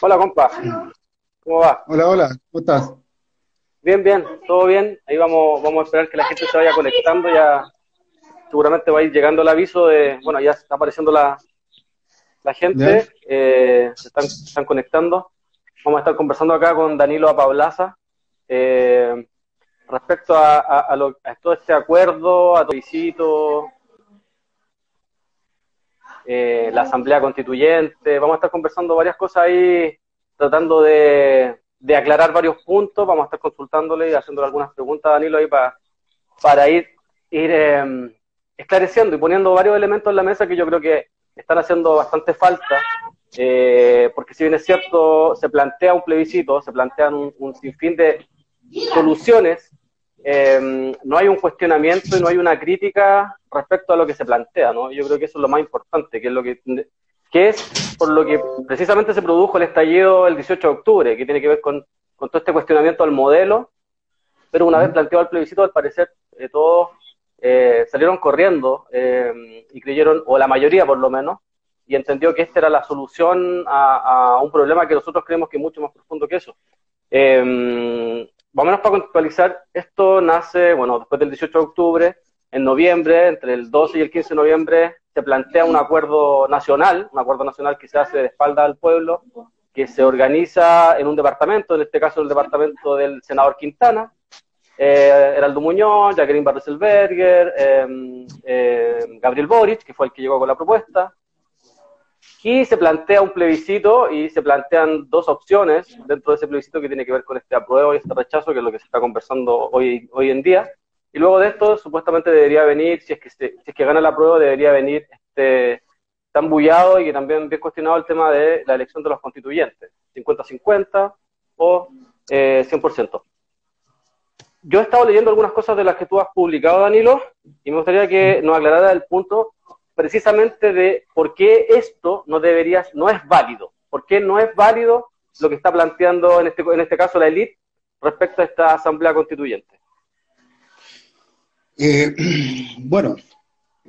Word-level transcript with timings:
Hola, 0.00 0.18
compa. 0.18 0.50
¿Cómo 1.40 1.58
va? 1.58 1.84
Hola, 1.86 2.08
hola. 2.08 2.28
¿Cómo 2.50 2.60
estás? 2.60 2.92
Bien, 3.80 4.02
bien. 4.02 4.26
Todo 4.46 4.66
bien. 4.66 4.98
Ahí 5.06 5.16
vamos, 5.16 5.62
vamos 5.62 5.80
a 5.80 5.84
esperar 5.84 6.08
que 6.08 6.16
la 6.16 6.24
gente 6.24 6.46
se 6.46 6.56
vaya 6.56 6.72
conectando. 6.72 7.28
Ya 7.30 7.64
seguramente 8.50 8.90
va 8.90 8.98
a 8.98 9.02
ir 9.02 9.12
llegando 9.12 9.42
el 9.42 9.48
aviso 9.48 9.86
de, 9.86 10.18
bueno, 10.24 10.40
ya 10.40 10.50
está 10.50 10.74
apareciendo 10.74 11.12
la, 11.12 11.38
la 12.42 12.52
gente. 12.52 13.08
Eh, 13.26 13.92
se 13.94 14.08
están, 14.08 14.24
están 14.24 14.64
conectando. 14.64 15.30
Vamos 15.84 15.98
a 15.98 16.00
estar 16.00 16.16
conversando 16.16 16.52
acá 16.54 16.74
con 16.74 16.98
Danilo 16.98 17.28
Apablaza. 17.28 17.96
Eh, 18.48 19.26
respecto 19.88 20.34
a, 20.36 20.80
a, 20.80 20.96
lo, 20.96 21.16
a, 21.22 21.34
todo 21.36 21.52
este 21.52 21.72
acuerdo, 21.72 22.56
a 22.56 22.62
todo 22.62 22.72
visito, 22.72 23.70
eh, 26.24 26.70
la 26.72 26.82
asamblea 26.82 27.20
constituyente, 27.20 28.18
vamos 28.18 28.34
a 28.34 28.36
estar 28.36 28.50
conversando 28.50 28.94
varias 28.94 29.16
cosas 29.16 29.44
ahí, 29.44 29.96
tratando 30.36 30.82
de, 30.82 31.58
aclarar 31.96 32.32
varios 32.32 32.62
puntos, 32.64 33.06
vamos 33.06 33.22
a 33.22 33.26
estar 33.26 33.40
consultándole 33.40 34.10
y 34.10 34.14
haciéndole 34.14 34.46
algunas 34.46 34.72
preguntas 34.72 35.10
a 35.10 35.12
Danilo 35.14 35.38
ahí 35.38 35.46
para, 35.46 35.76
para 36.40 36.68
ir, 36.68 36.86
ir 37.30 37.50
eh, 37.50 38.14
esclareciendo 38.56 39.16
y 39.16 39.18
poniendo 39.18 39.52
varios 39.52 39.76
elementos 39.76 40.10
en 40.10 40.16
la 40.16 40.22
mesa 40.22 40.46
que 40.46 40.56
yo 40.56 40.66
creo 40.66 40.80
que 40.80 41.08
están 41.34 41.58
haciendo 41.58 41.96
bastante 41.96 42.34
falta, 42.34 42.80
eh, 43.36 44.12
porque 44.14 44.34
si 44.34 44.44
bien 44.44 44.54
es 44.54 44.64
cierto, 44.64 45.34
se 45.34 45.48
plantea 45.48 45.94
un 45.94 46.02
plebiscito, 46.02 46.62
se 46.62 46.72
plantean 46.72 47.32
un 47.36 47.54
sinfín 47.54 47.96
de 47.96 48.26
soluciones 48.92 49.71
eh, 50.24 50.92
no 51.02 51.18
hay 51.18 51.28
un 51.28 51.36
cuestionamiento 51.36 52.16
y 52.16 52.20
no 52.20 52.28
hay 52.28 52.36
una 52.36 52.58
crítica 52.58 53.36
respecto 53.50 53.92
a 53.92 53.96
lo 53.96 54.06
que 54.06 54.14
se 54.14 54.24
plantea, 54.24 54.72
¿no? 54.72 54.90
Yo 54.92 55.04
creo 55.06 55.18
que 55.18 55.24
eso 55.24 55.38
es 55.38 55.42
lo 55.42 55.48
más 55.48 55.60
importante, 55.60 56.20
que 56.20 56.28
es 56.28 56.32
lo 56.32 56.42
que, 56.42 56.60
que 57.30 57.48
es 57.48 57.96
por 57.98 58.10
lo 58.10 58.24
que 58.24 58.40
precisamente 58.66 59.14
se 59.14 59.22
produjo 59.22 59.56
el 59.56 59.64
estallido 59.64 60.26
el 60.26 60.36
18 60.36 60.68
de 60.68 60.74
octubre, 60.74 61.16
que 61.16 61.24
tiene 61.24 61.40
que 61.40 61.48
ver 61.48 61.60
con, 61.60 61.84
con 62.16 62.28
todo 62.28 62.38
este 62.38 62.52
cuestionamiento 62.52 63.02
al 63.02 63.10
modelo, 63.10 63.70
pero 64.50 64.66
una 64.66 64.78
vez 64.78 64.90
planteado 64.90 65.22
el 65.22 65.28
plebiscito, 65.28 65.62
al 65.62 65.70
parecer 65.70 66.10
eh, 66.38 66.48
todos 66.48 66.90
eh, 67.40 67.86
salieron 67.90 68.18
corriendo 68.18 68.86
eh, 68.92 69.66
y 69.72 69.80
creyeron, 69.80 70.22
o 70.26 70.38
la 70.38 70.46
mayoría 70.46 70.86
por 70.86 70.98
lo 70.98 71.10
menos, 71.10 71.38
y 71.86 71.96
entendió 71.96 72.32
que 72.32 72.42
esta 72.42 72.60
era 72.60 72.70
la 72.70 72.84
solución 72.84 73.64
a, 73.66 74.36
a 74.36 74.42
un 74.42 74.52
problema 74.52 74.86
que 74.86 74.94
nosotros 74.94 75.24
creemos 75.24 75.48
que 75.48 75.56
es 75.56 75.62
mucho 75.62 75.80
más 75.80 75.92
profundo 75.92 76.28
que 76.28 76.36
eso. 76.36 76.54
Eh, 77.14 78.26
más 78.52 78.64
o 78.64 78.66
menos 78.66 78.80
para 78.80 78.90
contextualizar, 78.90 79.64
esto 79.72 80.20
nace, 80.20 80.74
bueno, 80.74 80.98
después 80.98 81.18
del 81.18 81.30
18 81.30 81.58
de 81.58 81.64
octubre, 81.64 82.16
en 82.50 82.64
noviembre, 82.64 83.28
entre 83.28 83.54
el 83.54 83.70
12 83.70 83.98
y 83.98 84.02
el 84.02 84.10
15 84.10 84.28
de 84.30 84.34
noviembre, 84.34 84.96
se 85.14 85.22
plantea 85.22 85.64
un 85.64 85.76
acuerdo 85.76 86.46
nacional, 86.48 87.08
un 87.12 87.18
acuerdo 87.18 87.44
nacional 87.44 87.78
que 87.78 87.88
se 87.88 87.98
hace 87.98 88.18
de 88.18 88.26
espalda 88.26 88.64
al 88.64 88.76
pueblo, 88.76 89.22
que 89.72 89.86
se 89.86 90.04
organiza 90.04 90.98
en 90.98 91.06
un 91.06 91.16
departamento, 91.16 91.74
en 91.74 91.82
este 91.82 91.98
caso 91.98 92.20
el 92.20 92.28
departamento 92.28 92.96
del 92.96 93.22
senador 93.22 93.56
Quintana, 93.58 94.12
eh, 94.76 95.34
Heraldo 95.36 95.60
Muñoz, 95.60 96.16
Jacqueline 96.16 96.44
Barreselberger, 96.44 97.54
eh, 97.56 98.98
Gabriel 99.20 99.46
Boric, 99.46 99.82
que 99.82 99.94
fue 99.94 100.06
el 100.06 100.12
que 100.12 100.22
llegó 100.22 100.38
con 100.38 100.48
la 100.48 100.56
propuesta, 100.56 101.14
y 102.42 102.64
se 102.64 102.76
plantea 102.76 103.22
un 103.22 103.30
plebiscito 103.30 104.10
y 104.10 104.28
se 104.28 104.42
plantean 104.42 105.08
dos 105.08 105.28
opciones 105.28 105.96
dentro 106.06 106.32
de 106.32 106.36
ese 106.36 106.48
plebiscito 106.48 106.80
que 106.80 106.88
tiene 106.88 107.06
que 107.06 107.12
ver 107.12 107.24
con 107.24 107.36
este 107.36 107.54
apruebo 107.54 107.94
y 107.94 107.98
este 107.98 108.12
rechazo, 108.14 108.52
que 108.52 108.58
es 108.58 108.64
lo 108.64 108.72
que 108.72 108.80
se 108.80 108.86
está 108.86 108.98
conversando 108.98 109.70
hoy, 109.70 110.08
hoy 110.12 110.30
en 110.30 110.42
día. 110.42 110.68
Y 111.12 111.18
luego 111.18 111.38
de 111.38 111.48
esto, 111.48 111.76
supuestamente 111.76 112.30
debería 112.30 112.64
venir, 112.64 113.00
si 113.02 113.12
es 113.12 113.20
que, 113.20 113.30
se, 113.30 113.50
si 113.62 113.70
es 113.70 113.74
que 113.74 113.84
gana 113.84 114.00
la 114.00 114.16
prueba, 114.16 114.38
debería 114.38 114.72
venir 114.72 115.06
este, 115.10 115.82
tan 116.32 116.50
bullado 116.50 116.98
y 116.98 117.04
que 117.04 117.12
también 117.12 117.48
bien 117.48 117.60
cuestionado 117.60 117.96
el 117.96 118.06
tema 118.06 118.30
de 118.32 118.64
la 118.66 118.74
elección 118.74 119.04
de 119.04 119.10
los 119.10 119.20
constituyentes, 119.20 119.92
50-50 120.16 121.14
o 121.56 121.88
eh, 122.28 122.66
100%. 122.68 123.22
Yo 124.62 124.78
he 124.80 124.82
estado 124.82 125.04
leyendo 125.04 125.30
algunas 125.30 125.52
cosas 125.52 125.76
de 125.76 125.84
las 125.84 125.96
que 125.96 126.06
tú 126.06 126.18
has 126.18 126.28
publicado, 126.34 126.80
Danilo, 126.80 127.22
y 127.62 127.70
me 127.70 127.76
gustaría 127.76 128.08
que 128.08 128.40
nos 128.42 128.56
aclarara 128.56 128.90
el 128.92 129.04
punto 129.04 129.51
precisamente 129.94 130.72
de 130.72 131.06
por 131.14 131.34
qué 131.34 131.66
esto 131.70 132.24
no 132.26 132.40
debería, 132.40 132.84
no 132.94 133.08
es 133.08 133.26
válido, 133.26 133.72
por 133.90 134.06
qué 134.06 134.20
no 134.20 134.38
es 134.38 134.54
válido 134.54 135.08
lo 135.40 135.48
que 135.48 135.56
está 135.56 135.72
planteando 135.72 136.40
en 136.40 136.48
este, 136.48 136.62
en 136.62 136.80
este 136.80 136.96
caso 136.96 137.18
la 137.18 137.28
élite 137.28 137.58
respecto 138.00 138.42
a 138.42 138.44
esta 138.44 138.74
asamblea 138.74 139.14
constituyente. 139.14 139.80
Eh, 141.78 142.14
bueno, 142.78 143.16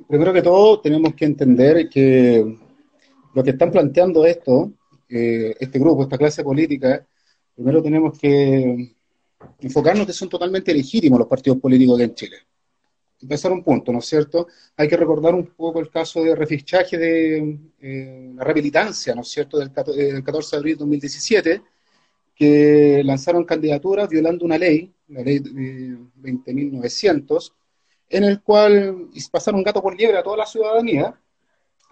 primero 0.08 0.32
que 0.32 0.42
todo 0.42 0.80
tenemos 0.80 1.14
que 1.14 1.24
entender 1.24 1.88
que 1.88 2.58
lo 3.34 3.42
que 3.42 3.50
están 3.50 3.70
planteando 3.70 4.24
esto, 4.24 4.72
eh, 5.08 5.54
este 5.58 5.78
grupo, 5.78 6.02
esta 6.02 6.18
clase 6.18 6.42
política, 6.44 7.06
primero 7.54 7.82
tenemos 7.82 8.18
que 8.18 8.94
enfocarnos 9.60 10.06
que 10.06 10.12
son 10.12 10.28
totalmente 10.28 10.72
legítimos 10.72 11.18
los 11.18 11.28
partidos 11.28 11.58
políticos 11.58 11.96
aquí 11.96 12.04
en 12.04 12.14
Chile 12.14 12.36
empezar 13.24 13.52
un 13.52 13.64
punto, 13.64 13.90
¿no 13.90 13.98
es 13.98 14.06
cierto? 14.06 14.46
Hay 14.76 14.86
que 14.86 14.96
recordar 14.96 15.34
un 15.34 15.46
poco 15.46 15.80
el 15.80 15.90
caso 15.90 16.22
de 16.22 16.36
refichaje 16.36 16.98
de 16.98 17.58
eh, 17.80 18.32
la 18.34 18.44
rehabilitancia, 18.44 19.14
¿no 19.14 19.22
es 19.22 19.28
cierto?, 19.28 19.58
del, 19.58 19.72
del 19.72 20.22
14 20.22 20.56
de 20.56 20.58
abril 20.58 20.74
de 20.74 20.78
2017, 20.80 21.62
que 22.34 23.02
lanzaron 23.04 23.44
candidaturas 23.44 24.08
violando 24.08 24.44
una 24.44 24.58
ley, 24.58 24.92
la 25.08 25.22
ley 25.22 25.38
de 25.38 25.50
20.900, 26.20 27.52
en 28.10 28.24
el 28.24 28.42
cual 28.42 29.08
pasaron 29.32 29.62
gato 29.62 29.80
por 29.80 29.96
liebre 29.96 30.18
a 30.18 30.22
toda 30.22 30.36
la 30.36 30.46
ciudadanía, 30.46 31.18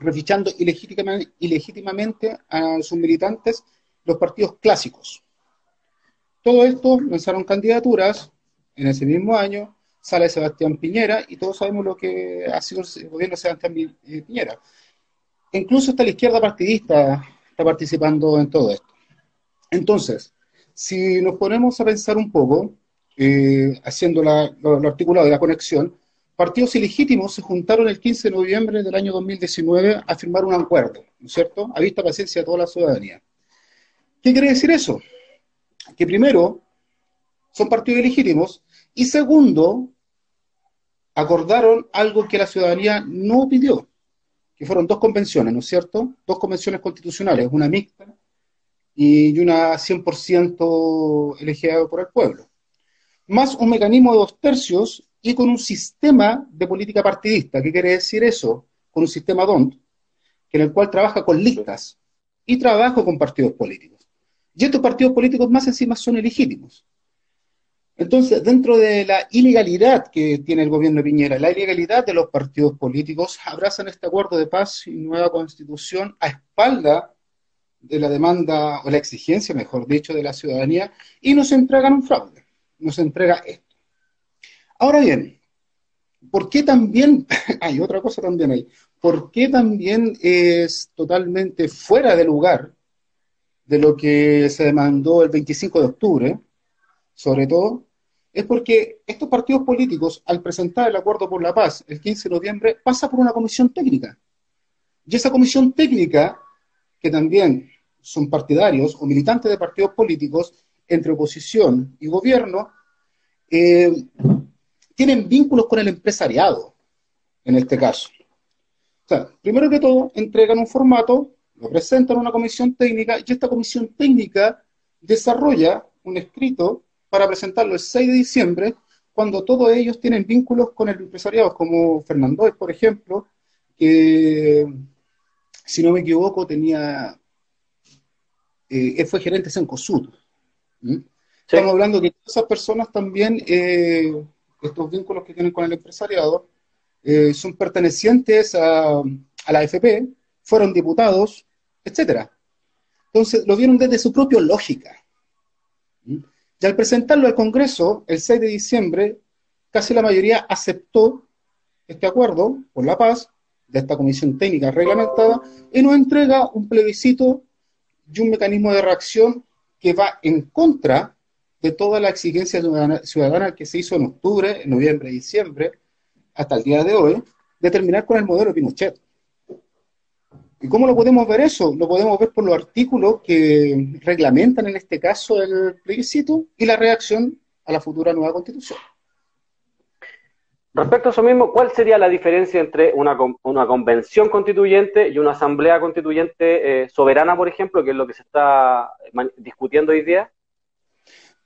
refichando 0.00 0.50
ilegítimamente, 0.58 1.32
ilegítimamente 1.38 2.38
a 2.48 2.82
sus 2.82 2.98
militantes 2.98 3.64
los 4.04 4.18
partidos 4.18 4.56
clásicos. 4.60 5.22
Todo 6.42 6.64
esto 6.64 7.00
lanzaron 7.00 7.44
candidaturas 7.44 8.30
en 8.74 8.88
ese 8.88 9.06
mismo 9.06 9.36
año, 9.36 9.76
sale 10.02 10.28
Sebastián 10.28 10.76
Piñera 10.76 11.24
y 11.28 11.36
todos 11.36 11.56
sabemos 11.56 11.84
lo 11.84 11.96
que 11.96 12.44
ha 12.52 12.60
sido 12.60 12.82
el 12.82 13.08
gobierno 13.08 13.34
de 13.34 13.40
Sebastián 13.40 13.74
eh, 13.78 14.22
Piñera. 14.22 14.58
Incluso 15.52 15.92
hasta 15.92 16.02
la 16.02 16.10
izquierda 16.10 16.40
partidista 16.40 17.24
está 17.48 17.64
participando 17.64 18.38
en 18.40 18.50
todo 18.50 18.70
esto. 18.70 18.88
Entonces, 19.70 20.34
si 20.74 21.22
nos 21.22 21.36
ponemos 21.36 21.80
a 21.80 21.84
pensar 21.84 22.16
un 22.16 22.30
poco, 22.32 22.74
eh, 23.16 23.80
haciendo 23.84 24.22
la, 24.22 24.50
lo, 24.60 24.76
articulado 24.88 25.26
de 25.26 25.30
la 25.30 25.38
conexión, 25.38 25.96
partidos 26.34 26.74
ilegítimos 26.74 27.34
se 27.34 27.42
juntaron 27.42 27.88
el 27.88 28.00
15 28.00 28.28
de 28.28 28.36
noviembre 28.36 28.82
del 28.82 28.94
año 28.94 29.12
2019 29.12 30.02
a 30.04 30.14
firmar 30.16 30.44
un 30.44 30.54
acuerdo, 30.54 31.04
¿no 31.20 31.26
es 31.26 31.32
cierto?, 31.32 31.70
a 31.74 31.80
vista 31.80 32.02
paciencia 32.02 32.40
de 32.40 32.46
toda 32.46 32.58
la 32.58 32.66
ciudadanía. 32.66 33.22
¿Qué 34.22 34.32
quiere 34.32 34.48
decir 34.48 34.70
eso? 34.70 35.00
Que 35.96 36.06
primero, 36.06 36.60
son 37.52 37.68
partidos 37.68 38.00
ilegítimos, 38.00 38.62
y 38.94 39.04
segundo, 39.06 39.90
acordaron 41.14 41.86
algo 41.92 42.26
que 42.26 42.38
la 42.38 42.46
ciudadanía 42.46 43.04
no 43.06 43.48
pidió, 43.48 43.88
que 44.56 44.66
fueron 44.66 44.86
dos 44.86 44.98
convenciones, 44.98 45.52
¿no 45.52 45.60
es 45.60 45.66
cierto? 45.66 46.14
Dos 46.26 46.38
convenciones 46.38 46.80
constitucionales, 46.80 47.48
una 47.50 47.68
mixta 47.68 48.14
y 48.94 49.38
una 49.38 49.78
100% 49.78 51.36
elegida 51.40 51.86
por 51.88 52.00
el 52.00 52.08
pueblo. 52.08 52.48
Más 53.26 53.54
un 53.54 53.70
mecanismo 53.70 54.12
de 54.12 54.18
dos 54.18 54.38
tercios 54.38 55.08
y 55.22 55.34
con 55.34 55.48
un 55.48 55.58
sistema 55.58 56.46
de 56.50 56.66
política 56.66 57.02
partidista. 57.02 57.62
¿Qué 57.62 57.72
quiere 57.72 57.90
decir 57.92 58.24
eso? 58.24 58.66
Con 58.90 59.04
un 59.04 59.08
sistema 59.08 59.46
DONT, 59.46 59.74
en 60.50 60.60
el 60.60 60.72
cual 60.72 60.90
trabaja 60.90 61.24
con 61.24 61.42
listas 61.42 61.98
y 62.44 62.58
trabaja 62.58 63.02
con 63.04 63.16
partidos 63.18 63.52
políticos. 63.52 64.06
Y 64.54 64.64
estos 64.64 64.80
partidos 64.80 65.14
políticos 65.14 65.48
más 65.48 65.66
encima 65.66 65.96
son 65.96 66.18
ilegítimos. 66.18 66.84
Entonces, 68.02 68.42
dentro 68.42 68.76
de 68.78 69.04
la 69.04 69.28
ilegalidad 69.30 70.08
que 70.10 70.38
tiene 70.38 70.64
el 70.64 70.70
gobierno 70.70 70.98
de 70.98 71.04
Piñera, 71.04 71.38
la 71.38 71.52
ilegalidad 71.52 72.04
de 72.04 72.14
los 72.14 72.30
partidos 72.30 72.76
políticos, 72.76 73.38
abrazan 73.44 73.86
este 73.86 74.08
acuerdo 74.08 74.36
de 74.36 74.48
paz 74.48 74.88
y 74.88 74.90
nueva 74.90 75.30
constitución 75.30 76.16
a 76.18 76.26
espalda 76.26 77.14
de 77.80 78.00
la 78.00 78.08
demanda 78.08 78.82
o 78.82 78.90
la 78.90 78.96
exigencia, 78.96 79.54
mejor 79.54 79.86
dicho, 79.86 80.12
de 80.12 80.24
la 80.24 80.32
ciudadanía 80.32 80.92
y 81.20 81.32
nos 81.34 81.52
entregan 81.52 81.92
un 81.92 82.02
fraude, 82.02 82.44
nos 82.80 82.98
entrega 82.98 83.36
esto. 83.46 83.76
Ahora 84.80 84.98
bien, 84.98 85.40
¿por 86.28 86.50
qué 86.50 86.64
también, 86.64 87.24
hay 87.60 87.78
otra 87.78 88.00
cosa 88.00 88.20
también 88.20 88.50
ahí, 88.50 88.68
por 89.00 89.30
qué 89.30 89.48
también 89.48 90.18
es 90.20 90.90
totalmente 90.96 91.68
fuera 91.68 92.16
de 92.16 92.24
lugar 92.24 92.74
de 93.64 93.78
lo 93.78 93.96
que 93.96 94.50
se 94.50 94.64
demandó 94.64 95.22
el 95.22 95.28
25 95.28 95.80
de 95.80 95.86
octubre, 95.86 96.40
sobre 97.14 97.46
todo, 97.46 97.86
es 98.32 98.46
porque 98.46 99.02
estos 99.06 99.28
partidos 99.28 99.62
políticos, 99.62 100.22
al 100.24 100.42
presentar 100.42 100.88
el 100.88 100.96
acuerdo 100.96 101.28
por 101.28 101.42
la 101.42 101.54
paz 101.54 101.84
el 101.86 102.00
15 102.00 102.28
de 102.28 102.34
noviembre, 102.34 102.76
pasa 102.82 103.10
por 103.10 103.20
una 103.20 103.32
comisión 103.32 103.72
técnica. 103.72 104.18
Y 105.04 105.16
esa 105.16 105.30
comisión 105.30 105.72
técnica, 105.72 106.40
que 106.98 107.10
también 107.10 107.68
son 108.00 108.30
partidarios 108.30 108.96
o 108.98 109.06
militantes 109.06 109.50
de 109.50 109.58
partidos 109.58 109.92
políticos, 109.92 110.64
entre 110.88 111.12
oposición 111.12 111.96
y 112.00 112.06
gobierno, 112.06 112.70
eh, 113.50 113.92
tienen 114.94 115.28
vínculos 115.28 115.66
con 115.66 115.78
el 115.78 115.88
empresariado, 115.88 116.74
en 117.44 117.56
este 117.56 117.76
caso. 117.76 118.08
primero 119.42 119.68
que 119.68 119.78
todo, 119.78 120.10
entregan 120.14 120.58
un 120.58 120.66
formato, 120.66 121.34
lo 121.56 121.68
presentan 121.68 122.16
a 122.16 122.20
una 122.20 122.32
comisión 122.32 122.74
técnica 122.74 123.18
y 123.18 123.30
esta 123.30 123.48
comisión 123.48 123.88
técnica 123.88 124.64
desarrolla 125.00 125.84
un 126.04 126.16
escrito 126.16 126.84
para 127.12 127.26
presentarlo 127.26 127.74
el 127.74 127.78
6 127.78 128.08
de 128.08 128.14
diciembre, 128.14 128.74
cuando 129.12 129.44
todos 129.44 129.70
ellos 129.70 130.00
tienen 130.00 130.26
vínculos 130.26 130.70
con 130.70 130.88
el 130.88 130.98
empresariado, 130.98 131.52
como 131.52 132.02
Fernando, 132.04 132.50
por 132.56 132.70
ejemplo, 132.70 133.28
que, 133.76 134.66
si 135.66 135.82
no 135.82 135.92
me 135.92 136.00
equivoco, 136.00 136.46
tenía, 136.46 137.20
eh, 138.66 139.04
fue 139.04 139.20
gerente 139.20 139.50
en 139.54 139.66
COSUD. 139.66 140.08
Estamos 141.46 141.72
hablando 141.72 142.00
que 142.00 142.14
esas 142.26 142.44
personas 142.44 142.90
también, 142.90 143.44
eh, 143.46 144.24
estos 144.62 144.90
vínculos 144.90 145.22
que 145.24 145.34
tienen 145.34 145.52
con 145.52 145.66
el 145.66 145.72
empresariado, 145.74 146.48
eh, 147.02 147.34
son 147.34 147.58
pertenecientes 147.58 148.54
a, 148.54 149.00
a, 149.00 149.52
la 149.52 149.58
AFP, 149.58 150.08
fueron 150.42 150.72
diputados, 150.72 151.44
etcétera. 151.84 152.32
Entonces, 153.12 153.46
lo 153.46 153.54
vieron 153.54 153.76
desde 153.76 153.98
su 153.98 154.10
propia 154.10 154.40
lógica. 154.40 154.96
Y 156.62 156.66
al 156.66 156.76
presentarlo 156.76 157.26
al 157.26 157.34
Congreso, 157.34 158.04
el 158.06 158.20
6 158.20 158.40
de 158.40 158.46
diciembre, 158.46 159.18
casi 159.72 159.94
la 159.94 160.02
mayoría 160.02 160.46
aceptó 160.48 161.26
este 161.88 162.06
acuerdo 162.06 162.56
por 162.72 162.86
la 162.86 162.96
paz 162.96 163.28
de 163.66 163.80
esta 163.80 163.96
comisión 163.96 164.38
técnica 164.38 164.70
reglamentada 164.70 165.42
y 165.72 165.82
nos 165.82 165.94
entrega 165.94 166.48
un 166.52 166.68
plebiscito 166.68 167.42
y 168.12 168.20
un 168.20 168.30
mecanismo 168.30 168.72
de 168.72 168.80
reacción 168.80 169.44
que 169.80 169.92
va 169.92 170.20
en 170.22 170.42
contra 170.42 171.16
de 171.60 171.72
toda 171.72 171.98
la 171.98 172.10
exigencia 172.10 172.62
ciudadana, 173.02 173.56
que 173.56 173.66
se 173.66 173.78
hizo 173.78 173.96
en 173.96 174.06
octubre, 174.06 174.62
noviembre 174.64 175.10
y 175.10 175.14
diciembre, 175.14 175.72
hasta 176.34 176.56
el 176.56 176.62
día 176.62 176.84
de 176.84 176.94
hoy, 176.94 177.22
de 177.58 177.70
terminar 177.72 178.06
con 178.06 178.18
el 178.18 178.24
modelo 178.24 178.54
Pinochet. 178.54 179.00
¿Y 180.62 180.68
cómo 180.68 180.86
lo 180.86 180.94
podemos 180.94 181.26
ver 181.26 181.40
eso? 181.40 181.74
Lo 181.76 181.88
podemos 181.88 182.16
ver 182.20 182.30
por 182.30 182.44
los 182.44 182.54
artículos 182.54 183.20
que 183.22 183.98
reglamentan 184.00 184.68
en 184.68 184.76
este 184.76 185.00
caso 185.00 185.42
el 185.42 185.74
plebiscito 185.82 186.44
y 186.56 186.66
la 186.66 186.76
reacción 186.76 187.36
a 187.64 187.72
la 187.72 187.80
futura 187.80 188.12
nueva 188.12 188.32
constitución. 188.32 188.78
Respecto 190.72 191.08
a 191.08 191.12
eso 191.12 191.22
mismo, 191.22 191.52
¿cuál 191.52 191.72
sería 191.72 191.98
la 191.98 192.08
diferencia 192.08 192.60
entre 192.60 192.92
una, 192.94 193.18
una 193.42 193.66
convención 193.66 194.28
constituyente 194.28 195.08
y 195.08 195.18
una 195.18 195.32
asamblea 195.32 195.80
constituyente 195.80 196.84
eh, 196.84 196.88
soberana, 196.88 197.36
por 197.36 197.48
ejemplo, 197.48 197.82
que 197.82 197.90
es 197.90 197.96
lo 197.96 198.06
que 198.06 198.14
se 198.14 198.22
está 198.22 198.92
discutiendo 199.36 199.90
hoy 199.90 200.02
día? 200.02 200.30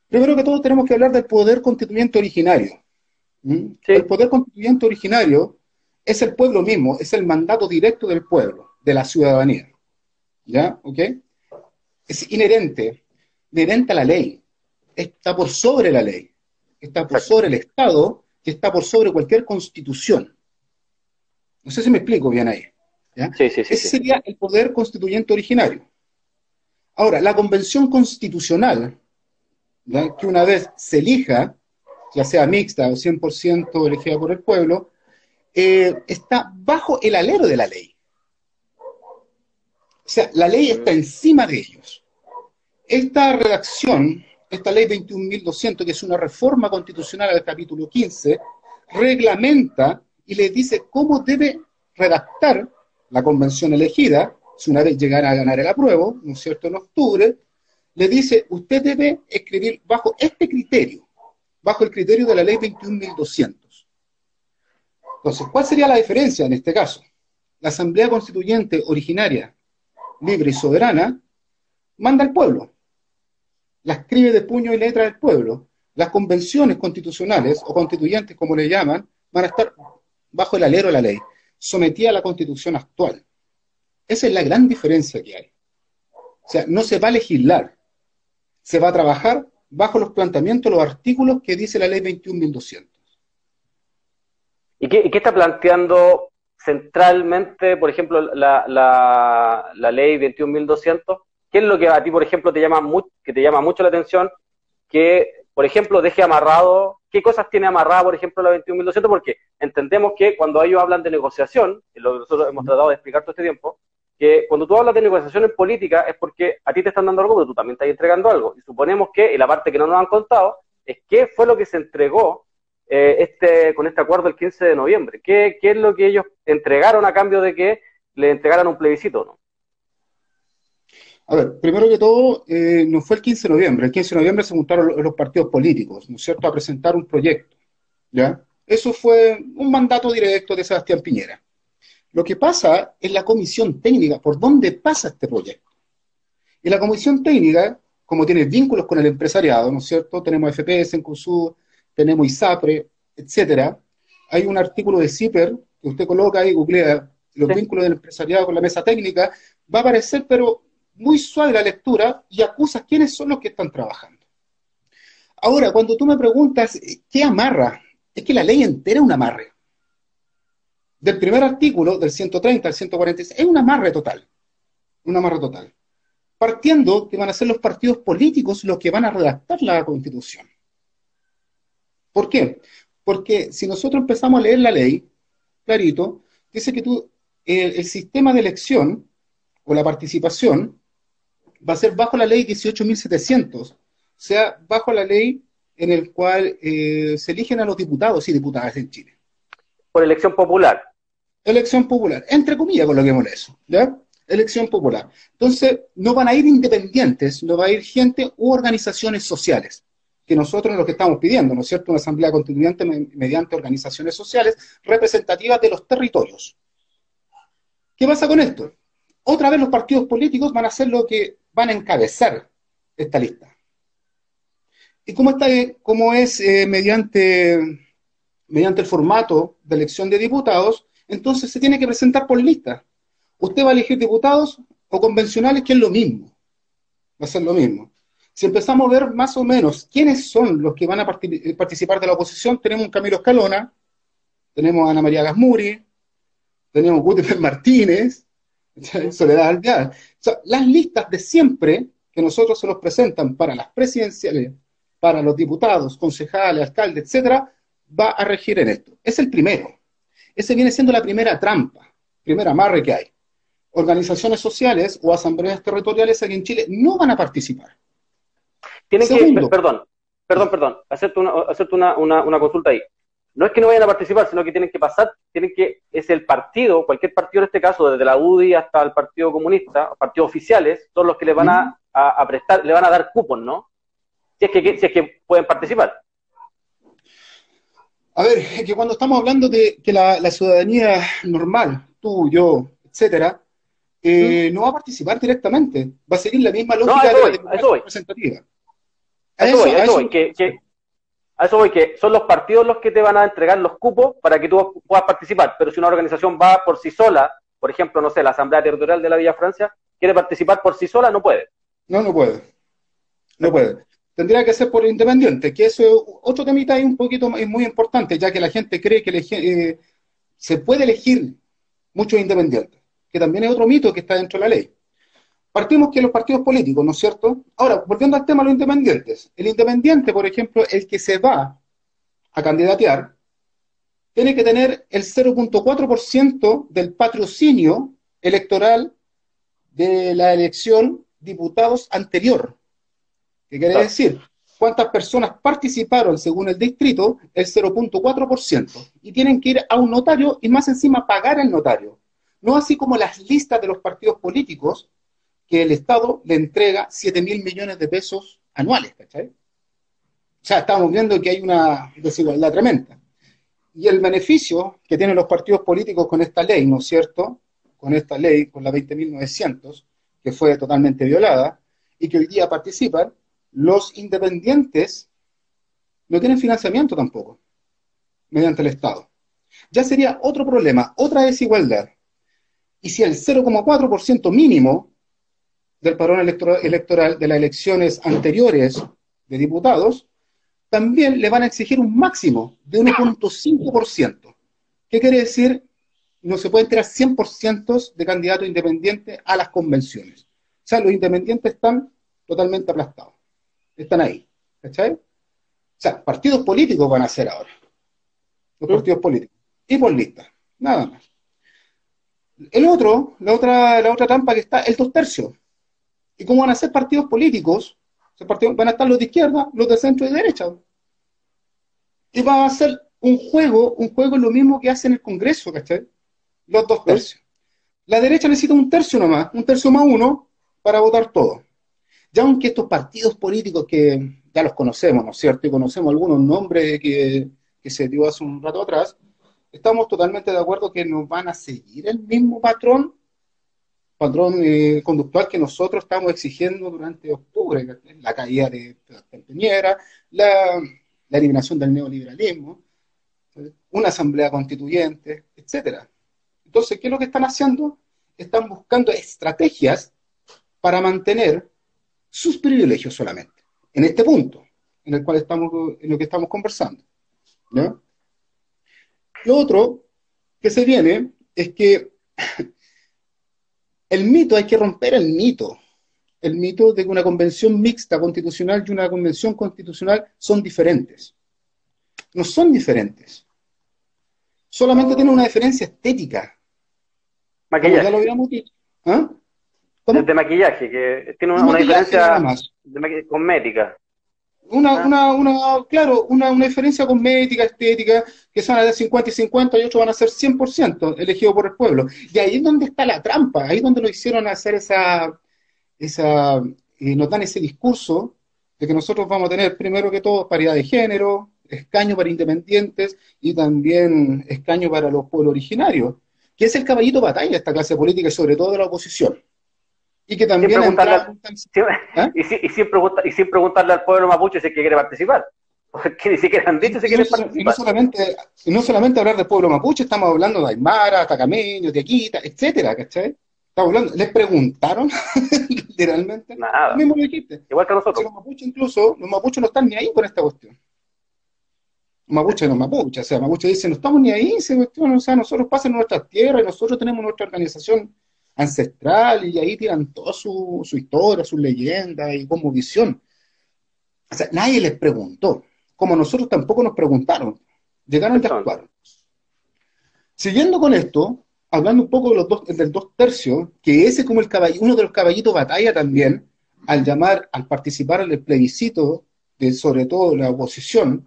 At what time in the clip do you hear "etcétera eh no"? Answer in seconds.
292.90-294.62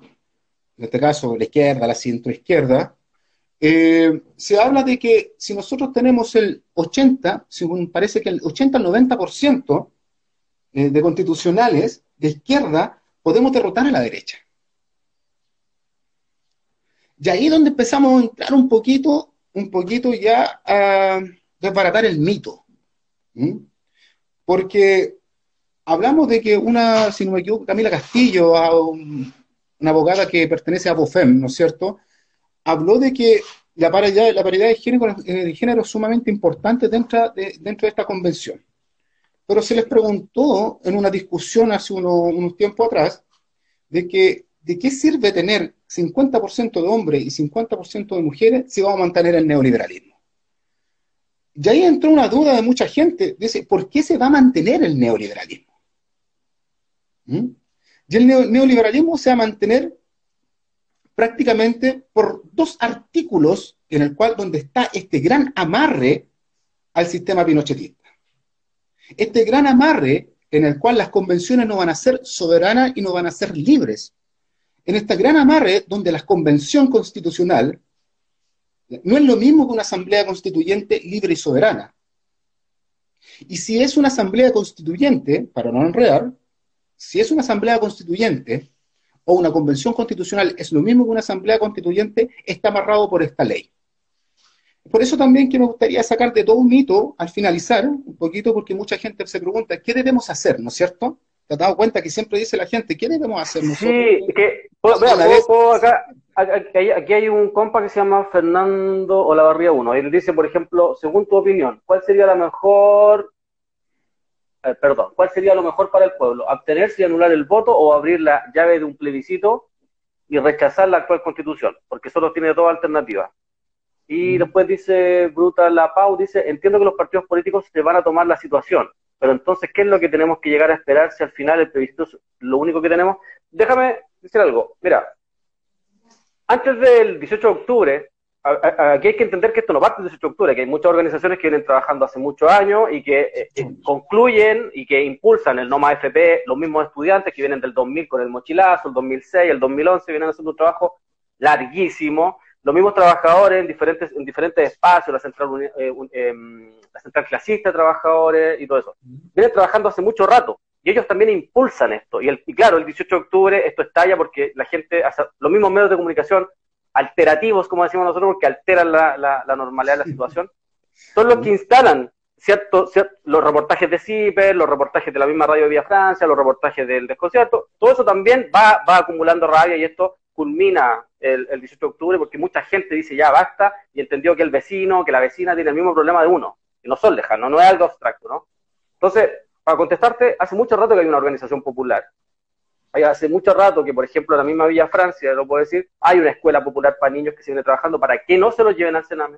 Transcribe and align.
en 0.78 0.84
este 0.84 1.00
caso 1.00 1.36
la 1.36 1.44
izquierda, 1.44 1.88
la 1.88 1.96
centroizquierda, 1.96 2.96
eh, 3.62 4.22
se 4.38 4.60
habla 4.60 4.84
de 4.84 4.98
que 4.98 5.36
si 5.38 5.54
nosotros 5.54 5.92
tenemos 5.92 6.34
el 6.36 6.64
80, 6.74 7.46
según 7.50 7.92
parece 7.92 8.22
que 8.22 8.30
el 8.30 8.40
80 8.42 8.78
al 8.78 8.86
90% 8.86 9.90
eh, 10.74 10.90
de 10.90 11.02
constitucionales 11.02 12.04
de 12.18 12.30
izquierda, 12.30 13.02
podemos 13.22 13.52
derrotar 13.52 13.86
a 13.86 13.92
la 13.92 14.00
derecha. 14.00 14.38
Y 17.22 17.28
ahí 17.28 17.48
es 17.48 17.52
donde 17.52 17.72
empezamos 17.72 18.22
a 18.22 18.26
entrar 18.26 18.54
un 18.54 18.70
poquito, 18.70 19.34
un 19.54 19.70
poquito 19.70 20.14
ya 20.14 20.62
a 20.66 21.22
desbaratar 21.60 22.06
el 22.06 22.18
mito. 22.20 22.66
Porque 24.46 25.18
hablamos 25.84 26.30
de 26.30 26.40
que 26.40 26.56
una, 26.56 27.12
si 27.12 27.26
no 27.26 27.32
me 27.32 27.42
equivoco, 27.42 27.66
Camila 27.66 27.90
Castillo, 27.90 28.54
una 28.92 29.90
abogada 29.90 30.28
que 30.28 30.48
pertenece 30.48 30.88
a 30.88 30.94
BOFEM, 30.94 31.42
¿no 31.42 31.48
es 31.48 31.56
cierto?, 31.56 32.00
habló 32.64 33.00
de 33.00 33.14
que 33.14 33.42
la 33.76 33.92
paridad, 33.92 34.34
la 34.34 34.44
paridad 34.44 34.68
de, 34.68 34.76
género, 34.76 35.16
de 35.16 35.56
género 35.56 35.82
es 35.82 35.88
sumamente 35.88 36.30
importante 36.30 36.90
dentro 36.90 37.30
de, 37.32 37.58
dentro 37.60 37.86
de 37.86 37.90
esta 37.90 38.06
convención. 38.06 38.64
Pero 39.46 39.62
se 39.62 39.76
les 39.76 39.86
preguntó 39.86 40.80
en 40.84 40.96
una 40.96 41.10
discusión 41.10 41.72
hace 41.72 41.94
unos 41.94 42.56
tiempos 42.56 42.88
atrás 42.88 43.24
de 43.90 44.08
que 44.08 44.46
de 44.62 44.78
qué 44.78 44.92
sirve 44.92 45.32
tener 45.32 45.74
50% 45.88 46.82
de 46.82 46.88
hombres 46.88 47.24
y 47.24 47.44
50% 47.44 48.16
de 48.16 48.22
mujeres 48.22 48.72
si 48.72 48.82
vamos 48.82 49.00
a 49.00 49.04
mantener 49.04 49.36
el 49.36 49.48
neoliberalismo. 49.48 50.20
Y 51.56 51.68
ahí 51.68 51.84
entró 51.84 52.12
una 52.12 52.28
duda 52.28 52.56
de 52.56 52.62
mucha 52.62 52.88
gente, 52.88 53.36
dice, 53.40 53.64
¿por 53.64 53.90
qué 53.90 54.04
se 54.04 54.18
va 54.18 54.28
a 54.28 54.30
mantener 54.30 54.84
el 54.84 55.00
neoliberalismo? 55.00 55.74
¿Mm? 57.26 57.48
Y 58.08 58.16
el 58.16 58.52
neoliberalismo 58.52 59.18
se 59.18 59.30
va 59.30 59.34
a 59.34 59.38
mantener 59.48 59.99
prácticamente 61.20 62.06
por 62.14 62.44
dos 62.54 62.78
artículos 62.80 63.76
en 63.90 64.04
el 64.04 64.16
cual 64.16 64.36
donde 64.38 64.60
está 64.60 64.90
este 64.94 65.20
gran 65.20 65.52
amarre 65.54 66.30
al 66.94 67.08
sistema 67.08 67.46
pinochetista. 67.46 68.08
Este 69.18 69.44
gran 69.44 69.68
amarre 69.68 70.30
en 70.50 70.64
el 70.64 70.80
cual 70.80 70.98
las 70.98 71.10
convenciones 71.10 71.68
no 71.68 71.76
van 71.76 71.90
a 71.90 71.96
ser 71.96 72.22
soberanas 72.24 72.94
y 72.96 73.02
no 73.02 73.12
van 73.12 73.26
a 73.26 73.32
ser 73.32 73.58
libres. 73.58 74.14
En 74.86 74.96
este 74.96 75.18
gran 75.18 75.36
amarre 75.36 75.84
donde 75.86 76.14
la 76.14 76.26
convención 76.26 76.88
constitucional 76.88 77.82
no 79.04 79.18
es 79.18 79.24
lo 79.24 79.36
mismo 79.36 79.68
que 79.68 79.74
una 79.74 79.82
asamblea 79.82 80.26
constituyente 80.26 81.02
libre 81.02 81.34
y 81.34 81.36
soberana. 81.36 81.94
Y 83.46 83.58
si 83.58 83.84
es 83.84 83.98
una 83.98 84.08
asamblea 84.08 84.54
constituyente, 84.54 85.42
para 85.42 85.70
no 85.70 85.86
enredar, 85.86 86.32
si 86.96 87.20
es 87.20 87.30
una 87.30 87.42
asamblea 87.42 87.78
constituyente, 87.78 88.72
o 89.26 89.34
una 89.34 89.52
convención 89.52 89.94
constitucional 89.94 90.56
es 90.58 90.72
lo 90.72 90.82
mismo 90.82 91.04
que 91.04 91.12
una 91.12 91.20
asamblea 91.20 91.60
constituyente, 91.60 92.30
está 92.46 92.70
amarrado 92.70 93.10
por 93.10 93.24
esta 93.24 93.44
ley. 93.44 93.72
Por 94.90 95.02
eso 95.02 95.18
también 95.18 95.50
que 95.50 95.60
me 95.60 95.66
gustaría 95.66 96.02
sacar 96.02 96.34
de 96.34 96.44
todo 96.44 96.56
un 96.56 96.68
mito 96.68 97.16
al 97.18 97.30
finalizar, 97.30 97.86
un 97.86 98.16
poquito 98.18 98.54
porque 98.54 98.74
mucha 98.74 98.98
gente 98.98 99.26
se 99.28 99.40
pregunta, 99.40 99.80
¿qué 99.82 99.94
debemos 99.94 100.30
hacer? 100.30 100.60
¿No 100.60 100.70
es 100.70 100.76
cierto? 100.76 101.20
¿Te 101.48 101.56
has 101.56 101.60
dado 101.60 101.76
cuenta 101.76 102.02
que 102.02 102.10
siempre 102.10 102.40
dice 102.40 102.58
la 102.58 102.66
gente, 102.66 102.96
¿qué 102.96 103.10
debemos 103.10 103.42
hacer 103.42 103.64
nosotros? 103.64 103.92
Sí, 103.92 104.34
que, 104.36 104.70
acá, 105.76 106.06
aquí 106.96 107.14
hay 107.14 107.28
un 107.28 107.50
compa 107.50 107.82
que 107.82 107.90
se 107.90 108.00
llama 108.00 108.30
Fernando 108.32 109.26
Olavarría 109.26 109.72
1, 109.72 109.96
y 109.96 110.00
él 110.00 110.12
dice, 110.12 110.34
por 110.34 110.46
ejemplo, 110.46 110.96
según 111.00 111.26
tu 111.26 111.36
opinión, 111.36 111.82
¿cuál 111.86 112.04
sería 112.04 112.26
la 112.26 112.36
mejor 112.36 113.34
eh, 114.64 114.76
perdón, 114.76 115.14
¿cuál 115.16 115.30
sería 115.30 115.56
lo 115.56 115.64
mejor 115.64 115.90
para 115.90 116.06
el 116.06 116.14
pueblo? 116.14 116.50
¿Abstenerse 116.50 117.02
y 117.02 117.06
anular 117.06 117.32
el 117.32 117.46
voto 117.46 117.76
o 117.76 117.94
abrir 117.94 118.20
la 118.20 118.44
llave 118.54 118.80
de 118.80 118.86
un 118.86 118.98
plebiscito 118.98 119.70
y 120.28 120.38
rechazar 120.38 120.90
la 120.90 120.98
actual 120.98 121.22
constitución? 121.22 121.76
Porque 121.88 122.10
solo 122.10 122.34
tiene 122.34 122.54
dos 122.54 122.70
alternativas. 122.70 123.32
Y 124.08 124.38
después 124.38 124.68
dice 124.68 125.28
Bruta 125.28 125.70
La 125.70 125.94
Pau, 125.94 126.18
dice, 126.18 126.50
entiendo 126.50 126.80
que 126.80 126.86
los 126.86 126.96
partidos 126.96 127.26
políticos 127.26 127.66
se 127.72 127.82
van 127.82 127.96
a 127.96 128.04
tomar 128.04 128.26
la 128.26 128.38
situación, 128.38 128.90
pero 129.20 129.34
entonces, 129.34 129.70
¿qué 129.74 129.82
es 129.82 129.88
lo 129.88 130.00
que 130.00 130.10
tenemos 130.10 130.40
que 130.40 130.50
llegar 130.50 130.72
a 130.72 130.76
esperar 130.76 131.12
si 131.12 131.24
al 131.24 131.32
final 131.32 131.60
el 131.60 131.72
plebiscito 131.72 132.04
es 132.04 132.18
lo 132.40 132.58
único 132.58 132.82
que 132.82 132.90
tenemos? 132.90 133.18
Déjame 133.52 134.00
decir 134.20 134.42
algo, 134.42 134.78
mira, 134.82 135.08
antes 136.48 136.80
del 136.80 137.20
18 137.20 137.48
de 137.48 137.54
octubre, 137.54 138.10
aquí 138.44 139.08
hay 139.10 139.16
que 139.16 139.24
entender 139.24 139.52
que 139.52 139.60
esto 139.60 139.74
no 139.74 139.82
parte 139.82 140.02
de 140.02 140.08
esa 140.08 140.28
octubre, 140.28 140.56
que 140.56 140.62
hay 140.62 140.68
muchas 140.68 140.90
organizaciones 140.90 141.38
que 141.40 141.50
vienen 141.50 141.66
trabajando 141.66 142.06
hace 142.06 142.20
muchos 142.20 142.50
años 142.50 142.90
y 142.92 143.04
que 143.04 143.20
eh, 143.22 143.50
eh, 143.56 143.66
concluyen 143.84 144.72
y 144.74 144.86
que 144.86 145.04
impulsan 145.04 145.60
el 145.60 145.68
NOMA 145.68 145.94
FP, 145.94 146.44
los 146.46 146.58
mismos 146.58 146.88
estudiantes 146.88 147.34
que 147.34 147.42
vienen 147.42 147.60
del 147.60 147.74
2000 147.74 148.08
con 148.08 148.22
el 148.22 148.30
mochilazo, 148.30 148.88
el 148.88 148.94
2006, 148.94 149.52
el 149.52 149.60
2011, 149.60 150.12
vienen 150.12 150.30
haciendo 150.30 150.52
un 150.52 150.58
trabajo 150.58 151.00
larguísimo, 151.38 152.40
los 152.64 152.76
mismos 152.76 152.94
trabajadores 152.94 153.62
en 153.62 153.68
diferentes, 153.68 154.12
en 154.14 154.26
diferentes 154.26 154.72
espacios, 154.72 155.14
la 155.14 155.20
central, 155.20 155.72
eh, 155.78 155.94
em, 156.12 156.74
la 156.94 157.00
central 157.02 157.26
clasista 157.26 157.70
de 157.70 157.74
trabajadores 157.74 158.60
y 158.62 158.68
todo 158.68 158.80
eso, 158.80 158.96
vienen 159.02 159.52
trabajando 159.52 159.90
hace 159.90 160.02
mucho 160.02 160.26
rato. 160.26 160.60
Y 160.82 160.92
ellos 160.92 161.06
también 161.08 161.30
impulsan 161.30 161.92
esto. 161.92 162.22
Y, 162.22 162.30
el, 162.30 162.42
y 162.46 162.54
claro, 162.54 162.78
el 162.78 162.86
18 162.86 163.16
de 163.16 163.22
octubre 163.22 163.68
esto 163.68 163.82
estalla 163.82 164.16
porque 164.16 164.54
la 164.56 164.64
gente, 164.64 165.04
los 165.40 165.52
mismos 165.52 165.72
medios 165.72 165.90
de 165.90 165.98
comunicación 165.98 166.48
alterativos, 166.94 167.68
como 167.68 167.84
decimos 167.84 168.06
nosotros, 168.06 168.34
porque 168.34 168.48
alteran 168.48 168.92
la, 168.92 169.18
la, 169.18 169.56
normalidad 169.56 169.96
de 169.96 170.00
la 170.00 170.06
situación, 170.06 170.50
son 170.94 171.28
los 171.28 171.40
que 171.40 171.50
instalan 171.50 172.12
cierto, 172.38 172.90
los 173.26 173.44
reportajes 173.44 173.90
de 173.90 174.00
CIPER, 174.00 174.56
los 174.56 174.70
reportajes 174.70 175.14
de 175.14 175.20
la 175.20 175.28
misma 175.28 175.46
radio 175.48 175.64
de 175.64 175.70
Vía 175.70 175.84
Francia, 175.84 176.26
los 176.26 176.38
reportajes 176.38 176.88
del 176.88 177.08
desconcierto, 177.08 177.70
todo 177.78 177.92
eso 177.92 178.06
también 178.06 178.50
va, 178.56 178.84
va 178.88 178.98
acumulando 178.98 179.48
rabia 179.48 179.76
y 179.78 179.84
esto 179.84 180.18
culmina 180.34 181.06
el, 181.20 181.48
el, 181.52 181.60
18 181.60 181.80
de 181.80 181.90
octubre 181.90 182.18
porque 182.18 182.38
mucha 182.38 182.62
gente 182.62 182.96
dice 182.96 183.16
ya 183.16 183.30
basta 183.30 183.74
y 183.94 184.00
entendió 184.00 184.36
que 184.36 184.44
el 184.44 184.52
vecino, 184.52 185.04
que 185.04 185.12
la 185.12 185.20
vecina 185.20 185.54
tiene 185.54 185.72
el 185.72 185.76
mismo 185.76 185.94
problema 185.94 186.22
de 186.22 186.28
uno, 186.28 186.58
y 186.82 186.88
no 186.88 186.96
son 186.96 187.16
lejanos, 187.16 187.52
no 187.52 187.60
es 187.60 187.68
algo 187.68 187.86
abstracto, 187.86 188.30
¿no? 188.30 188.48
Entonces, 188.94 189.30
para 189.64 189.78
contestarte, 189.78 190.36
hace 190.40 190.56
mucho 190.56 190.78
rato 190.78 190.96
que 190.96 191.02
hay 191.02 191.08
una 191.08 191.18
organización 191.18 191.62
popular 191.62 192.06
hace 192.94 193.30
mucho 193.30 193.54
rato 193.54 193.84
que, 193.84 193.94
por 193.94 194.06
ejemplo, 194.06 194.36
en 194.36 194.40
la 194.40 194.44
misma 194.44 194.68
Villa 194.68 194.88
Francia, 194.88 195.34
lo 195.34 195.48
puedo 195.48 195.64
decir, 195.64 195.90
hay 196.00 196.20
una 196.20 196.32
escuela 196.32 196.64
popular 196.64 196.98
para 197.00 197.14
niños 197.14 197.36
que 197.36 197.44
se 197.44 197.52
viene 197.52 197.64
trabajando 197.64 198.00
para 198.00 198.24
que 198.24 198.38
no 198.38 198.52
se 198.52 198.64
los 198.64 198.76
lleven 198.76 198.96
al 198.96 199.06
Sename, 199.06 199.38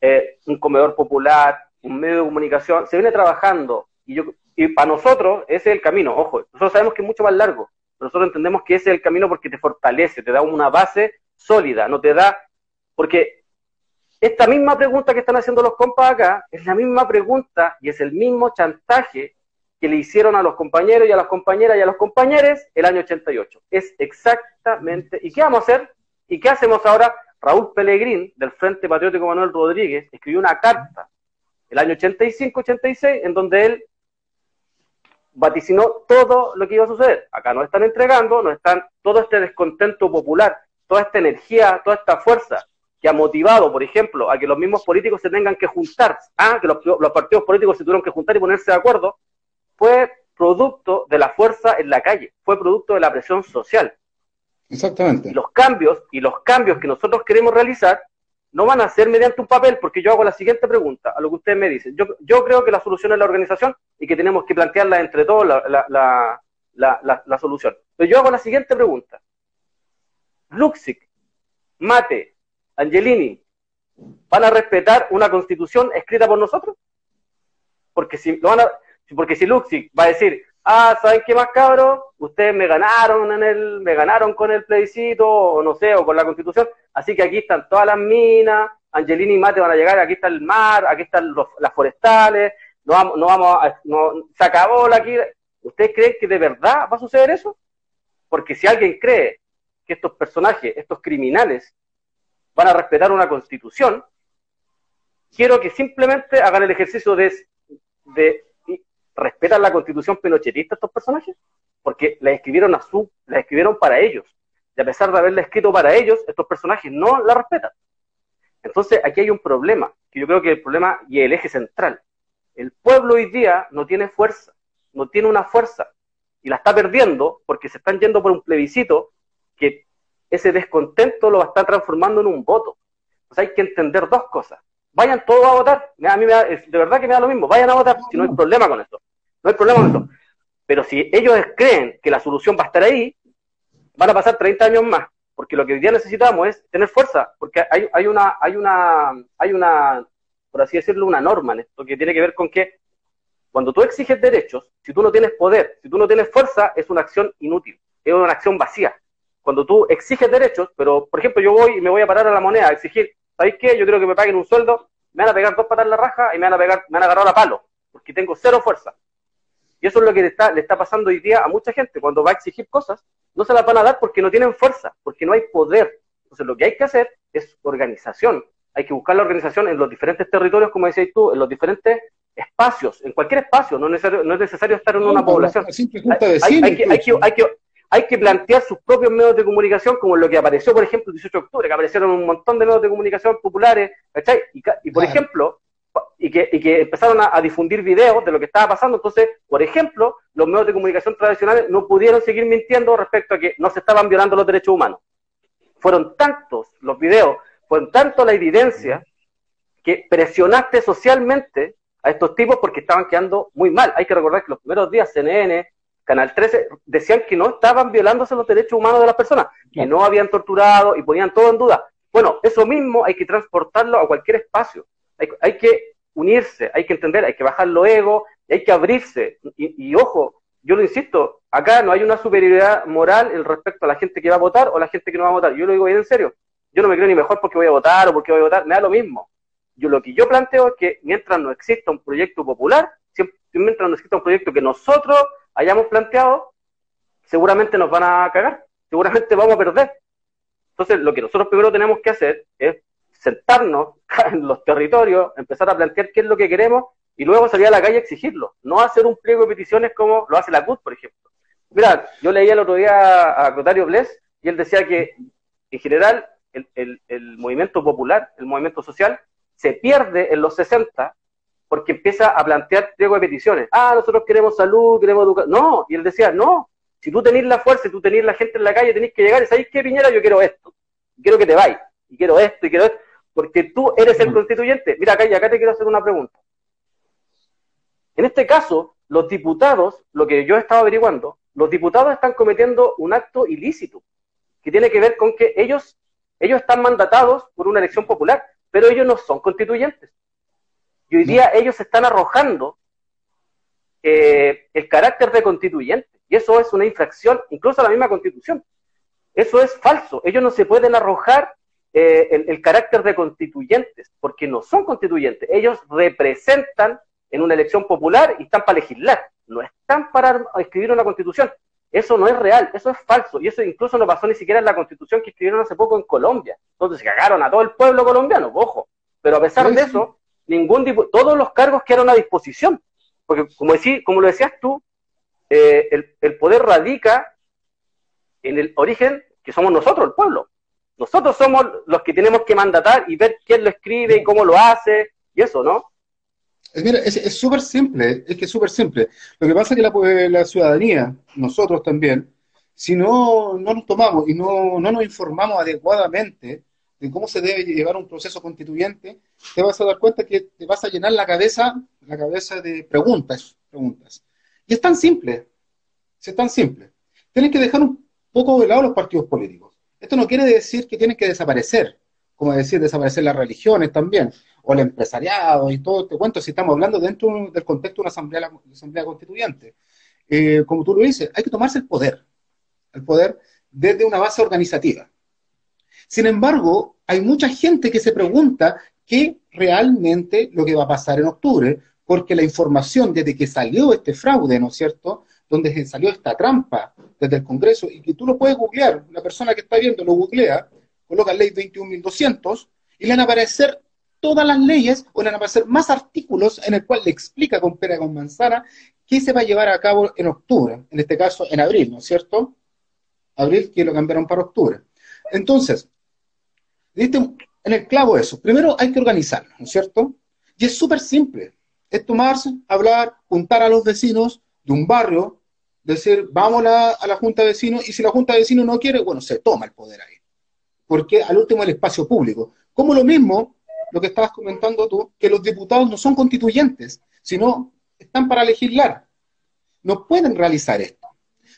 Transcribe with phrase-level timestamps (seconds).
[0.00, 3.88] eh, un comedor popular, un medio de comunicación, se viene trabajando.
[4.04, 4.24] Y, yo,
[4.56, 7.70] y para nosotros ese es el camino, ojo, nosotros sabemos que es mucho más largo,
[7.98, 11.14] pero nosotros entendemos que ese es el camino porque te fortalece, te da una base
[11.36, 12.36] sólida, no te da,
[12.94, 13.44] porque
[14.20, 18.00] esta misma pregunta que están haciendo los compas acá es la misma pregunta y es
[18.00, 19.36] el mismo chantaje
[19.80, 22.84] que le hicieron a los compañeros y a las compañeras y a los compañeros el
[22.84, 23.62] año 88.
[23.70, 25.18] Es exactamente.
[25.22, 25.90] ¿Y qué vamos a hacer?
[26.28, 27.14] ¿Y qué hacemos ahora?
[27.40, 31.08] Raúl Pellegrín, del Frente Patriótico Manuel Rodríguez, escribió una carta
[31.70, 33.84] el año 85-86 en donde él
[35.32, 37.28] vaticinó todo lo que iba a suceder.
[37.32, 42.18] Acá nos están entregando, nos están todo este descontento popular, toda esta energía, toda esta
[42.18, 42.66] fuerza
[43.00, 46.58] que ha motivado, por ejemplo, a que los mismos políticos se tengan que juntar, ¿ah?
[46.60, 49.16] que los, los partidos políticos se tuvieron que juntar y ponerse de acuerdo,
[49.80, 53.94] fue producto de la fuerza en la calle, fue producto de la presión social.
[54.68, 55.30] Exactamente.
[55.30, 58.02] Y los cambios, y los cambios que nosotros queremos realizar
[58.52, 61.30] no van a ser mediante un papel, porque yo hago la siguiente pregunta a lo
[61.30, 61.96] que ustedes me dicen.
[61.96, 65.24] Yo, yo creo que la solución es la organización y que tenemos que plantearla entre
[65.24, 66.42] todos la, la,
[66.74, 67.74] la, la, solución.
[67.96, 69.18] Pero yo hago la siguiente pregunta.
[70.50, 71.08] Luxic,
[71.78, 72.36] Mate,
[72.76, 73.42] Angelini,
[74.28, 76.76] ¿van a respetar una constitución escrita por nosotros?
[77.94, 78.70] Porque si lo van a,
[79.14, 82.00] porque si Luxic va a decir, ah, ¿saben qué más cabros?
[82.18, 86.16] Ustedes me ganaron en el, me ganaron con el plebiscito, o no sé, o con
[86.16, 89.98] la constitución, así que aquí están todas las minas, Angelini y Mate van a llegar,
[89.98, 92.52] aquí está el mar, aquí están las forestales,
[92.84, 95.16] no vamos, no vamos a, no, se acabó la aquí.
[95.62, 97.56] ¿Ustedes creen que de verdad va a suceder eso?
[98.28, 99.40] Porque si alguien cree
[99.86, 101.74] que estos personajes, estos criminales,
[102.54, 104.04] van a respetar una constitución,
[105.34, 107.32] quiero que simplemente hagan el ejercicio de
[109.20, 111.36] respetan la constitución pinochetista estos personajes,
[111.82, 114.24] porque la escribieron a su, la escribieron para ellos.
[114.76, 117.70] Y a pesar de haberla escrito para ellos, estos personajes no la respetan.
[118.62, 122.00] Entonces, aquí hay un problema, que yo creo que el problema y el eje central.
[122.54, 124.52] El pueblo hoy día no tiene fuerza,
[124.92, 125.88] no tiene una fuerza,
[126.42, 129.12] y la está perdiendo porque se están yendo por un plebiscito
[129.56, 129.86] que
[130.30, 132.78] ese descontento lo va a estar transformando en un voto.
[133.22, 134.58] Entonces hay que entender dos cosas.
[134.92, 135.92] Vayan todos a votar.
[136.08, 137.46] A mí me de verdad que me da lo mismo.
[137.46, 139.00] Vayan a votar si no hay problema con esto.
[139.42, 140.08] No hay problema con esto.
[140.66, 143.16] Pero si ellos creen que la solución va a estar ahí,
[143.96, 145.08] van a pasar 30 años más.
[145.34, 147.32] Porque lo que hoy día necesitamos es tener fuerza.
[147.38, 150.06] Porque hay, hay, una, hay, una, hay una,
[150.50, 152.80] por así decirlo, una norma en esto que tiene que ver con que
[153.50, 156.88] cuando tú exiges derechos, si tú no tienes poder, si tú no tienes fuerza, es
[156.88, 158.94] una acción inútil, es una acción vacía.
[159.42, 162.32] Cuando tú exiges derechos, pero por ejemplo yo voy y me voy a parar a
[162.32, 163.76] la moneda a exigir, ¿sabéis qué?
[163.76, 165.96] Yo quiero que me paguen un sueldo, me van a pegar dos patas en la
[165.96, 168.60] raja y me van a pegar, me van a agarrar a palo, porque tengo cero
[168.62, 168.94] fuerza.
[169.80, 172.00] Y eso es lo que le está, le está pasando hoy día a mucha gente.
[172.00, 174.94] Cuando va a exigir cosas, no se las van a dar porque no tienen fuerza,
[175.02, 176.00] porque no hay poder.
[176.24, 178.44] Entonces lo que hay que hacer es organización.
[178.74, 182.00] Hay que buscar la organización en los diferentes territorios, como decías tú, en los diferentes
[182.34, 185.66] espacios, en cualquier espacio, no es necesario, no es necesario estar en una población.
[187.92, 191.14] Hay, que, plantear sus propios medios de comunicación, como lo que apareció, por ejemplo, el
[191.14, 194.42] 18 de octubre, que aparecieron un montón de medios de comunicación populares, ¿cachai?
[194.84, 195.60] Y, por ejemplo,
[196.18, 198.98] y que, y que empezaron a, difundir videos de lo que estaba pasando.
[198.98, 203.54] Entonces, por ejemplo, los medios de comunicación tradicionales no pudieron seguir mintiendo respecto a que
[203.58, 205.00] no se estaban violando los derechos humanos.
[205.78, 209.02] Fueron tantos los videos, fueron tanto la evidencia
[209.82, 213.92] que presionaste socialmente a estos tipos porque estaban quedando muy mal.
[213.96, 215.66] Hay que recordar que los primeros días CNN,
[216.04, 220.04] Canal 13, decían que no estaban violándose los derechos humanos de las personas, que no
[220.04, 221.86] habían torturado y ponían todo en duda.
[222.12, 224.86] Bueno, eso mismo hay que transportarlo a cualquier espacio.
[225.40, 229.38] Hay, que unirse, hay que entender, hay que bajar lo ego, hay que abrirse.
[229.56, 233.96] Y, ojo, yo lo insisto, acá no hay una superioridad moral en respecto a la
[233.96, 235.54] gente que va a votar o la gente que no va a votar.
[235.54, 236.34] Yo lo digo bien en serio.
[236.72, 238.66] Yo no me creo ni mejor porque voy a votar o porque voy a votar,
[238.66, 239.30] me da lo mismo.
[239.74, 242.90] Yo lo que yo planteo es que mientras no exista un proyecto popular,
[243.52, 245.18] mientras no exista un proyecto que nosotros
[245.54, 246.52] hayamos planteado,
[247.24, 249.92] seguramente nos van a cagar, seguramente vamos a perder.
[250.70, 252.76] Entonces, lo que nosotros primero tenemos que hacer es
[253.20, 253.96] sentarnos
[254.32, 256.84] en los territorios, empezar a plantear qué es lo que queremos
[257.16, 258.56] y luego salir a la calle a exigirlo.
[258.62, 261.30] No hacer un pliego de peticiones como lo hace la CUT, por ejemplo.
[261.70, 265.14] Mira, yo leía el otro día a Clotario Bles y él decía que
[265.70, 269.20] en general el, el, movimiento popular, el movimiento social,
[269.54, 271.14] se pierde en los 60
[271.68, 273.68] porque empieza a plantear pliego de peticiones.
[273.70, 275.52] Ah, nosotros queremos salud, queremos educación.
[275.52, 278.58] No, y él decía, no, si tú tenés la fuerza, y tú tenés la gente
[278.58, 280.74] en la calle, tenés que llegar y sabéis qué, Piñera, yo quiero esto,
[281.22, 282.98] quiero que te vayas, y quiero esto, y quiero esto
[283.32, 284.96] porque tú eres el constituyente.
[284.98, 286.38] Mira, acá, acá te quiero hacer una pregunta.
[288.16, 292.94] En este caso, los diputados, lo que yo he estado averiguando, los diputados están cometiendo
[292.98, 294.02] un acto ilícito,
[294.62, 295.96] que tiene que ver con que ellos,
[296.38, 300.10] ellos están mandatados por una elección popular, pero ellos no son constituyentes.
[301.08, 302.78] Y hoy día ellos están arrojando
[304.02, 306.08] eh, el carácter de constituyente.
[306.28, 308.64] Y eso es una infracción, incluso a la misma constitución.
[309.34, 310.22] Eso es falso.
[310.24, 311.54] Ellos no se pueden arrojar
[311.92, 317.00] eh, el, carácter de constituyentes, porque no son constituyentes, ellos representan
[317.30, 321.50] en una elección popular y están para legislar, no están para escribir una constitución.
[321.90, 324.66] Eso no es real, eso es falso, y eso incluso no pasó ni siquiera en
[324.66, 328.04] la constitución que escribieron hace poco en Colombia, donde se cagaron a todo el pueblo
[328.04, 328.88] colombiano, ojo,
[329.20, 332.80] pero a pesar de eso, ningún todos los cargos quedaron a disposición,
[333.26, 334.80] porque como, decí, como lo decías tú,
[335.48, 335.88] eh,
[336.20, 337.34] el poder radica
[338.44, 340.49] en el origen que somos nosotros, el pueblo.
[341.00, 344.56] Nosotros somos los que tenemos que mandatar y ver quién lo escribe y cómo lo
[344.56, 345.84] hace, y eso, ¿no?
[346.74, 349.08] Mira, es súper simple, es que es súper simple.
[349.38, 352.32] Lo que pasa es que la, pues, la, ciudadanía, nosotros también,
[352.74, 356.64] si no, no nos tomamos y no, no nos informamos adecuadamente
[357.00, 359.20] de cómo se debe llevar un proceso constituyente,
[359.54, 362.84] te vas a dar cuenta que te vas a llenar la cabeza, la cabeza de
[362.84, 364.22] preguntas, preguntas.
[364.66, 365.48] Y es tan simple,
[366.22, 366.92] es tan simple.
[367.32, 369.69] Tienen que dejar un poco de lado los partidos políticos.
[370.00, 371.98] Esto no quiere decir que tienen que desaparecer,
[372.34, 374.32] como decir, desaparecer las religiones también,
[374.62, 378.08] o el empresariado y todo este cuento, si estamos hablando dentro del contexto de una
[378.70, 379.74] asamblea, constituyente.
[380.26, 382.24] Eh, como tú lo dices, hay que tomarse el poder,
[382.94, 383.38] el poder
[383.70, 385.10] desde una base organizativa.
[386.08, 391.18] Sin embargo, hay mucha gente que se pregunta qué realmente lo que va a pasar
[391.18, 396.10] en octubre, porque la información desde que salió este fraude, ¿no es cierto?, donde salió
[396.10, 399.78] esta trampa desde el Congreso, y que tú lo puedes googlear, la persona que está
[399.78, 400.68] viendo lo googlea,
[401.06, 403.80] coloca ley 21.200, y le van a aparecer
[404.18, 407.60] todas las leyes, o le van a aparecer más artículos en el cual le explica
[407.60, 408.64] con pera con manzana
[409.06, 411.98] qué se va a llevar a cabo en octubre, en este caso en abril, ¿no
[411.98, 412.56] es cierto?
[413.36, 414.80] Abril que lo cambiaron para octubre.
[415.32, 415.88] Entonces,
[416.94, 418.40] en el clavo eso.
[418.40, 420.14] Primero hay que organizarlo, ¿no es cierto?
[420.56, 421.54] Y es súper simple.
[421.90, 425.39] Es tomarse, hablar, juntar a los vecinos de un barrio,
[425.82, 429.00] decir, vamos a, la junta de vecinos, y si la junta de vecinos no quiere,
[429.00, 430.14] bueno, se toma el poder ahí.
[430.86, 432.54] Porque al último el espacio público.
[432.72, 433.56] Como lo mismo,
[433.92, 439.06] lo que estabas comentando tú, que los diputados no son constituyentes, sino están para legislar.
[439.82, 441.00] No pueden realizar esto.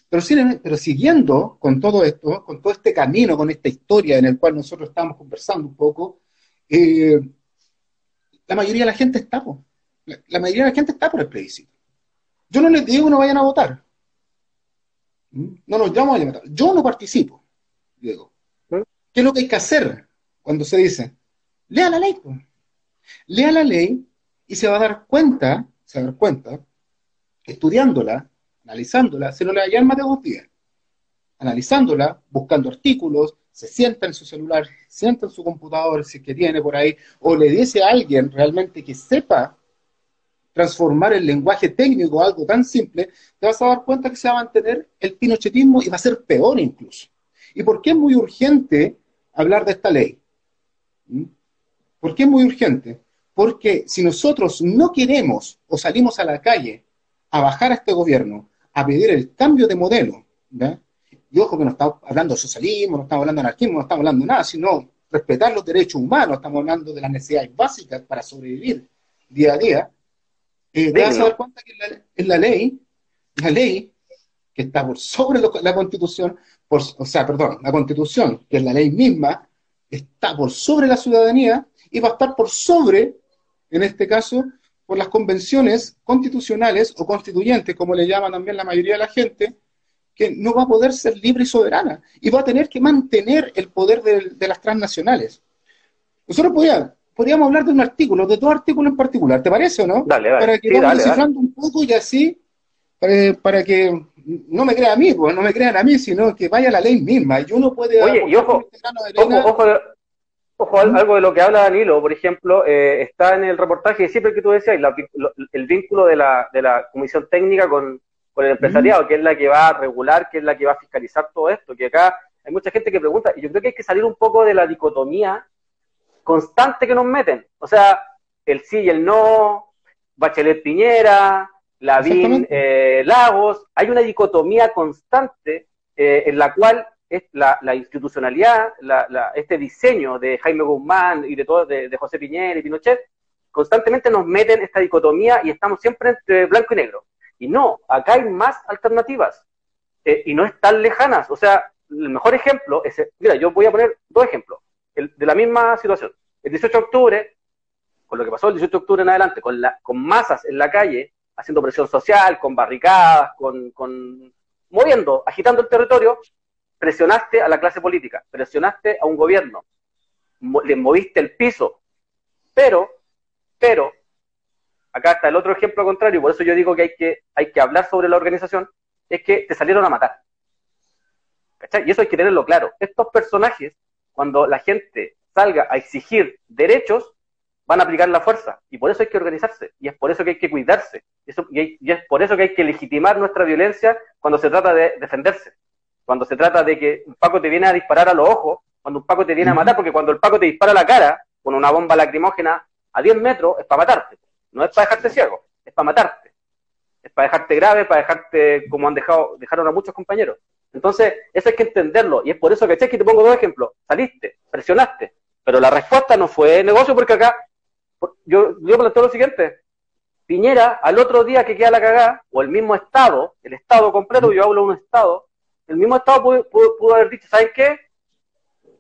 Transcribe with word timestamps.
Pero, 0.08 0.76
siguiendo 0.76 1.56
con 1.58 1.80
todo 1.80 2.04
esto, 2.04 2.44
con 2.44 2.61
todo 2.61 2.72
este 2.72 2.92
camino, 2.92 3.35
con 3.35 3.50
esta 3.50 3.70
historia 3.70 4.18
en 4.18 4.26
el 4.26 4.38
cual 4.38 4.54
nosotros 4.54 4.90
estamos 4.90 5.16
conversando 5.16 5.66
un 5.66 5.74
poco, 5.74 6.20
eh, 6.68 7.18
la 8.46 8.54
mayoría 8.54 8.82
de 8.82 8.90
la 8.90 8.92
gente 8.92 9.20
está, 9.20 9.42
la, 10.04 10.38
mayoría 10.38 10.64
de 10.64 10.70
la 10.70 10.74
gente 10.74 10.92
está 10.92 11.11
por 11.11 11.20
el 11.20 11.28
plebiscito. 11.28 11.72
Yo 12.48 12.61
no 12.61 12.68
les 12.68 12.85
digo 12.85 13.06
que 13.06 13.11
no 13.11 13.18
vayan 13.18 13.38
a 13.38 13.42
votar. 13.42 13.82
¿Mm? 15.33 15.55
No 15.66 15.79
nos 15.79 15.92
llamo 15.92 16.14
a 16.14 16.18
votar. 16.18 16.42
Yo 16.47 16.73
no 16.75 16.83
participo, 16.83 17.42
digo. 17.97 18.33
¿Eh? 18.71 18.83
¿Qué 19.12 19.21
es 19.21 19.25
lo 19.25 19.33
que 19.33 19.40
hay 19.40 19.49
que 19.49 19.57
hacer 19.57 20.09
cuando 20.40 20.64
se 20.64 20.77
dice? 20.77 21.16
Lea 21.68 21.90
la 21.90 21.99
ley. 21.99 22.16
Lea 23.27 23.53
la 23.53 23.64
ley 23.64 24.07
y 24.47 24.57
se 24.57 24.68
va 24.68 24.77
a 24.77 24.81
dar 24.81 25.07
cuenta, 25.07 25.66
se 25.85 25.99
va 25.99 26.05
a 26.05 26.07
dar 26.07 26.16
cuenta, 26.16 26.61
estudiándola, 27.45 28.31
analizándola, 28.64 29.33
se 29.33 29.45
lo 29.45 29.53
le 29.53 29.83
más 29.83 29.97
de 29.97 30.03
dos 30.03 30.23
días. 30.23 30.47
Analizándola, 31.38 32.23
buscando 32.31 32.68
artículos, 32.68 33.35
se 33.51 33.66
sienta 33.66 34.07
en 34.07 34.14
su 34.14 34.25
celular, 34.25 34.66
se 34.66 34.75
sienta 34.88 35.27
en 35.27 35.33
su 35.33 35.42
computador, 35.42 36.05
si 36.05 36.18
es 36.18 36.25
que 36.25 36.35
tiene 36.35 36.62
por 36.62 36.77
ahí, 36.77 36.97
o 37.21 37.35
le 37.35 37.51
dice 37.51 37.83
a 37.83 37.88
alguien 37.88 38.31
realmente 38.31 38.85
que 38.85 38.95
sepa 38.95 39.59
transformar 40.53 41.12
el 41.15 41.27
lenguaje 41.27 41.69
técnico 41.71 42.23
a 42.23 42.27
algo 42.27 42.45
tan 42.45 42.65
simple, 42.65 43.11
te 43.38 43.47
vas 43.47 43.61
a 43.62 43.67
dar 43.67 43.85
cuenta 43.85 44.11
que 44.11 44.17
se 44.17 44.29
va 44.29 44.41
a 44.41 44.45
mantener 44.45 44.88
el 45.01 45.15
pinochetismo 45.15 45.83
y 45.83 45.88
va 45.88 45.97
a 45.97 45.99
ser 45.99 46.23
peor 46.25 46.61
incluso. 46.61 47.09
¿Y 47.55 47.62
por 47.62 47.81
qué 47.83 47.91
es 47.91 47.97
muy 47.97 48.15
urgente 48.15 48.97
hablar 49.33 49.65
de 49.65 49.73
esta 49.73 49.91
ley? 49.91 50.19
¿Mm? 51.07 51.25
¿Por 52.01 52.15
qué 52.15 52.25
es 52.25 52.29
muy 52.29 52.45
urgente? 52.45 53.01
Porque 53.35 53.85
si 53.87 54.03
nosotros 54.03 54.61
no 54.61 54.93
queremos 54.93 55.59
o 55.69 55.79
salimos 55.79 56.19
a 56.19 56.25
la 56.25 56.41
calle 56.41 56.85
a 57.31 57.41
bajar 57.41 57.73
a 57.73 57.77
este 57.77 57.93
gobierno 57.93 58.49
a 58.73 58.87
pedir 58.87 59.11
el 59.11 59.35
cambio 59.35 59.67
de 59.67 59.75
modelo. 59.75 60.25
Y 61.31 61.38
ojo 61.38 61.57
que 61.57 61.65
no 61.65 61.71
estamos 61.71 61.97
hablando 62.03 62.35
de 62.35 62.41
socialismo, 62.41 62.99
no 62.99 63.03
estamos 63.05 63.23
hablando 63.23 63.41
de 63.41 63.49
anarquismo, 63.49 63.75
no 63.75 63.81
estamos 63.83 64.01
hablando 64.01 64.21
de 64.23 64.27
nada, 64.27 64.45
sino 64.45 64.88
respetar 65.11 65.53
los 65.53 65.65
derechos 65.65 66.01
humanos, 66.01 66.37
estamos 66.37 66.61
hablando 66.61 66.93
de 66.93 67.01
las 67.01 67.11
necesidades 67.11 67.55
básicas 67.55 68.03
para 68.03 68.23
sobrevivir 68.23 68.87
día 69.29 69.55
a 69.55 69.59
día. 69.59 69.91
Eh, 70.72 70.92
te 70.92 71.02
vas 71.02 71.18
a 71.18 71.24
dar 71.24 71.37
cuenta 71.37 71.62
que 71.62 71.72
en 72.16 72.28
la, 72.28 72.38
ley, 72.38 72.80
la 73.37 73.50
ley 73.50 73.92
que 74.54 74.62
está 74.62 74.87
por 74.87 74.98
sobre 74.98 75.40
la 75.40 75.74
constitución, 75.74 76.37
por, 76.68 76.82
o 76.98 77.04
sea, 77.04 77.26
perdón, 77.26 77.58
la 77.62 77.72
constitución, 77.72 78.46
que 78.48 78.58
es 78.58 78.62
la 78.62 78.72
ley 78.72 78.90
misma, 78.90 79.48
está 79.90 80.37
por 80.37 80.50
sobre 80.50 80.87
la 80.87 80.96
ciudadanía 80.96 81.66
y 81.90 82.00
va 82.00 82.08
a 82.08 82.12
estar 82.12 82.35
por 82.35 82.48
sobre, 82.48 83.16
en 83.70 83.82
este 83.82 84.06
caso, 84.06 84.44
por 84.87 84.98
las 84.98 85.08
convenciones 85.08 85.96
constitucionales 86.02 86.94
o 86.96 87.06
constituyentes, 87.06 87.74
como 87.74 87.94
le 87.94 88.06
llaman 88.06 88.32
también 88.32 88.56
la 88.56 88.64
mayoría 88.64 88.94
de 88.94 88.98
la 88.98 89.08
gente, 89.08 89.56
que 90.14 90.30
no 90.30 90.52
va 90.52 90.62
a 90.62 90.68
poder 90.68 90.92
ser 90.92 91.16
libre 91.16 91.44
y 91.44 91.46
soberana 91.46 92.02
y 92.20 92.30
va 92.30 92.40
a 92.40 92.44
tener 92.44 92.68
que 92.68 92.80
mantener 92.80 93.52
el 93.54 93.68
poder 93.68 94.02
de, 94.02 94.48
las 94.48 94.61
transnacionales. 94.61 95.42
Nosotros 96.26 96.52
podríamos, 97.22 97.46
hablar 97.46 97.64
de 97.64 97.72
un 97.72 97.80
artículo, 97.80 98.26
de 98.26 98.37
dos 98.37 98.50
artículos 98.52 98.90
en 98.90 98.96
particular, 98.96 99.42
¿te 99.42 99.50
parece 99.50 99.82
o 99.82 99.87
no? 99.87 100.04
Dale, 100.06 100.30
dale. 100.30 100.40
Para 100.40 100.58
que 100.58 100.80
vamos 100.80 100.96
descifrando 100.96 101.40
un 101.40 101.54
poco 101.54 101.85
y 101.85 101.92
así, 101.92 102.42
para, 103.40 103.62
que 103.62 103.92
no 104.48 104.64
me 104.64 104.74
crean 104.74 104.92
a 104.92 104.96
mí, 104.96 105.14
pues, 105.14 105.35
no 105.35 105.42
me 105.42 105.52
crean 105.52 105.76
a 105.76 105.85
mí, 105.85 105.98
sino 105.98 106.35
que 106.35 106.48
vaya 106.48 106.70
la 106.70 106.80
ley 106.80 107.00
misma. 107.00 107.40
Y 107.40 107.52
uno 107.52 107.72
puede... 107.74 108.02
Oye, 108.02 108.24
y 108.26 108.35
ojo, 108.35 108.68
ojo, 109.16 109.37
ojo, 109.44 109.64
Ojo, 110.62 110.78
algo 110.78 111.16
de 111.16 111.20
lo 111.20 111.35
que 111.35 111.40
habla 111.40 111.62
Danilo, 111.62 112.00
por 112.00 112.12
ejemplo, 112.12 112.64
eh, 112.64 113.02
está 113.02 113.35
en 113.35 113.42
el 113.42 113.58
reportaje, 113.58 114.08
siempre 114.08 114.32
que 114.32 114.42
tú 114.42 114.50
decías, 114.50 114.78
el 115.52 115.66
vínculo 115.66 116.06
de 116.06 116.14
la, 116.14 116.48
de 116.52 116.62
la 116.62 116.87
comisión 116.92 117.26
técnica 117.28 117.68
con, 117.68 118.00
el 118.37 118.46
empresariado, 118.46 119.08
que 119.08 119.16
es 119.16 119.22
la 119.22 119.37
que 119.37 119.48
va 119.48 119.68
a 119.68 119.72
regular, 119.72 120.28
que 120.30 120.38
es 120.38 120.44
la 120.44 120.56
que 120.56 120.64
va 120.64 120.72
a 120.72 120.78
fiscalizar 120.78 121.30
todo 121.35 121.50
esto, 121.50 121.74
que 121.74 121.87
acá 121.87 122.16
hay 122.44 122.52
mucha 122.52 122.70
gente 122.70 122.92
que 122.92 123.00
pregunta, 123.00 123.32
y 123.37 123.40
yo 123.40 123.48
creo 123.50 123.61
que 123.61 123.68
hay 123.68 123.74
que 123.74 123.82
salir 123.82 124.04
un 124.04 124.14
poco 124.14 124.44
de 124.44 124.54
la 124.54 124.66
dicotomía 124.66 125.44
constante 126.22 126.87
que 126.87 126.94
nos 126.94 127.04
meten. 127.04 127.46
O 127.58 127.66
sea, 127.66 128.02
el 128.44 128.61
sí 128.61 128.80
y 128.80 128.88
el 128.88 129.04
no, 129.04 129.74
Bachelet 130.16 130.62
Piñera, 130.62 131.50
Lavín 131.80 132.46
eh, 132.48 133.02
Lagos, 133.04 133.66
hay 133.74 133.90
una 133.90 134.00
dicotomía 134.00 134.72
constante 134.72 135.68
eh, 135.96 136.24
en 136.26 136.38
la 136.38 136.54
cual 136.54 136.87
la, 137.32 137.74
institucionalidad, 137.74 138.72
este 139.35 139.58
diseño 139.58 140.18
de 140.18 140.38
Jaime 140.38 140.64
Guzmán 140.64 141.24
y 141.28 141.35
de, 141.35 141.44
todo, 141.44 141.66
de, 141.66 141.94
José 141.98 142.18
Piñera 142.18 142.58
y 142.58 142.62
Pinochet, 142.62 143.00
constantemente 143.50 144.11
nos 144.11 144.26
meten 144.26 144.62
esta 144.62 144.80
dicotomía 144.80 145.40
y 145.44 145.50
estamos 145.50 145.80
siempre 145.80 146.11
entre 146.11 146.46
blanco 146.46 146.72
y 146.72 146.76
negro. 146.76 147.04
Y 147.38 147.48
no, 147.48 147.80
acá 147.88 148.14
hay 148.14 148.24
más 148.24 148.56
alternativas 148.66 149.44
eh, 150.04 150.22
y 150.24 150.35
no 150.35 150.46
están 150.46 150.80
lejanas. 150.80 151.30
O 151.30 151.37
sea, 151.37 151.70
el 151.90 152.08
mejor 152.08 152.35
ejemplo 152.35 152.82
es, 152.85 153.02
mira, 153.18 153.35
yo 153.35 153.50
voy 153.50 153.66
a 153.66 153.70
poner 153.70 153.98
dos 154.08 154.24
ejemplos 154.24 154.61
de 154.94 155.26
la 155.26 155.35
misma 155.35 155.76
situación. 155.76 156.12
El 156.42 156.52
18 156.52 156.78
de 156.78 156.85
octubre, 156.85 157.37
con 158.07 158.18
lo 158.18 158.24
que 158.24 158.31
pasó 158.31 158.48
el 158.48 158.55
18 158.55 158.70
de 158.70 158.78
octubre 158.78 159.02
en 159.02 159.09
adelante, 159.09 159.40
con, 159.40 159.61
la, 159.61 159.78
con 159.83 159.98
masas 159.98 160.44
en 160.44 160.59
la 160.59 160.70
calle, 160.70 161.12
haciendo 161.37 161.62
presión 161.62 161.88
social, 161.88 162.38
con 162.38 162.55
barricadas, 162.55 163.33
con, 163.37 163.70
con 163.70 164.33
moviendo, 164.70 165.22
agitando 165.26 165.62
el 165.62 165.68
territorio, 165.68 166.18
presionaste 166.78 167.40
a 167.40 167.48
la 167.48 167.61
clase 167.61 167.81
política, 167.81 168.24
presionaste 168.31 168.98
a 169.00 169.07
un 169.07 169.16
gobierno, 169.16 169.64
le 170.64 170.76
moviste 170.76 171.20
el 171.20 171.37
piso, 171.37 171.81
pero, 172.52 172.90
pero, 173.59 173.92
acá 174.92 175.12
está 175.12 175.28
el 175.28 175.37
otro 175.37 175.52
ejemplo 175.52 175.85
contrario, 175.85 176.20
por 176.20 176.33
eso 176.33 176.42
yo 176.42 176.55
digo 176.55 176.74
que 176.74 176.83
hay 176.83 176.94
que, 176.96 177.18
hay 177.35 177.52
que 177.52 177.61
hablar 177.61 177.88
sobre 177.88 178.09
la 178.09 178.16
organización, 178.16 178.68
es 179.09 179.22
que 179.22 179.46
te 179.48 179.55
salieron 179.55 179.85
a 179.85 179.90
matar. 179.90 180.20
¿Cachai? 181.59 181.87
Y 181.87 181.92
eso 181.92 182.00
hay 182.00 182.09
que 182.09 182.16
tenerlo 182.16 182.44
claro. 182.44 182.72
Estos 182.81 183.07
personajes, 183.12 183.74
cuando 184.12 184.46
la 184.46 184.59
gente 184.59 185.16
salga 185.35 185.66
a 185.70 185.77
exigir 185.77 186.38
derechos, 186.48 187.12
van 187.66 187.81
a 187.81 187.85
aplicar 187.85 188.09
la 188.09 188.20
fuerza. 188.20 188.61
Y 188.70 188.79
por 188.79 188.90
eso 188.90 189.03
hay 189.03 189.09
que 189.09 189.16
organizarse. 189.16 189.72
Y 189.81 189.88
es 189.88 189.94
por 189.94 190.11
eso 190.11 190.25
que 190.25 190.31
hay 190.31 190.38
que 190.38 190.51
cuidarse. 190.51 191.05
y, 191.51 191.79
y 191.81 191.92
es 191.92 192.05
por 192.07 192.22
eso 192.22 192.37
que 192.37 192.42
hay 192.42 192.55
que 192.55 192.64
legitimar 192.64 193.18
nuestra 193.18 193.44
violencia 193.44 193.98
cuando 194.20 194.38
se 194.38 194.51
trata 194.51 194.75
de 194.75 194.94
defenderse 195.01 195.55
cuando 196.05 196.25
se 196.25 196.37
trata 196.37 196.62
de 196.62 196.79
que 196.79 197.03
un 197.07 197.14
Paco 197.14 197.40
te 197.40 197.48
viene 197.48 197.66
a 197.66 197.72
disparar 197.72 198.09
a 198.09 198.14
los 198.14 198.29
ojos, 198.29 198.59
cuando 198.81 199.01
un 199.01 199.07
Paco 199.07 199.25
te 199.25 199.35
viene 199.35 199.51
a 199.51 199.55
matar, 199.55 199.77
porque 199.77 199.92
cuando 199.92 200.12
el 200.12 200.18
Paco 200.18 200.38
te 200.38 200.46
dispara 200.46 200.75
la 200.75 200.85
cara 200.85 201.22
con 201.42 201.55
una 201.55 201.70
bomba 201.70 201.96
lacrimógena 201.96 202.66
a 202.92 203.03
10 203.03 203.16
metros, 203.16 203.57
es 203.59 203.66
para 203.66 203.79
matarte, 203.83 204.18
no 204.53 204.64
es 204.64 204.70
para 204.75 204.87
dejarte 204.87 205.11
ciego, 205.11 205.46
es 205.64 205.72
para 205.72 205.85
matarte, 205.85 206.33
es 207.03 207.12
para 207.12 207.29
dejarte 207.29 207.55
grave, 207.55 207.85
para 207.85 208.01
dejarte 208.01 208.68
como 208.68 208.88
han 208.88 208.94
dejado, 208.94 209.37
dejaron 209.38 209.66
a 209.68 209.72
muchos 209.72 209.94
compañeros. 209.94 210.38
Entonces, 210.72 211.14
eso 211.32 211.48
hay 211.48 211.54
que 211.54 211.64
entenderlo, 211.64 212.22
y 212.24 212.30
es 212.30 212.37
por 212.37 212.52
eso 212.52 212.66
que, 212.66 212.76
que 212.76 212.98
te 212.98 213.04
pongo 213.04 213.22
dos 213.22 213.37
ejemplos, 213.37 213.70
saliste, 213.87 214.38
presionaste, 214.50 215.14
pero 215.44 215.61
la 215.61 215.70
respuesta 215.70 216.16
no 216.16 216.28
fue 216.28 216.64
negocio, 216.64 216.94
porque 216.94 217.12
acá, 217.12 217.37
yo, 218.24 218.56
yo 218.61 218.78
planteo 218.78 219.02
lo 219.02 219.11
siguiente, 219.11 219.61
Piñera, 220.24 220.80
al 220.82 220.98
otro 220.98 221.24
día 221.24 221.44
que 221.44 221.56
queda 221.56 221.70
la 221.70 221.80
cagada, 221.80 222.24
o 222.30 222.40
el 222.40 222.48
mismo 222.48 222.74
Estado, 222.74 223.35
el 223.42 223.52
Estado 223.52 223.92
completo, 223.92 224.32
yo 224.32 224.44
hablo 224.44 224.62
de 224.62 224.66
un 224.68 224.76
Estado, 224.76 225.26
el 225.66 225.76
mismo 225.76 225.96
Estado 225.96 226.22
pudo, 226.50 226.94
haber 226.94 227.11
dicho, 227.11 227.28
¿saben 227.28 227.50
qué? 227.54 227.78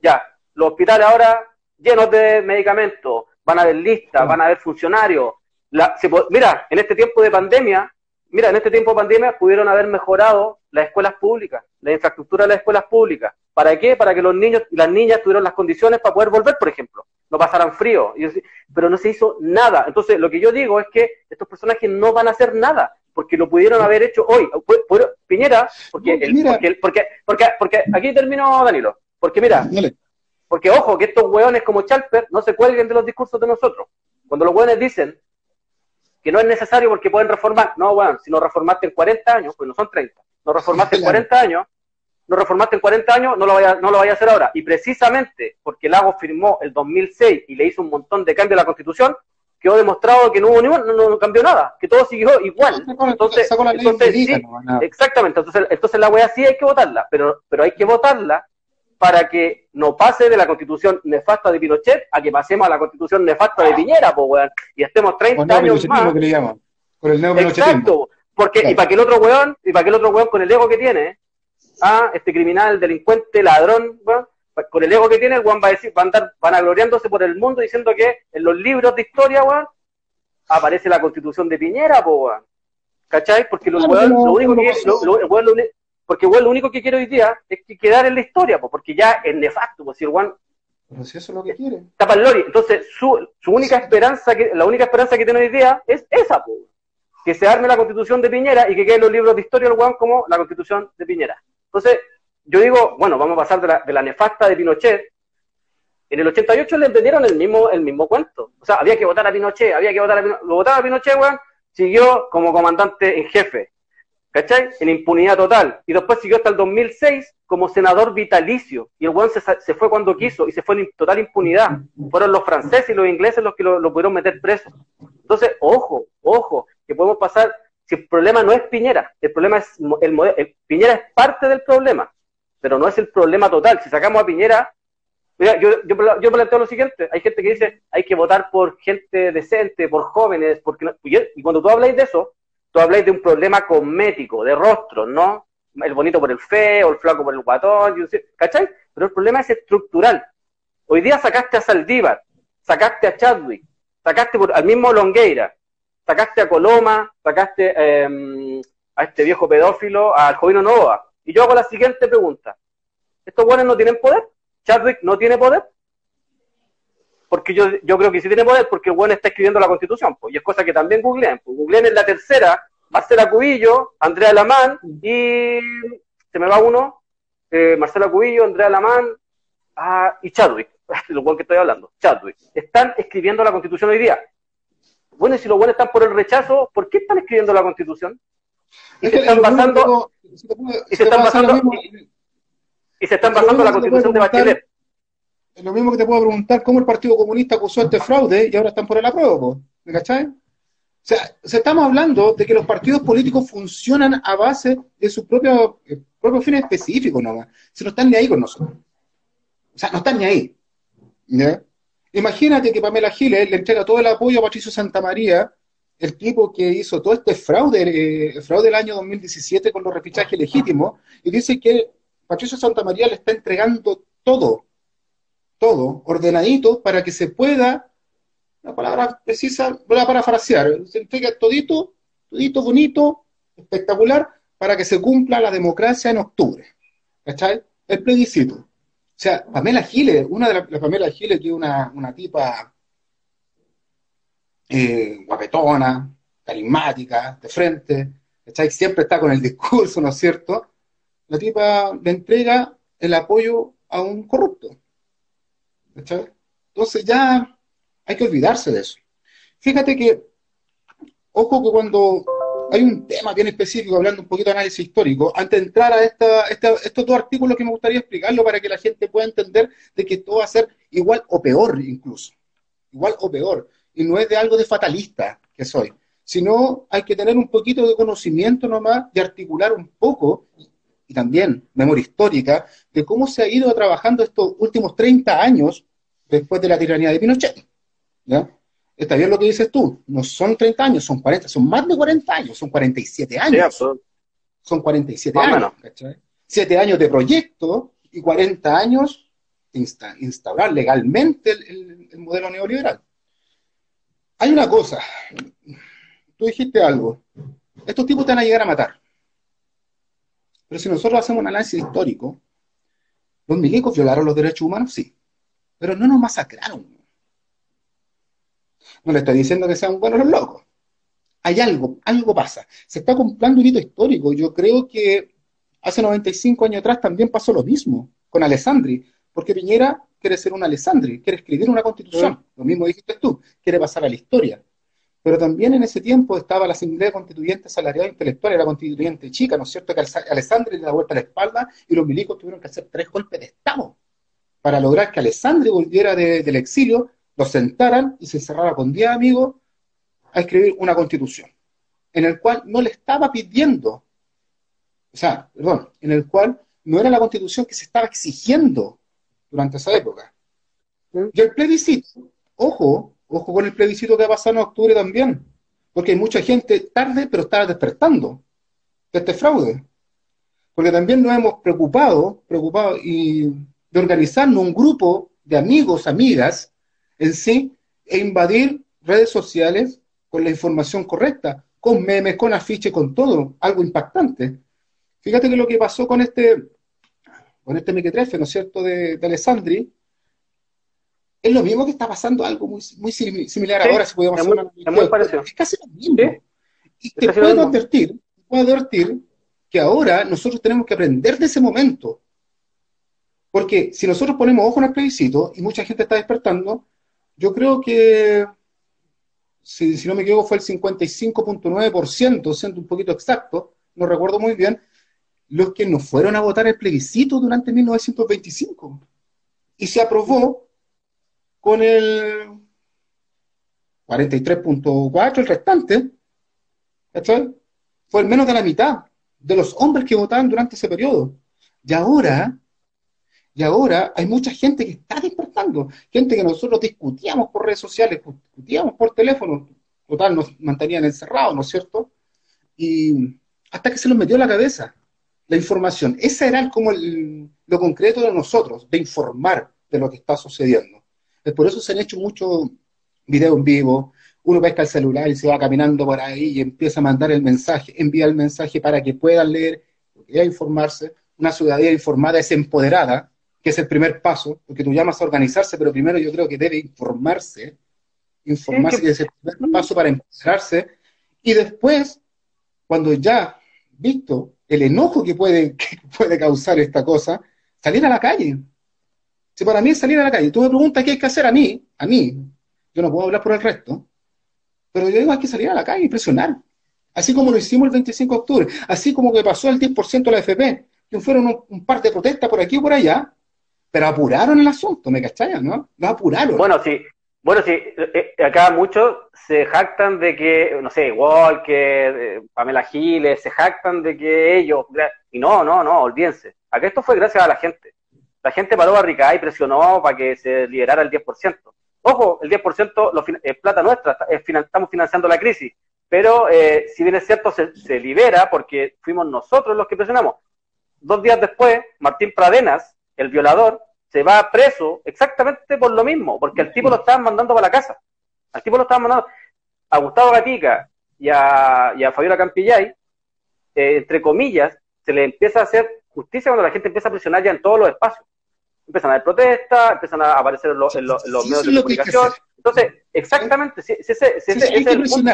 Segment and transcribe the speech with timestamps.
[0.00, 0.22] Ya,
[0.54, 1.46] los hospitales ahora
[1.78, 5.34] llenos de medicamentos, van a haber listas, van a haber funcionarios.
[6.30, 7.92] mira, en este tiempo de pandemia,
[8.32, 12.48] mira, en este tiempo de pandemia pudieron haber mejorado las escuelas públicas, la infraestructura de
[12.48, 13.32] las escuelas públicas.
[13.54, 13.94] ¿Para qué?
[13.94, 17.06] Para que los niños y las niñas tuvieran las condiciones para poder volver, por ejemplo,
[17.30, 18.14] no pasaran frío.
[18.74, 19.84] Pero no se hizo nada.
[19.86, 23.36] Entonces, lo que yo digo es que estos personajes no van a hacer nada, porque
[23.36, 24.48] lo pudieron haber hecho hoy.
[25.26, 28.98] Piñera, porque, porque, porque, porque, aquí termino, Danilo.
[29.18, 29.68] Porque mira,
[30.48, 33.86] porque ojo, que estos hueones como Chalper no se cuelguen de los discursos de nosotros.
[34.26, 35.18] Cuando los hueones dicen
[36.22, 39.54] que no es necesario porque pueden reformar, no, weón, si no reformaste en 40 años,
[39.56, 41.66] pues no son 30, no reformaste en 40 años,
[42.28, 44.50] no reformaste en 40 años, no lo vaya, no lo vaya a hacer ahora.
[44.54, 48.62] Y precisamente porque Lago firmó el 2006 y le hizo un montón de cambios a
[48.62, 49.16] la Constitución,
[49.58, 52.84] quedó demostrado que no hubo ningún, no, cambió nada, que todo siguió igual.
[52.88, 54.42] Entonces, entonces sí,
[54.80, 58.46] exactamente, entonces, entonces la weá sí hay que votarla, pero, pero hay que votarla
[59.02, 62.78] para que no pase de la constitución nefasta de Pinochet a que pasemos a la
[62.78, 66.12] constitución nefasta de Piñera, po, weón, y estemos 30 años más.
[66.12, 66.60] Que le llaman,
[67.00, 70.10] con el Exacto, porque, y para que el otro weón, y para que el otro
[70.10, 71.18] weón con el ego que tiene,
[71.80, 74.00] ah, este criminal, delincuente, ladrón,
[74.70, 76.60] con el ego que tiene, el weón va a decir, va a andar, van a
[76.60, 79.66] gloriándose por el mundo diciendo que en los libros de historia, weón,
[80.46, 82.44] aparece la constitución de Piñera, po, weón.
[83.08, 83.50] ¿Cachai?
[83.50, 84.72] Porque lo, lo único que,
[86.06, 88.70] porque weón, lo único que quiere hoy día es que quedar en la historia, po,
[88.70, 90.34] porque ya es nefasto, pues si el weón
[90.92, 91.82] pero si eso es lo que quiere.
[91.96, 92.42] Tapa el lori.
[92.46, 96.44] Entonces, su, su única esperanza, que, la única esperanza que tiene hoy día es esa,
[96.44, 96.52] po,
[97.24, 99.74] que se arme la constitución de Piñera y que queden los libros de historia el
[99.74, 101.42] weón como la constitución de Piñera.
[101.66, 102.00] Entonces,
[102.44, 105.12] yo digo, bueno, vamos a pasar de la, de la nefasta de Pinochet.
[106.10, 108.52] En el 88 le vendieron el mismo, el mismo cuento.
[108.60, 110.44] O sea, había que votar a Pinochet, había que votar a Pinochet.
[110.44, 111.38] Lo votaba a Pinochet, weón,
[111.70, 113.72] siguió como comandante en jefe.
[114.32, 114.70] ¿Cachai?
[114.80, 115.80] En impunidad total.
[115.86, 118.88] Y después siguió hasta el 2006 como senador vitalicio.
[118.98, 121.80] Y el weón se, se fue cuando quiso y se fue en total impunidad.
[122.10, 124.70] Fueron los franceses y los ingleses los que lo, lo pudieron meter preso.
[125.20, 129.78] Entonces, ojo, ojo, que podemos pasar si el problema no es Piñera, el problema es
[130.00, 130.36] el modelo.
[130.66, 132.10] Piñera es parte del problema,
[132.60, 133.80] pero no es el problema total.
[133.82, 134.72] Si sacamos a Piñera,
[135.36, 138.78] mira, yo, yo, yo planteo lo siguiente: hay gente que dice hay que votar por
[138.78, 142.32] gente decente, por jóvenes, porque y cuando tú habláis de eso,
[142.72, 145.46] tú habláis de un problema cosmético, de rostro, ¿no?
[145.74, 148.68] El bonito por el feo, el flaco por el guatón, ¿cachai?
[148.92, 150.24] Pero el problema es estructural.
[150.86, 152.22] Hoy día sacaste a Saldívar,
[152.60, 153.64] sacaste a Chadwick,
[154.02, 155.54] sacaste al mismo Longueira,
[156.06, 158.60] sacaste a Coloma, sacaste em,
[158.96, 161.06] a este viejo pedófilo, al Jovino Nova.
[161.24, 162.56] Y yo hago la siguiente pregunta.
[163.24, 164.28] ¿Estos buenos no tienen poder?
[164.64, 165.64] ¿Chadwick no tiene poder?
[167.32, 170.16] Porque yo, yo creo que sí tiene poder porque el bueno está escribiendo la constitución,
[170.16, 171.40] pues, y es cosa que también googleen.
[171.42, 175.58] Pues, googleen en la tercera, Marcela Cubillo, Andrea Lamán y
[176.30, 177.02] se me va uno,
[177.50, 179.16] eh, Marcela Cubillo, Andrea Lamán
[179.76, 180.68] ah, y Chadwick,
[181.08, 184.20] lo cual que estoy hablando, Chadwick, están escribiendo la constitución hoy día.
[185.12, 188.20] Bueno, y si los buenos están por el rechazo, ¿por qué están escribiendo la constitución?
[189.00, 191.62] Y se están basando, y se están basando,
[193.00, 194.71] y se están basando la constitución de Bachelet.
[195.56, 198.70] Lo mismo que te puedo preguntar cómo el Partido Comunista acusó este fraude y ahora
[198.70, 200.26] están por el apruebo, ¿me cachai?
[200.26, 200.34] O
[201.02, 206.00] sea, estamos hablando de que los partidos políticos funcionan a base de su propio, eh,
[206.20, 207.48] propio fin específico nomás.
[207.72, 208.70] Si no están ni ahí con nosotros.
[209.74, 210.56] O sea, no están ni ahí.
[212.12, 215.52] Imagínate que Pamela Giles le entrega todo el apoyo a Patricio Santamaría,
[215.98, 220.38] el tipo que hizo todo este fraude, eh, fraude del año 2017 con los refichajes
[220.38, 221.90] legítimos, y dice que
[222.26, 224.66] Patricio Santamaría le está entregando todo,
[225.62, 227.88] todo, ordenadito, para que se pueda,
[228.64, 231.94] la palabra precisa, voy a parafrasear, se entrega todito,
[232.28, 236.66] todito bonito, espectacular, para que se cumpla la democracia en octubre.
[237.24, 237.62] ¿Cachai?
[237.86, 238.56] El plebiscito.
[238.56, 238.68] O
[239.14, 242.74] sea, Pamela Giles, una de las la Pamela Giles, que es una, una tipa
[244.68, 246.12] eh, guapetona,
[246.44, 248.12] carismática, de frente,
[248.68, 250.72] siempre está con el discurso, ¿no es cierto?
[251.28, 254.81] La tipa le entrega el apoyo a un corrupto.
[255.94, 257.58] Entonces ya
[258.04, 258.96] hay que olvidarse de eso.
[259.58, 260.22] Fíjate que,
[261.32, 262.24] ojo que cuando
[262.72, 266.02] hay un tema bien específico, hablando un poquito de análisis histórico, antes de entrar a
[266.02, 270.06] esta, estos dos artículos que me gustaría explicarlo para que la gente pueda entender de
[270.06, 272.32] que esto va a ser igual o peor incluso,
[272.90, 275.92] igual o peor, y no es de algo de fatalista que soy,
[276.24, 280.46] sino hay que tener un poquito de conocimiento nomás y articular un poco,
[281.12, 285.84] y también memoria histórica, de cómo se ha ido trabajando estos últimos 30 años
[286.26, 287.66] después de la tiranía de Pinochet.
[288.24, 288.50] ¿ya?
[288.96, 291.96] Está bien lo que dices tú, no son 30 años, son 40, son más de
[291.96, 293.76] 40 años, son 47 años.
[294.62, 296.16] son 47 años, ¿cachai?
[296.46, 299.30] 7 años de proyecto y 40 años
[299.74, 303.00] insta instaurar legalmente el, el modelo neoliberal.
[304.38, 304.98] Hay una cosa,
[306.36, 307.22] tú dijiste algo,
[307.86, 309.01] estos tipos te van a llegar a matar.
[310.72, 312.40] Pero si nosotros hacemos un análisis histórico,
[313.46, 315.14] los milicos violaron los derechos humanos, sí,
[315.76, 316.86] pero no nos masacraron.
[319.04, 320.62] No le estoy diciendo que sean buenos los locos.
[321.42, 322.66] Hay algo, algo pasa.
[322.86, 324.32] Se está cumpliendo un hito histórico.
[324.32, 325.34] Yo creo que
[325.82, 330.64] hace 95 años atrás también pasó lo mismo con Alessandri, porque Piñera quiere ser un
[330.64, 332.42] Alessandri, quiere escribir una constitución.
[332.56, 334.64] Lo mismo dijiste tú, quiere pasar a la historia.
[335.22, 339.62] Pero también en ese tiempo estaba la Asamblea Constituyente Salarial Intelectual, era constituyente chica, ¿no
[339.62, 339.94] es cierto?
[339.94, 340.00] Que
[340.30, 343.38] Alessandri le da vuelta a la espalda y los milicos tuvieron que hacer tres golpes
[343.38, 343.96] de Estado
[344.62, 349.56] para lograr que Alessandri volviera del exilio lo sentaran y se cerrara con 10 amigos
[350.32, 351.50] a escribir una constitución,
[352.12, 357.10] en el cual no le estaba pidiendo, o sea, perdón, en el cual no era
[357.10, 358.98] la constitución que se estaba exigiendo
[359.50, 360.32] durante esa época.
[361.12, 361.26] ¿Mm?
[361.32, 365.44] Y el plebiscito, ojo, ojo con el plebiscito que va a pasar en octubre también,
[365.92, 368.42] porque hay mucha gente tarde, pero está despertando
[369.12, 369.84] de este fraude.
[370.74, 373.50] Porque también nos hemos preocupado, preocupado y
[373.90, 376.72] de organizarnos un grupo de amigos, amigas,
[377.18, 377.76] en sí
[378.06, 383.82] e invadir redes sociales con la información correcta, con memes, con afiches, con todo, algo
[383.82, 384.58] impactante.
[385.20, 386.64] Fíjate que lo que pasó con este,
[387.62, 389.92] con este mequetrefe, ¿no es cierto?, de, de Alessandri,
[391.42, 395.42] es lo mismo que está pasando algo muy, muy similar ahora, si podemos hacer una
[395.42, 396.16] Es casi lo mismo.
[397.00, 398.16] Y te puedo advertir,
[398.46, 399.20] puedo advertir
[399.68, 402.20] que ahora nosotros tenemos que aprender de ese momento.
[403.50, 406.86] Porque si nosotros ponemos ojo en el plebiscito y mucha gente está despertando,
[407.36, 408.46] yo creo que,
[409.62, 414.80] si, no me equivoco, fue el 55.9%, siendo un poquito exacto, no recuerdo muy bien,
[415.48, 419.00] los que no fueron a votar el plebiscito durante 1925.
[419.76, 420.68] Y se aprobó
[421.62, 422.60] con el
[424.08, 426.10] 43.4, el restante,
[428.08, 429.04] Fue el menos de la mitad
[429.38, 431.36] de los hombres que votaban durante ese periodo.
[431.84, 432.58] Y ahora
[433.54, 438.20] y ahora hay mucha gente que está despertando, gente que nosotros discutíamos por redes sociales,
[438.24, 439.68] discutíamos por teléfono,
[440.08, 442.10] total, nos mantenían encerrados, ¿no es cierto?
[442.76, 443.38] Y
[443.70, 444.96] hasta que se nos metió en la cabeza
[445.46, 446.16] la información.
[446.18, 451.01] Ese era como lo concreto de nosotros, de informar de lo que está sucediendo.
[451.56, 452.70] Por eso se han hecho muchos
[453.26, 454.12] videos en vivo,
[454.44, 457.42] uno pesca el celular y se va caminando por ahí y empieza a mandar el
[457.42, 459.84] mensaje, envía el mensaje para que puedan leer,
[460.34, 461.14] a informarse.
[461.36, 463.30] Una ciudadanía informada es empoderada,
[463.62, 466.58] que es el primer paso, porque tú llamas a organizarse, pero primero yo creo que
[466.58, 467.76] debe informarse,
[468.44, 469.10] informarse, que...
[469.10, 470.88] es el primer paso para empoderarse,
[471.42, 472.20] y después,
[472.86, 473.58] cuando ya
[473.90, 477.40] visto el enojo que puede, que puede causar esta cosa,
[477.80, 478.58] salir a la calle.
[479.62, 481.46] Si para mí es salir a la calle, tú me preguntas qué hay que hacer
[481.46, 482.34] a mí, a mí,
[482.92, 484.08] yo no puedo hablar por el resto,
[484.90, 486.56] pero yo digo hay que salir a la calle y presionar.
[487.14, 490.30] Así como lo hicimos el 25 de octubre, así como que pasó el 10% de
[490.32, 493.32] la FP, que fueron un, un par de protestas por aquí y por allá,
[493.88, 495.62] pero apuraron el asunto, ¿me cachai?
[495.62, 495.90] ¿No?
[495.96, 496.56] Lo apuraron.
[496.56, 497.00] Bueno, sí.
[497.40, 502.82] Bueno, sí, eh, eh, acá muchos se jactan de que, no sé, Walker, eh, Pamela
[502.82, 504.86] Giles, se jactan de que ellos,
[505.30, 506.56] y no, no, no, olvídense.
[506.68, 507.94] Acá esto fue gracias a la gente.
[508.42, 511.58] La gente paró a y presionó para que se liberara el 10%.
[512.02, 515.72] Ojo, el 10% es plata nuestra, estamos financiando la crisis.
[516.08, 516.48] Pero
[516.94, 520.34] si bien es cierto, se, libera porque fuimos nosotros los que presionamos.
[521.00, 526.60] Dos días después, Martín Pradenas, el violador, se va preso exactamente por lo mismo, porque
[526.60, 527.98] el tipo lo estaban mandando para la casa.
[528.52, 529.26] Al tipo lo estaban mandando
[529.88, 532.92] a Gustavo Gatica y a, y a Fabiola Campillay,
[533.74, 537.42] eh, entre comillas, se le empieza a hacer justicia cuando la gente empieza a presionar
[537.42, 538.26] ya en todos los espacios.
[538.92, 542.32] Empiezan a haber protestas, empiezan a aparecer en, los medios de comunicación.
[542.56, 543.96] Entonces, exactamente, si,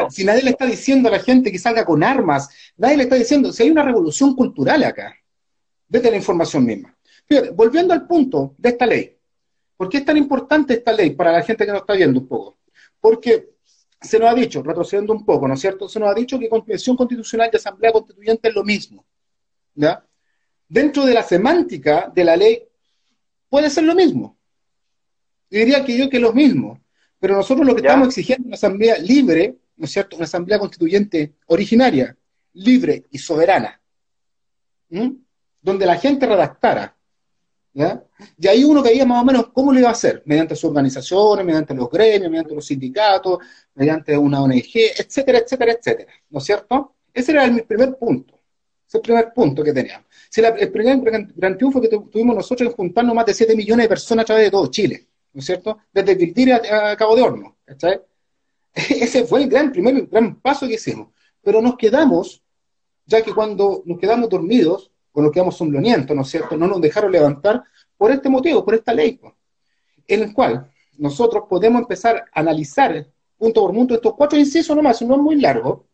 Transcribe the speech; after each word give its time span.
si 0.09 0.25
nadie 0.25 0.41
le 0.41 0.49
está 0.49 0.65
diciendo 0.65 1.09
a 1.09 1.11
la 1.11 1.19
gente 1.19 1.51
que 1.51 1.59
salga 1.59 1.85
con 1.85 2.03
armas, 2.03 2.49
nadie 2.77 2.97
le 2.97 3.03
está 3.03 3.15
diciendo, 3.15 3.51
si 3.51 3.63
hay 3.63 3.69
una 3.69 3.83
revolución 3.83 4.35
cultural 4.35 4.83
acá, 4.83 5.15
vete 5.87 6.09
la 6.09 6.17
información 6.17 6.65
misma 6.65 6.95
volviendo 7.53 7.93
al 7.93 8.07
punto 8.07 8.55
de 8.57 8.69
esta 8.69 8.85
ley. 8.85 9.15
¿Por 9.77 9.89
qué 9.89 9.97
es 9.97 10.05
tan 10.05 10.17
importante 10.17 10.73
esta 10.73 10.91
ley 10.91 11.11
para 11.11 11.31
la 11.31 11.41
gente 11.41 11.65
que 11.65 11.71
nos 11.71 11.81
está 11.81 11.93
viendo 11.93 12.19
un 12.19 12.27
poco? 12.27 12.57
Porque 12.99 13.51
se 14.01 14.19
nos 14.19 14.29
ha 14.29 14.33
dicho, 14.33 14.63
retrocediendo 14.63 15.13
un 15.13 15.25
poco, 15.25 15.47
¿no 15.47 15.53
es 15.53 15.61
cierto? 15.61 15.87
Se 15.87 15.99
nos 15.99 16.09
ha 16.09 16.13
dicho 16.13 16.39
que 16.39 16.49
convención 16.49 16.95
constitucional 16.95 17.49
y 17.51 17.55
asamblea 17.55 17.91
constituyente 17.91 18.49
es 18.49 18.55
lo 18.55 18.63
mismo. 18.63 19.05
¿ya? 19.75 20.03
Dentro 20.67 21.05
de 21.05 21.13
la 21.13 21.23
semántica 21.23 22.11
de 22.13 22.23
la 22.23 22.35
ley 22.35 22.63
puede 23.49 23.69
ser 23.69 23.83
lo 23.83 23.95
mismo. 23.95 24.37
diría 25.49 25.83
que 25.83 25.97
yo 25.97 26.09
que 26.09 26.17
es 26.17 26.23
lo 26.23 26.33
mismo. 26.33 26.79
Pero 27.19 27.35
nosotros 27.35 27.67
lo 27.67 27.75
que 27.75 27.81
estamos 27.81 28.07
exigiendo 28.07 28.43
es 28.43 28.47
una 28.47 28.55
asamblea 28.55 28.97
libre, 28.99 29.57
¿no 29.75 29.85
es 29.85 29.91
cierto? 29.91 30.15
Una 30.15 30.25
asamblea 30.25 30.57
constituyente 30.57 31.33
originaria, 31.47 32.15
libre 32.53 33.05
y 33.11 33.17
soberana, 33.17 33.81
donde 35.61 35.85
la 35.85 35.97
gente 35.97 36.25
redactara. 36.25 36.95
¿ya? 37.73 38.01
Y 38.37 38.47
ahí 38.47 38.63
uno 38.63 38.81
veía 38.81 39.05
más 39.05 39.21
o 39.21 39.25
menos 39.25 39.49
cómo 39.51 39.73
lo 39.73 39.79
iba 39.79 39.89
a 39.89 39.93
hacer, 39.93 40.23
mediante 40.25 40.55
sus 40.55 40.69
organizaciones, 40.69 41.45
mediante 41.45 41.73
los 41.73 41.89
gremios, 41.89 42.31
mediante 42.31 42.55
los 42.55 42.65
sindicatos, 42.65 43.39
mediante 43.75 44.17
una 44.17 44.41
ONG, 44.41 44.71
etcétera, 44.97 45.39
etcétera, 45.39 45.73
etcétera. 45.73 46.13
¿No 46.29 46.39
es 46.39 46.45
cierto? 46.45 46.95
Ese 47.13 47.31
era 47.33 47.43
el 47.43 47.63
primer 47.65 47.97
punto. 47.97 48.38
Es 48.89 48.95
el 48.95 49.01
primer 49.01 49.31
punto 49.33 49.63
que 49.63 49.71
teníamos. 49.71 50.07
Si 50.31 50.41
el 50.41 50.71
primer 50.71 50.99
gran, 51.35 51.55
triunfo 51.55 51.79
que 51.79 51.89
tuvimos 51.89 52.35
nosotros 52.35 52.69
es 52.69 52.75
juntarnos 52.75 53.13
más 53.13 53.23
de 53.27 53.35
7 53.35 53.55
millones 53.55 53.83
de 53.83 53.89
personas 53.89 54.23
a 54.23 54.25
través 54.25 54.45
de 54.45 54.51
todo 54.51 54.65
Chile, 54.71 55.07
¿no 55.31 55.39
es 55.41 55.45
cierto? 55.45 55.77
Desde 55.93 56.15
Viltir 56.15 56.51
a, 56.53 56.97
Cabo 56.97 57.15
de 57.15 57.21
Horno, 57.21 57.57
¿cachai? 57.63 58.01
Ese 58.73 59.25
fue 59.25 59.43
el 59.43 59.49
gran 59.49 59.71
primer 59.71 60.07
gran 60.07 60.41
paso 60.41 60.67
que 60.67 60.73
hicimos. 60.73 61.09
Pero 61.43 61.61
nos 61.61 61.77
quedamos, 61.77 62.41
ya 63.05 63.21
que 63.21 63.31
cuando 63.31 63.83
nos 63.85 63.99
quedamos 63.99 64.27
dormidos, 64.27 64.89
o 65.11 65.21
nos 65.21 65.31
quedamos 65.31 65.55
somnolientos, 65.55 66.15
¿no 66.15 66.23
es 66.23 66.29
cierto? 66.29 66.57
No 66.57 66.65
nos 66.65 66.81
dejaron 66.81 67.11
levantar 67.11 67.63
por 67.95 68.11
este 68.11 68.27
motivo, 68.27 68.65
por 68.65 68.73
esta 68.73 68.91
ley, 68.91 69.19
en 70.07 70.23
el 70.23 70.33
cual 70.33 70.67
nosotros 70.97 71.43
podemos 71.47 71.81
empezar 71.81 72.25
a 72.33 72.39
analizar 72.39 73.07
punto 73.37 73.61
por 73.61 73.73
punto 73.73 73.93
estos 73.93 74.15
cuatro 74.15 74.39
incisos 74.39 74.75
nomás, 74.75 74.99
no 75.03 75.15
es 75.15 75.21
muy 75.21 75.35
largo, 75.35 75.88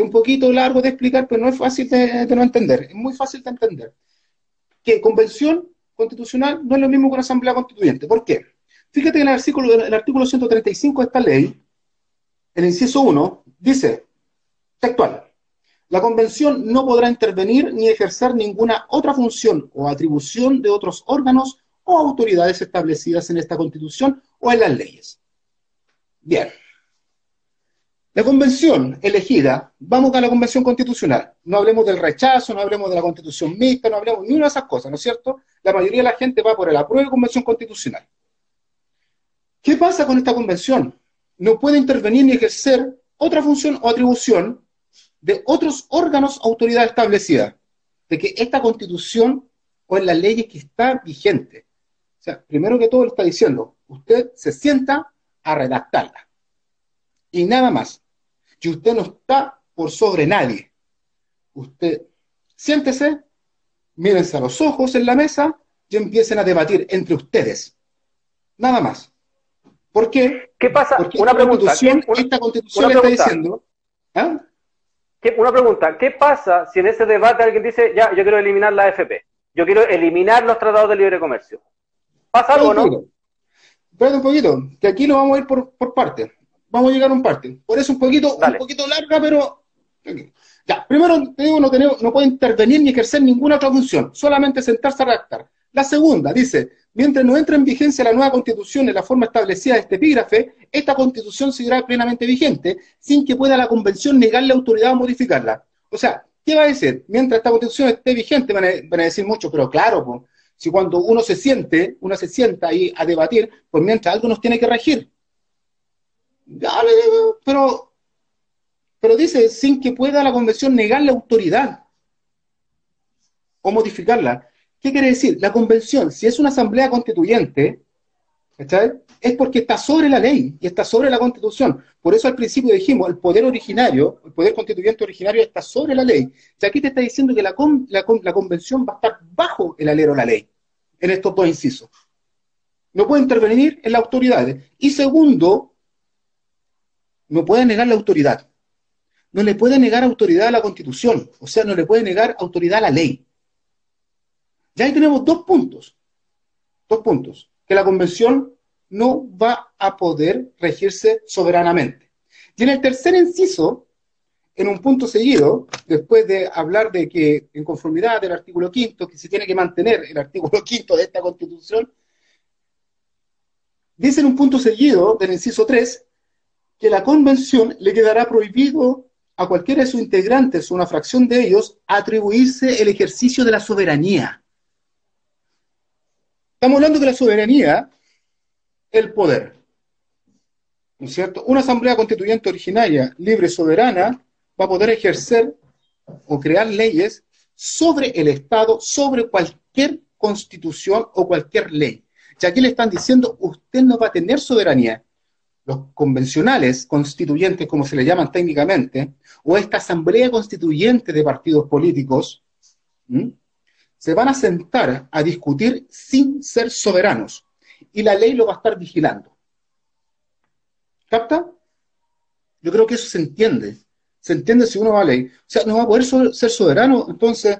es 0.00 0.04
un 0.04 0.10
poquito 0.10 0.50
largo 0.52 0.80
de 0.80 0.88
explicar, 0.88 1.28
pero 1.28 1.42
no 1.42 1.48
es 1.48 1.56
fácil 1.56 1.88
de, 1.88 2.26
no 2.34 2.42
entender, 2.42 2.84
es 2.84 2.94
muy 2.94 3.12
fácil 3.12 3.42
de 3.42 3.50
entender. 3.50 3.94
Que 4.82 5.00
convención 5.00 5.68
constitucional 5.94 6.66
no 6.66 6.74
es 6.74 6.80
lo 6.80 6.88
mismo 6.88 7.08
que 7.08 7.14
una 7.14 7.20
asamblea 7.20 7.54
constituyente. 7.54 8.06
¿Por 8.06 8.24
qué? 8.24 8.46
Fíjate 8.90 9.18
que 9.18 9.22
en 9.22 9.28
el 9.28 9.34
artículo, 9.34 9.74
el 9.74 9.94
artículo 9.94 10.26
135 10.26 11.02
de 11.02 11.06
esta 11.06 11.20
ley, 11.20 11.62
el 12.54 12.64
inciso 12.64 13.02
1, 13.02 13.44
dice, 13.58 14.06
textual, 14.78 15.30
la 15.88 16.00
convención 16.00 16.64
no 16.66 16.86
podrá 16.86 17.08
intervenir 17.08 17.72
ni 17.74 17.88
ejercer 17.88 18.34
ninguna 18.34 18.86
otra 18.88 19.12
función 19.12 19.70
o 19.74 19.88
atribución 19.88 20.62
de 20.62 20.70
otros 20.70 21.04
órganos 21.06 21.58
o 21.84 21.98
autoridades 21.98 22.62
establecidas 22.62 23.28
en 23.30 23.38
esta 23.38 23.56
constitución 23.56 24.22
o 24.38 24.50
en 24.50 24.60
las 24.60 24.76
leyes. 24.76 25.20
Bien, 26.20 26.48
la 28.12 28.24
convención 28.24 28.98
elegida, 29.02 29.72
vamos 29.78 30.12
a 30.14 30.20
la 30.20 30.28
convención 30.28 30.64
constitucional. 30.64 31.32
No 31.44 31.58
hablemos 31.58 31.86
del 31.86 31.98
rechazo, 31.98 32.52
no 32.52 32.60
hablemos 32.60 32.90
de 32.90 32.96
la 32.96 33.02
constitución 33.02 33.56
mixta, 33.56 33.88
no 33.88 33.96
hablemos 33.98 34.26
ni 34.26 34.34
una 34.34 34.46
de 34.46 34.48
esas 34.48 34.64
cosas, 34.64 34.90
¿no 34.90 34.96
es 34.96 35.02
cierto? 35.02 35.42
La 35.62 35.72
mayoría 35.72 35.98
de 35.98 36.10
la 36.10 36.16
gente 36.16 36.42
va 36.42 36.56
por 36.56 36.68
el 36.68 36.76
apruebo 36.76 37.04
de 37.04 37.10
convención 37.10 37.44
constitucional. 37.44 38.04
¿Qué 39.62 39.76
pasa 39.76 40.06
con 40.06 40.18
esta 40.18 40.34
convención? 40.34 40.98
No 41.38 41.58
puede 41.60 41.78
intervenir 41.78 42.24
ni 42.24 42.32
ejercer 42.32 43.00
otra 43.16 43.42
función 43.42 43.78
o 43.80 43.88
atribución 43.88 44.64
de 45.20 45.42
otros 45.46 45.86
órganos 45.90 46.40
autoridad 46.42 46.86
establecida, 46.86 47.56
de 48.08 48.18
que 48.18 48.34
esta 48.36 48.60
constitución 48.60 49.48
o 49.86 49.98
en 49.98 50.06
las 50.06 50.18
leyes 50.18 50.46
que 50.46 50.58
está 50.58 51.00
vigente. 51.04 51.66
O 52.18 52.22
sea, 52.22 52.42
primero 52.42 52.76
que 52.76 52.88
todo 52.88 53.02
le 53.02 53.08
está 53.08 53.22
diciendo, 53.22 53.76
usted 53.86 54.32
se 54.34 54.50
sienta 54.50 55.12
a 55.44 55.54
redactarla 55.54 56.29
y 57.30 57.44
nada 57.44 57.70
más. 57.70 58.02
Y 58.60 58.68
usted 58.68 58.94
no 58.94 59.02
está 59.02 59.60
por 59.74 59.90
sobre 59.90 60.26
nadie. 60.26 60.70
Usted 61.54 62.02
siéntese, 62.56 63.22
mírense 63.96 64.36
a 64.36 64.40
los 64.40 64.60
ojos 64.60 64.94
en 64.94 65.06
la 65.06 65.14
mesa 65.14 65.58
y 65.88 65.96
empiecen 65.96 66.38
a 66.38 66.44
debatir 66.44 66.86
entre 66.90 67.14
ustedes. 67.14 67.76
Nada 68.58 68.80
más. 68.80 69.12
¿Por 69.92 70.10
qué? 70.10 70.52
¿Qué 70.58 70.70
pasa? 70.70 70.96
Porque 70.96 71.18
una 71.18 71.32
esta 71.32 71.42
pregunta. 71.42 71.66
Constitución, 71.66 72.04
esta 72.16 72.38
constitución 72.38 72.90
está 72.90 73.08
diciendo. 73.08 73.64
¿ah? 74.14 74.40
Una 75.36 75.52
pregunta. 75.52 75.98
¿Qué 75.98 76.10
pasa 76.12 76.66
si 76.66 76.80
en 76.80 76.86
ese 76.86 77.06
debate 77.06 77.42
alguien 77.42 77.62
dice, 77.62 77.92
ya, 77.96 78.10
yo 78.10 78.22
quiero 78.22 78.38
eliminar 78.38 78.72
la 78.72 78.84
AFP? 78.84 79.24
Yo 79.54 79.64
quiero 79.64 79.82
eliminar 79.82 80.44
los 80.44 80.58
tratados 80.58 80.90
de 80.90 80.96
libre 80.96 81.18
comercio. 81.18 81.60
¿Pasa 82.30 82.54
algo 82.54 82.68
o 82.68 82.74
no? 82.74 83.04
Espérate 83.90 84.16
un 84.16 84.22
poquito, 84.22 84.62
que 84.80 84.86
aquí 84.86 85.06
lo 85.06 85.16
vamos 85.16 85.36
a 85.36 85.40
ir 85.40 85.46
por, 85.46 85.72
por 85.72 85.92
partes 85.92 86.30
vamos 86.70 86.90
a 86.90 86.94
llegar 86.94 87.10
a 87.10 87.14
un 87.14 87.22
parte. 87.22 87.60
Por 87.66 87.78
eso 87.78 87.92
un 87.92 87.98
poquito, 87.98 88.36
un 88.36 88.58
poquito 88.58 88.86
larga, 88.86 89.20
pero. 89.20 89.64
Ya, 90.66 90.86
primero 90.86 91.34
te 91.36 91.44
digo, 91.44 91.58
no, 91.58 91.70
tenemos, 91.70 92.02
no 92.02 92.12
puede 92.12 92.28
intervenir 92.28 92.80
ni 92.80 92.90
ejercer 92.90 93.22
ninguna 93.22 93.56
otra 93.56 93.70
función, 93.70 94.10
solamente 94.14 94.62
sentarse 94.62 95.02
a 95.02 95.06
redactar. 95.06 95.50
La 95.72 95.84
segunda 95.84 96.32
dice, 96.32 96.70
mientras 96.94 97.24
no 97.24 97.36
entre 97.36 97.56
en 97.56 97.64
vigencia 97.64 98.04
la 98.04 98.12
nueva 98.12 98.30
constitución 98.30 98.88
en 98.88 98.94
la 98.94 99.02
forma 99.02 99.26
establecida 99.26 99.74
de 99.74 99.80
este 99.80 99.96
epígrafe, 99.96 100.54
esta 100.70 100.94
constitución 100.94 101.52
seguirá 101.52 101.84
plenamente 101.84 102.26
vigente, 102.26 102.78
sin 102.98 103.24
que 103.24 103.36
pueda 103.36 103.56
la 103.56 103.68
convención 103.68 104.18
negarle 104.18 104.52
autoridad 104.52 104.92
o 104.92 104.96
modificarla. 104.96 105.64
O 105.90 105.98
sea, 105.98 106.24
¿qué 106.44 106.54
va 106.54 106.62
a 106.62 106.66
decir? 106.66 107.04
Mientras 107.08 107.38
esta 107.38 107.50
constitución 107.50 107.88
esté 107.88 108.14
vigente, 108.14 108.52
van 108.52 108.64
a, 108.64 109.02
decir 109.02 109.26
mucho, 109.26 109.50
pero 109.50 109.68
claro, 109.68 110.26
si 110.56 110.70
cuando 110.70 110.98
uno 110.98 111.20
se 111.20 111.36
siente, 111.36 111.96
uno 112.00 112.16
se 112.16 112.28
sienta 112.28 112.68
ahí 112.68 112.92
a 112.96 113.04
debatir, 113.04 113.50
pues 113.70 113.82
mientras 113.82 114.14
algo 114.14 114.28
nos 114.28 114.40
tiene 114.40 114.58
que 114.58 114.66
regir 114.66 115.10
pero, 117.44 117.92
pero 118.98 119.16
dice, 119.16 119.48
sin 119.48 119.80
que 119.80 119.92
pueda 119.92 120.22
la 120.22 120.32
convención 120.32 120.74
negar 120.74 121.02
la 121.02 121.12
autoridad 121.12 121.84
o 123.62 123.70
modificarla. 123.70 124.48
¿Qué 124.80 124.92
quiere 124.92 125.08
decir? 125.08 125.38
La 125.40 125.52
convención, 125.52 126.10
si 126.10 126.26
es 126.26 126.38
una 126.38 126.48
asamblea 126.48 126.88
constituyente, 126.88 127.82
es 129.20 129.36
porque 129.36 129.60
está 129.60 129.78
sobre 129.78 130.08
la 130.08 130.18
ley 130.18 130.56
y 130.60 130.66
está 130.66 130.84
sobre 130.84 131.10
la 131.10 131.18
constitución. 131.18 131.82
Por 132.00 132.14
eso 132.14 132.28
al 132.28 132.34
principio 132.34 132.74
dijimos, 132.74 133.08
el 133.08 133.18
poder 133.18 133.44
originario, 133.44 134.20
el 134.24 134.32
poder 134.32 134.54
constituyente 134.54 135.04
originario 135.04 135.42
está 135.42 135.62
sobre 135.62 135.94
la 135.94 136.04
ley. 136.04 136.32
Y 136.60 136.66
aquí 136.66 136.80
te 136.80 136.88
está 136.88 137.00
diciendo 137.00 137.34
que 137.34 137.42
la, 137.42 137.54
la 137.88 138.32
convención 138.32 138.84
va 138.86 138.94
a 138.94 138.96
estar 138.96 139.18
bajo 139.32 139.76
el 139.78 139.88
alero 139.88 140.12
de 140.12 140.16
la 140.16 140.24
ley, 140.24 140.48
en 140.98 141.10
estos 141.10 141.34
dos 141.34 141.46
incisos. 141.46 141.88
No 142.92 143.06
puede 143.06 143.22
intervenir 143.22 143.80
en 143.82 143.92
las 143.92 144.02
autoridades. 144.02 144.64
Y 144.78 144.90
segundo, 144.90 145.69
no 147.30 147.44
puede 147.44 147.64
negar 147.64 147.86
la 147.86 147.94
autoridad. 147.94 148.48
No 149.32 149.42
le 149.42 149.54
puede 149.54 149.78
negar 149.78 150.02
autoridad 150.02 150.48
a 150.48 150.50
la 150.50 150.60
Constitución, 150.60 151.30
o 151.38 151.46
sea, 151.46 151.64
no 151.64 151.74
le 151.74 151.86
puede 151.86 152.02
negar 152.02 152.36
autoridad 152.38 152.78
a 152.78 152.82
la 152.82 152.90
ley. 152.90 153.24
Ya 154.74 154.84
ahí 154.84 154.92
tenemos 154.92 155.24
dos 155.24 155.44
puntos. 155.44 155.96
Dos 156.88 157.00
puntos. 157.00 157.50
Que 157.64 157.74
la 157.74 157.84
Convención 157.84 158.52
no 158.88 159.24
va 159.36 159.72
a 159.78 159.96
poder 159.96 160.52
regirse 160.58 161.22
soberanamente. 161.26 162.10
Y 162.56 162.64
en 162.64 162.70
el 162.70 162.80
tercer 162.80 163.14
inciso, 163.14 163.86
en 164.56 164.66
un 164.66 164.80
punto 164.80 165.06
seguido, 165.06 165.68
después 165.86 166.26
de 166.26 166.50
hablar 166.52 166.90
de 166.90 167.08
que 167.08 167.48
en 167.52 167.62
conformidad 167.62 168.20
del 168.20 168.32
artículo 168.32 168.72
quinto, 168.72 169.06
que 169.06 169.16
se 169.16 169.28
tiene 169.28 169.46
que 169.46 169.54
mantener 169.54 170.04
el 170.10 170.18
artículo 170.18 170.62
quinto 170.64 170.96
de 170.96 171.04
esta 171.04 171.20
Constitución, 171.20 171.92
dice 173.96 174.20
en 174.20 174.26
un 174.26 174.36
punto 174.36 174.58
seguido 174.58 175.16
del 175.20 175.32
inciso 175.32 175.64
3 175.64 176.06
que 176.80 176.88
la 176.88 177.04
convención 177.04 177.76
le 177.78 177.92
quedará 177.92 178.26
prohibido 178.26 179.06
a 179.36 179.46
cualquiera 179.46 179.84
de 179.84 179.90
sus 179.90 180.00
integrantes 180.00 180.70
o 180.70 180.74
una 180.74 180.86
fracción 180.86 181.28
de 181.28 181.46
ellos 181.46 181.76
atribuirse 181.86 182.80
el 182.80 182.88
ejercicio 182.88 183.44
de 183.44 183.50
la 183.50 183.60
soberanía. 183.60 184.42
Estamos 186.54 186.76
hablando 186.76 186.98
de 186.98 187.06
la 187.06 187.14
soberanía, 187.14 187.90
el 188.90 189.12
poder. 189.12 189.54
¿No 190.98 191.06
es 191.06 191.14
cierto? 191.14 191.44
Una 191.44 191.60
asamblea 191.60 191.96
constituyente 191.96 192.48
originaria, 192.48 193.14
libre, 193.18 193.48
soberana, 193.48 194.22
va 194.58 194.64
a 194.64 194.68
poder 194.68 194.90
ejercer 194.90 195.54
o 196.26 196.40
crear 196.40 196.66
leyes 196.66 197.24
sobre 197.54 198.08
el 198.08 198.28
Estado, 198.28 198.78
sobre 198.80 199.28
cualquier 199.28 200.00
constitución 200.16 201.06
o 201.12 201.28
cualquier 201.28 201.70
ley. 201.72 202.04
Y 202.40 202.46
aquí 202.46 202.60
le 202.62 202.68
están 202.68 202.88
diciendo, 202.88 203.36
usted 203.38 203.82
no 203.82 203.98
va 203.98 204.06
a 204.06 204.12
tener 204.12 204.40
soberanía, 204.40 205.02
los 205.70 205.86
convencionales 205.94 206.84
constituyentes, 206.86 207.66
como 207.68 207.84
se 207.86 207.96
le 207.96 208.04
llaman 208.04 208.32
técnicamente, 208.32 209.14
o 209.44 209.56
esta 209.56 209.76
asamblea 209.76 210.30
constituyente 210.30 211.12
de 211.12 211.22
partidos 211.22 211.68
políticos, 211.68 212.42
se 213.96 214.14
van 214.14 214.28
a 214.28 214.34
sentar 214.34 215.08
a 215.10 215.22
discutir 215.22 215.86
sin 215.88 216.42
ser 216.42 216.70
soberanos. 216.70 217.44
Y 217.92 218.02
la 218.02 218.14
ley 218.14 218.34
lo 218.34 218.46
va 218.46 218.54
a 218.54 218.56
estar 218.56 218.78
vigilando. 218.78 219.36
¿Capta? 221.08 221.50
Yo 222.62 222.72
creo 222.72 222.86
que 222.86 222.94
eso 222.94 223.06
se 223.06 223.18
entiende. 223.18 223.78
Se 224.20 224.32
entiende 224.32 224.66
si 224.66 224.78
uno 224.78 224.92
va 224.92 225.02
a 225.02 225.04
ley. 225.04 225.26
O 225.26 225.44
sea, 225.46 225.64
no 225.64 225.76
va 225.76 225.82
a 225.84 225.86
poder 225.86 226.04
ser 226.04 226.50
soberano. 226.50 227.06
Entonces, 227.08 227.58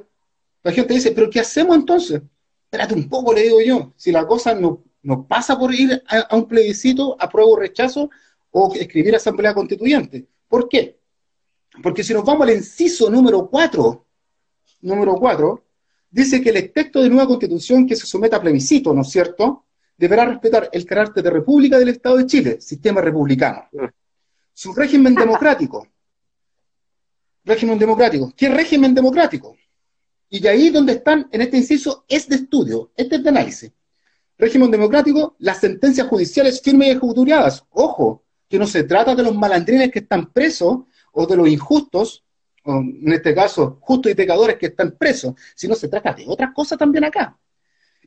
la 0.62 0.72
gente 0.72 0.94
dice, 0.94 1.12
¿pero 1.12 1.30
qué 1.30 1.40
hacemos 1.40 1.76
entonces? 1.76 2.22
Espérate 2.64 2.94
un 2.94 3.08
poco, 3.08 3.32
le 3.32 3.42
digo 3.42 3.60
yo. 3.60 3.92
Si 3.96 4.12
la 4.12 4.26
cosa 4.26 4.54
no, 4.54 4.84
no 5.02 5.26
pasa 5.26 5.58
por 5.58 5.74
ir 5.74 6.02
a, 6.08 6.36
un 6.36 6.46
plebiscito, 6.46 7.16
apruebo 7.18 7.52
o 7.52 7.56
rechazo, 7.56 8.10
o 8.50 8.74
escribir 8.74 9.14
asamblea 9.14 9.54
constituyente. 9.54 10.26
¿Por 10.48 10.68
qué? 10.68 10.98
Porque 11.82 12.02
si 12.02 12.12
nos 12.12 12.24
vamos 12.24 12.46
al 12.46 12.54
inciso 12.54 13.08
número 13.08 13.48
4, 13.48 14.06
número 14.82 15.14
4, 15.14 15.64
dice 16.10 16.40
que 16.40 16.50
el 16.50 16.72
texto 16.72 17.02
de 17.02 17.08
nueva 17.08 17.26
constitución 17.26 17.86
que 17.86 17.96
se 17.96 18.06
someta 18.06 18.36
a 18.36 18.40
plebiscito, 18.40 18.92
¿no 18.92 19.02
es 19.02 19.10
cierto?, 19.10 19.64
deberá 19.96 20.24
respetar 20.24 20.68
el 20.72 20.84
carácter 20.86 21.22
de 21.22 21.30
república 21.30 21.78
del 21.78 21.90
Estado 21.90 22.16
de 22.16 22.26
Chile, 22.26 22.60
sistema 22.60 23.00
republicano. 23.00 23.68
Su 24.52 24.72
régimen 24.72 25.14
democrático. 25.14 25.86
Régimen 27.44 27.78
democrático. 27.78 28.32
¿Qué 28.36 28.48
régimen 28.48 28.94
democrático? 28.94 29.56
Y 30.30 30.40
de 30.40 30.48
ahí 30.48 30.70
donde 30.70 30.94
están 30.94 31.28
en 31.30 31.42
este 31.42 31.56
inciso 31.58 32.04
es 32.08 32.28
de 32.28 32.36
estudio, 32.36 32.92
este 32.96 33.16
es 33.16 33.22
de 33.22 33.28
análisis. 33.28 33.72
Régimen 34.40 34.70
democrático, 34.70 35.36
las 35.38 35.60
sentencias 35.60 36.08
judiciales 36.08 36.62
firmes 36.62 36.88
y 36.88 36.90
ejecuturiadas. 36.92 37.62
Ojo, 37.72 38.24
que 38.48 38.58
no 38.58 38.66
se 38.66 38.84
trata 38.84 39.14
de 39.14 39.22
los 39.22 39.34
malandrines 39.34 39.90
que 39.90 39.98
están 39.98 40.32
presos 40.32 40.78
o 41.12 41.26
de 41.26 41.36
los 41.36 41.46
injustos, 41.46 42.24
o 42.64 42.76
en 42.76 43.12
este 43.12 43.34
caso, 43.34 43.76
justos 43.82 44.10
y 44.10 44.14
pecadores 44.14 44.56
que 44.56 44.66
están 44.68 44.92
presos, 44.92 45.34
sino 45.54 45.74
se 45.74 45.88
trata 45.88 46.14
de 46.14 46.24
otras 46.26 46.54
cosas 46.54 46.78
también 46.78 47.04
acá. 47.04 47.38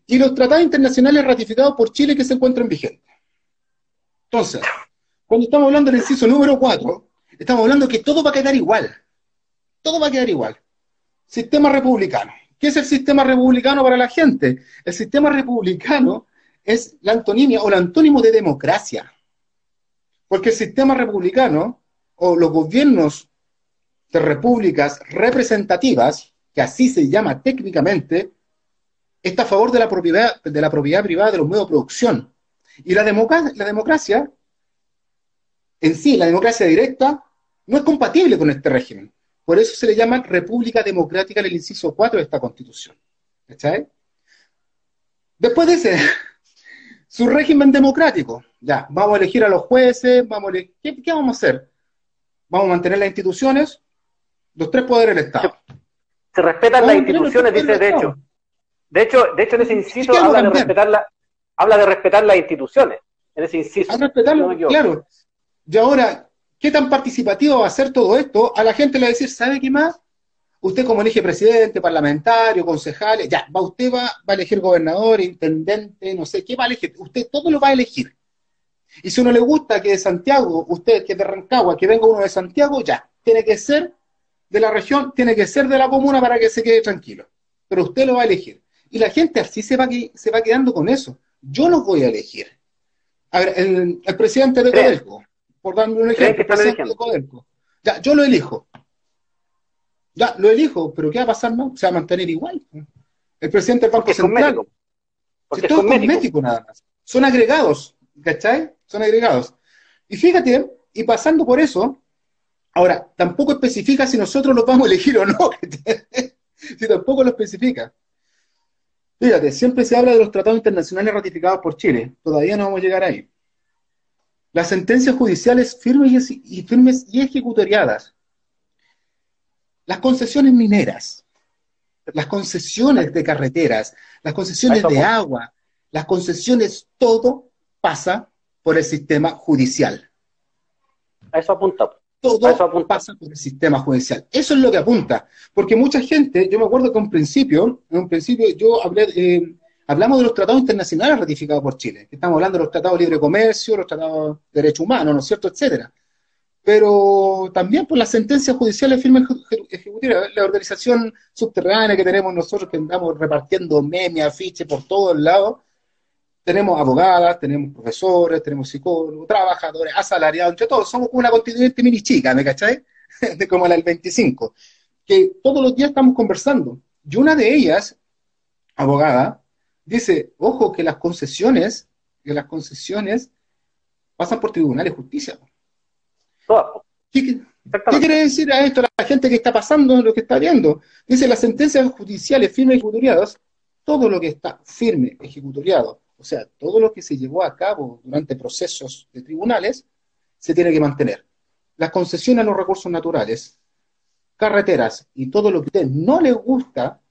Y 0.08 0.18
los 0.18 0.34
tratados 0.34 0.64
internacionales 0.64 1.24
ratificados 1.24 1.76
por 1.76 1.92
Chile 1.92 2.16
que 2.16 2.26
se 2.26 2.34
encuentran 2.34 2.68
vigentes. 2.68 3.14
Entonces, 4.24 4.62
cuando 5.28 5.46
estamos 5.46 5.68
hablando 5.68 5.92
del 5.92 6.00
inciso 6.00 6.26
número 6.26 6.58
4, 6.58 7.10
estamos 7.38 7.62
hablando 7.62 7.88
que 7.88 8.00
todo 8.00 8.24
va 8.24 8.32
a 8.32 8.34
quedar 8.34 8.56
igual. 8.56 8.92
Todo 9.84 10.00
va 10.00 10.08
a 10.08 10.12
quedar 10.12 10.30
igual. 10.30 10.60
Sistema 11.28 11.72
republicano. 11.72 12.34
¿Qué 12.64 12.70
es 12.70 12.78
el 12.78 12.86
sistema 12.86 13.26
republicano 13.26 13.84
para 13.84 13.98
la 13.98 14.08
gente? 14.08 14.64
El 14.86 14.94
sistema 14.94 15.30
republicano 15.30 16.28
es 16.64 16.96
la 17.02 17.12
antonimia 17.12 17.62
o 17.62 17.68
el 17.68 17.74
antónimo 17.74 18.22
de 18.22 18.32
democracia. 18.32 19.12
Porque 20.30 20.52
el 20.52 20.56
sistema 20.56 20.96
republicano 20.96 21.84
o 22.16 22.38
los 22.38 22.52
gobiernos 22.52 23.30
de 24.14 24.20
repúblicas 24.20 25.02
representativas, 25.10 26.34
que 26.54 26.62
así 26.62 26.88
se 26.88 27.10
llama 27.10 27.44
técnicamente, 27.44 28.32
está 29.22 29.44
a 29.44 29.48
favor 29.48 29.70
de 29.70 29.80
la 29.80 29.90
propiedad, 29.90 30.42
de 30.42 30.62
la 30.62 30.70
propiedad 30.70 31.04
privada 31.04 31.32
de 31.32 31.40
los 31.40 31.48
medios 31.50 31.66
de 31.66 31.70
producción. 31.70 32.34
Y 32.86 32.94
la, 32.94 33.04
la 33.04 33.66
democracia, 33.66 34.32
en 35.82 35.96
sí, 35.96 36.16
la 36.16 36.28
democracia 36.28 36.66
directa, 36.66 37.26
no 37.68 37.76
es 37.76 37.84
compatible 37.84 38.38
con 38.38 38.50
este 38.50 38.70
régimen. 38.70 39.14
Por 39.46 39.60
eso 39.60 39.76
se 39.76 39.88
le 39.88 39.96
llama 39.96 40.22
República 40.22 40.82
Democrática 40.84 41.40
en 41.42 41.48
el 41.48 41.54
inciso 41.54 41.94
4 41.94 42.18
de 42.18 42.24
esta 42.24 42.40
Constitución. 42.40 42.96
¿Está 43.48 43.86
Después 45.38 45.68
de 45.68 45.74
ese, 45.74 45.98
su 47.08 47.28
régimen 47.28 47.72
democrático. 47.72 48.44
Ya, 48.62 48.88
vamos 48.90 49.16
a 49.16 49.18
elegir 49.18 49.44
a 49.44 49.50
los 49.50 49.64
jueces, 49.64 50.26
vamos 50.28 50.52
a 50.52 50.54
¿Qué, 50.82 51.04
vamos 51.08 51.36
a 51.36 51.38
hacer? 51.38 51.70
Vamos 52.48 52.68
a 52.68 52.70
mantener 52.70 53.00
las 53.00 53.08
instituciones, 53.08 53.82
los 54.56 54.72
tres 54.72 54.84
poderes 54.86 55.16
del 55.16 55.26
Estado. 55.26 55.58
Se 56.34 56.42
respetan 56.42 56.88
las 56.88 56.96
instituciones, 56.96 57.54
dice 57.54 57.78
de 57.78 57.90
hecho. 57.90 58.16
De 58.90 59.02
hecho, 59.02 59.26
de 59.36 59.44
hecho 59.44 59.56
en 59.56 59.62
ese 59.64 59.74
inciso 59.74 60.16
habla 60.16 60.42
de, 60.44 60.50
respetar 60.50 60.88
la, 60.88 61.08
habla 61.58 61.78
de 61.78 61.86
respetar 61.86 62.24
las 62.24 62.38
instituciones. 62.38 63.00
En 63.36 63.44
ese 63.44 63.58
inciso. 63.58 63.92
A 63.92 63.98
respetarlo, 63.98 64.56
claro. 64.68 65.06
Y 65.66 65.78
ahora, 65.78 66.30
¿qué 66.64 66.72
tan 66.72 66.90
participativo 66.90 67.60
va 67.60 67.68
a 67.68 67.70
ser 67.70 67.92
todo 67.92 68.18
esto? 68.18 68.56
A 68.56 68.64
la 68.64 68.74
gente 68.74 68.98
le 68.98 69.04
va 69.04 69.08
a 69.08 69.10
decir, 69.10 69.30
¿sabe 69.30 69.60
qué 69.60 69.70
más? 69.70 70.00
Usted 70.62 70.86
como 70.86 71.02
elige 71.02 71.22
presidente, 71.22 71.82
parlamentario, 71.82 72.66
concejales, 72.66 73.28
ya, 73.28 73.46
va, 73.54 73.60
usted 73.60 73.92
va, 73.92 74.04
va 74.04 74.30
a 74.30 74.34
elegir 74.34 74.62
gobernador, 74.62 75.20
intendente, 75.20 76.16
no 76.16 76.26
sé, 76.26 76.46
¿qué 76.46 76.56
va 76.56 76.64
a 76.64 76.68
elegir? 76.68 76.94
Usted 76.98 77.28
todo 77.30 77.52
lo 77.52 77.60
va 77.60 77.68
a 77.68 77.74
elegir. 77.74 78.16
Y 79.04 79.12
si 79.12 79.20
uno 79.20 79.34
le 79.34 79.42
gusta 79.42 79.82
que 79.82 79.90
de 79.90 79.98
Santiago, 79.98 80.66
usted 80.70 81.04
que 81.04 81.12
es 81.12 81.18
de 81.18 81.26
Rancagua, 81.26 81.76
que 81.76 81.86
venga 81.86 82.08
uno 82.08 82.22
de 82.22 82.30
Santiago, 82.30 82.82
ya, 82.82 83.10
tiene 83.24 83.44
que 83.44 83.58
ser 83.58 83.94
de 84.48 84.60
la 84.62 84.72
región, 84.72 85.12
tiene 85.14 85.36
que 85.36 85.46
ser 85.46 85.68
de 85.68 85.78
la 85.78 85.90
comuna 85.90 86.22
para 86.22 86.40
que 86.40 86.50
se 86.50 86.64
quede 86.64 86.82
tranquilo. 86.82 87.28
Pero 87.68 87.84
usted 87.84 88.06
lo 88.06 88.16
va 88.16 88.22
a 88.22 88.26
elegir. 88.26 88.64
Y 88.90 89.00
la 89.00 89.10
gente 89.10 89.42
así 89.42 89.62
se 89.62 89.76
va, 89.76 89.90
se 90.14 90.32
va 90.32 90.42
quedando 90.42 90.74
con 90.74 90.88
eso. 90.88 91.20
Yo 91.42 91.68
lo 91.68 91.84
voy 91.84 92.04
a 92.04 92.08
elegir. 92.08 92.48
A 93.32 93.40
ver, 93.40 93.54
el, 93.58 94.00
presidente 94.16 94.64
de 94.64 94.72
Codelco, 94.72 95.26
por 95.64 95.76
darme 95.76 95.96
un 95.96 96.12
ejemplo, 96.12 96.46
presidente 96.46 96.84
de 96.84 96.94
Codelco. 96.94 97.48
Ya, 97.82 98.02
yo 98.02 98.14
lo 98.14 98.24
elijo. 98.24 98.68
Ya, 100.14 100.36
lo 100.38 100.52
elijo, 100.52 100.94
pero 100.94 101.10
¿qué 101.10 101.20
va 101.20 101.24
a 101.24 101.28
pasar? 101.28 101.56
No? 101.56 101.74
Se 101.78 101.86
va 101.86 101.92
a 101.92 101.94
mantener 101.94 102.30
igual. 102.30 102.62
El 103.40 103.50
presidente 103.50 103.86
del 103.86 103.94
Banco 103.94 104.14
Central. 104.14 104.60
Porque 105.48 105.66
es 105.66 105.74
cosmético 105.74 106.42
nada 106.42 106.66
más. 106.68 106.84
Son 107.06 107.24
agregados, 107.24 107.96
¿cachai? 108.22 108.74
Son 108.86 109.02
agregados. 109.02 109.54
Y 110.10 110.18
fíjate, 110.18 110.70
y 110.92 111.04
pasando 111.06 111.46
por 111.46 111.62
eso, 111.62 111.98
ahora, 112.74 113.10
tampoco 113.16 113.54
especifica 113.54 114.06
si 114.06 114.18
nosotros 114.18 114.54
los 114.54 114.66
vamos 114.66 114.86
a 114.86 114.92
elegir 114.92 115.18
o 115.18 115.26
no. 115.26 115.50
si 116.56 116.88
tampoco 116.90 117.24
lo 117.24 117.30
especifica. 117.30 117.94
Fíjate, 119.18 119.50
siempre 119.54 119.86
se 119.86 119.96
habla 119.96 120.12
de 120.12 120.20
los 120.20 120.30
tratados 120.30 120.58
internacionales 120.58 121.14
ratificados 121.14 121.60
por 121.62 121.78
Chile. 121.78 122.16
Todavía 122.22 122.58
no 122.58 122.66
vamos 122.66 122.82
a 122.82 122.84
llegar 122.84 123.04
ahí. 123.04 123.30
Las 124.54 124.70
sentencias 124.70 125.16
judiciales 125.16 125.78
firmes 125.82 126.30
y, 126.30 126.64
firmes 126.64 127.06
y 127.12 127.22
ejecutoriadas 127.22 128.14
las 129.86 130.00
concesiones 130.00 130.54
mineras, 130.54 131.26
las 132.06 132.28
concesiones 132.28 133.14
de 133.14 133.24
carreteras, 133.24 133.94
las 134.22 134.34
concesiones 134.34 134.84
de 134.84 135.00
agua, 135.00 135.54
las 135.92 136.06
concesiones, 136.06 136.88
todo 136.98 137.50
pasa 137.82 138.30
por 138.62 138.78
el 138.78 138.84
sistema 138.84 139.32
judicial. 139.32 140.10
A 141.32 141.40
eso 141.40 141.52
apunta. 141.52 141.90
Todo 142.22 142.40
pasa 142.88 143.14
por 143.16 143.30
el 143.30 143.36
sistema 143.36 143.80
judicial. 143.80 144.26
Eso 144.32 144.54
es 144.54 144.60
lo 144.62 144.72
que 144.72 144.78
apunta. 144.78 145.28
Porque 145.54 145.76
mucha 145.76 146.00
gente, 146.00 146.48
yo 146.50 146.58
me 146.58 146.66
acuerdo 146.66 146.92
que 146.92 146.98
en 146.98 147.04
un 147.06 147.10
principio, 147.10 147.82
en 147.90 148.00
un 148.00 148.08
principio 148.08 148.48
yo 148.56 148.82
hablé, 148.84 149.08
eh, 149.16 149.56
hablamos 149.88 150.18
de 150.20 150.24
los 150.24 150.34
tratados 150.34 150.62
internacionales 150.62 151.20
ratificados 151.20 151.64
por 151.64 151.78
Chile. 151.78 152.08
Estamos 152.12 152.36
hablando 152.36 152.58
de 152.58 152.64
los 152.66 152.72
tratados 152.72 152.98
de 152.98 153.06
libre 153.06 153.20
comercio, 153.20 153.78
los 153.78 153.88
tratados 153.88 154.38
de 154.52 154.62
derechos 154.62 154.82
humanos, 154.82 155.14
¿no 155.14 155.20
es 155.20 155.26
cierto?, 155.26 155.48
etcétera 155.48 155.92
pero 156.64 157.52
también 157.54 157.86
por 157.86 157.98
las 157.98 158.10
sentencias 158.10 158.56
judiciales 158.56 159.02
firmes 159.02 159.24
ejecutivas, 159.70 160.30
la 160.34 160.46
organización 160.46 161.14
subterránea 161.34 161.98
que 161.98 162.06
tenemos 162.06 162.34
nosotros, 162.34 162.70
que 162.70 162.78
andamos 162.78 163.20
repartiendo 163.20 163.84
memes, 163.84 164.24
afiches 164.24 164.66
por 164.66 164.88
todos 164.88 165.20
lados, 165.20 165.58
tenemos 166.42 166.80
abogadas, 166.80 167.38
tenemos 167.40 167.74
profesores, 167.74 168.42
tenemos 168.42 168.70
psicólogos, 168.70 169.28
trabajadores, 169.28 169.94
asalariados, 169.96 170.54
entre 170.54 170.68
todos, 170.68 170.90
somos 170.90 171.10
una 171.12 171.30
constituyente 171.30 171.84
mini 171.84 172.02
chica, 172.02 172.34
¿me 172.34 172.46
cachai? 172.46 172.84
de 173.38 173.48
como 173.48 173.68
la 173.68 173.76
del 173.76 173.84
25, 173.84 174.54
que 175.06 175.34
todos 175.44 175.62
los 175.62 175.76
días 175.76 175.90
estamos 175.90 176.16
conversando. 176.16 176.80
Y 177.10 177.18
una 177.18 177.36
de 177.36 177.54
ellas, 177.54 177.98
abogada, 178.76 179.43
dice, 179.86 180.34
ojo 180.38 180.72
que 180.72 180.84
las 180.84 180.98
concesiones, 180.98 181.88
que 182.24 182.34
las 182.34 182.46
concesiones 182.46 183.30
pasan 184.16 184.40
por 184.40 184.52
tribunales 184.52 184.92
de 184.92 184.98
justicia. 184.98 185.40
¿Qué, 187.12 187.42
quiere 188.00 188.24
decir 188.24 188.52
a 188.52 188.66
esto 188.66 188.82
la 188.82 189.06
gente 189.06 189.30
que 189.30 189.36
está 189.36 189.54
pasando, 189.54 190.02
lo 190.02 190.14
que 190.14 190.22
está 190.22 190.40
viendo? 190.40 190.82
Dice, 191.08 191.28
las 191.28 191.40
sentencias 191.40 191.92
judiciales 191.92 192.52
firmes 192.52 192.76
y 192.76 192.78
ejecutoriadas, 192.78 193.40
todo 193.84 194.10
lo 194.10 194.20
que 194.20 194.28
está 194.28 194.60
firme, 194.64 195.18
ejecutoriado, 195.20 196.02
o 196.18 196.24
sea, 196.24 196.46
todo 196.58 196.80
lo 196.80 196.94
que 196.94 197.02
se 197.02 197.18
llevó 197.18 197.44
a 197.44 197.56
cabo 197.56 198.02
durante 198.04 198.36
procesos 198.36 199.08
de 199.12 199.22
tribunales, 199.22 199.86
se 200.38 200.54
tiene 200.54 200.72
que 200.72 200.80
mantener. 200.80 201.26
Las 201.78 201.92
concesiones 201.92 202.44
a 202.44 202.46
los 202.46 202.58
recursos 202.58 202.92
naturales, 202.92 203.60
carreteras 204.36 205.08
y 205.14 205.28
todo 205.30 205.52
lo 205.52 205.62
que 205.62 205.68
a 205.68 205.82
usted 205.82 205.86
no 205.88 206.20
le 206.20 206.32
gusta, 206.32 207.02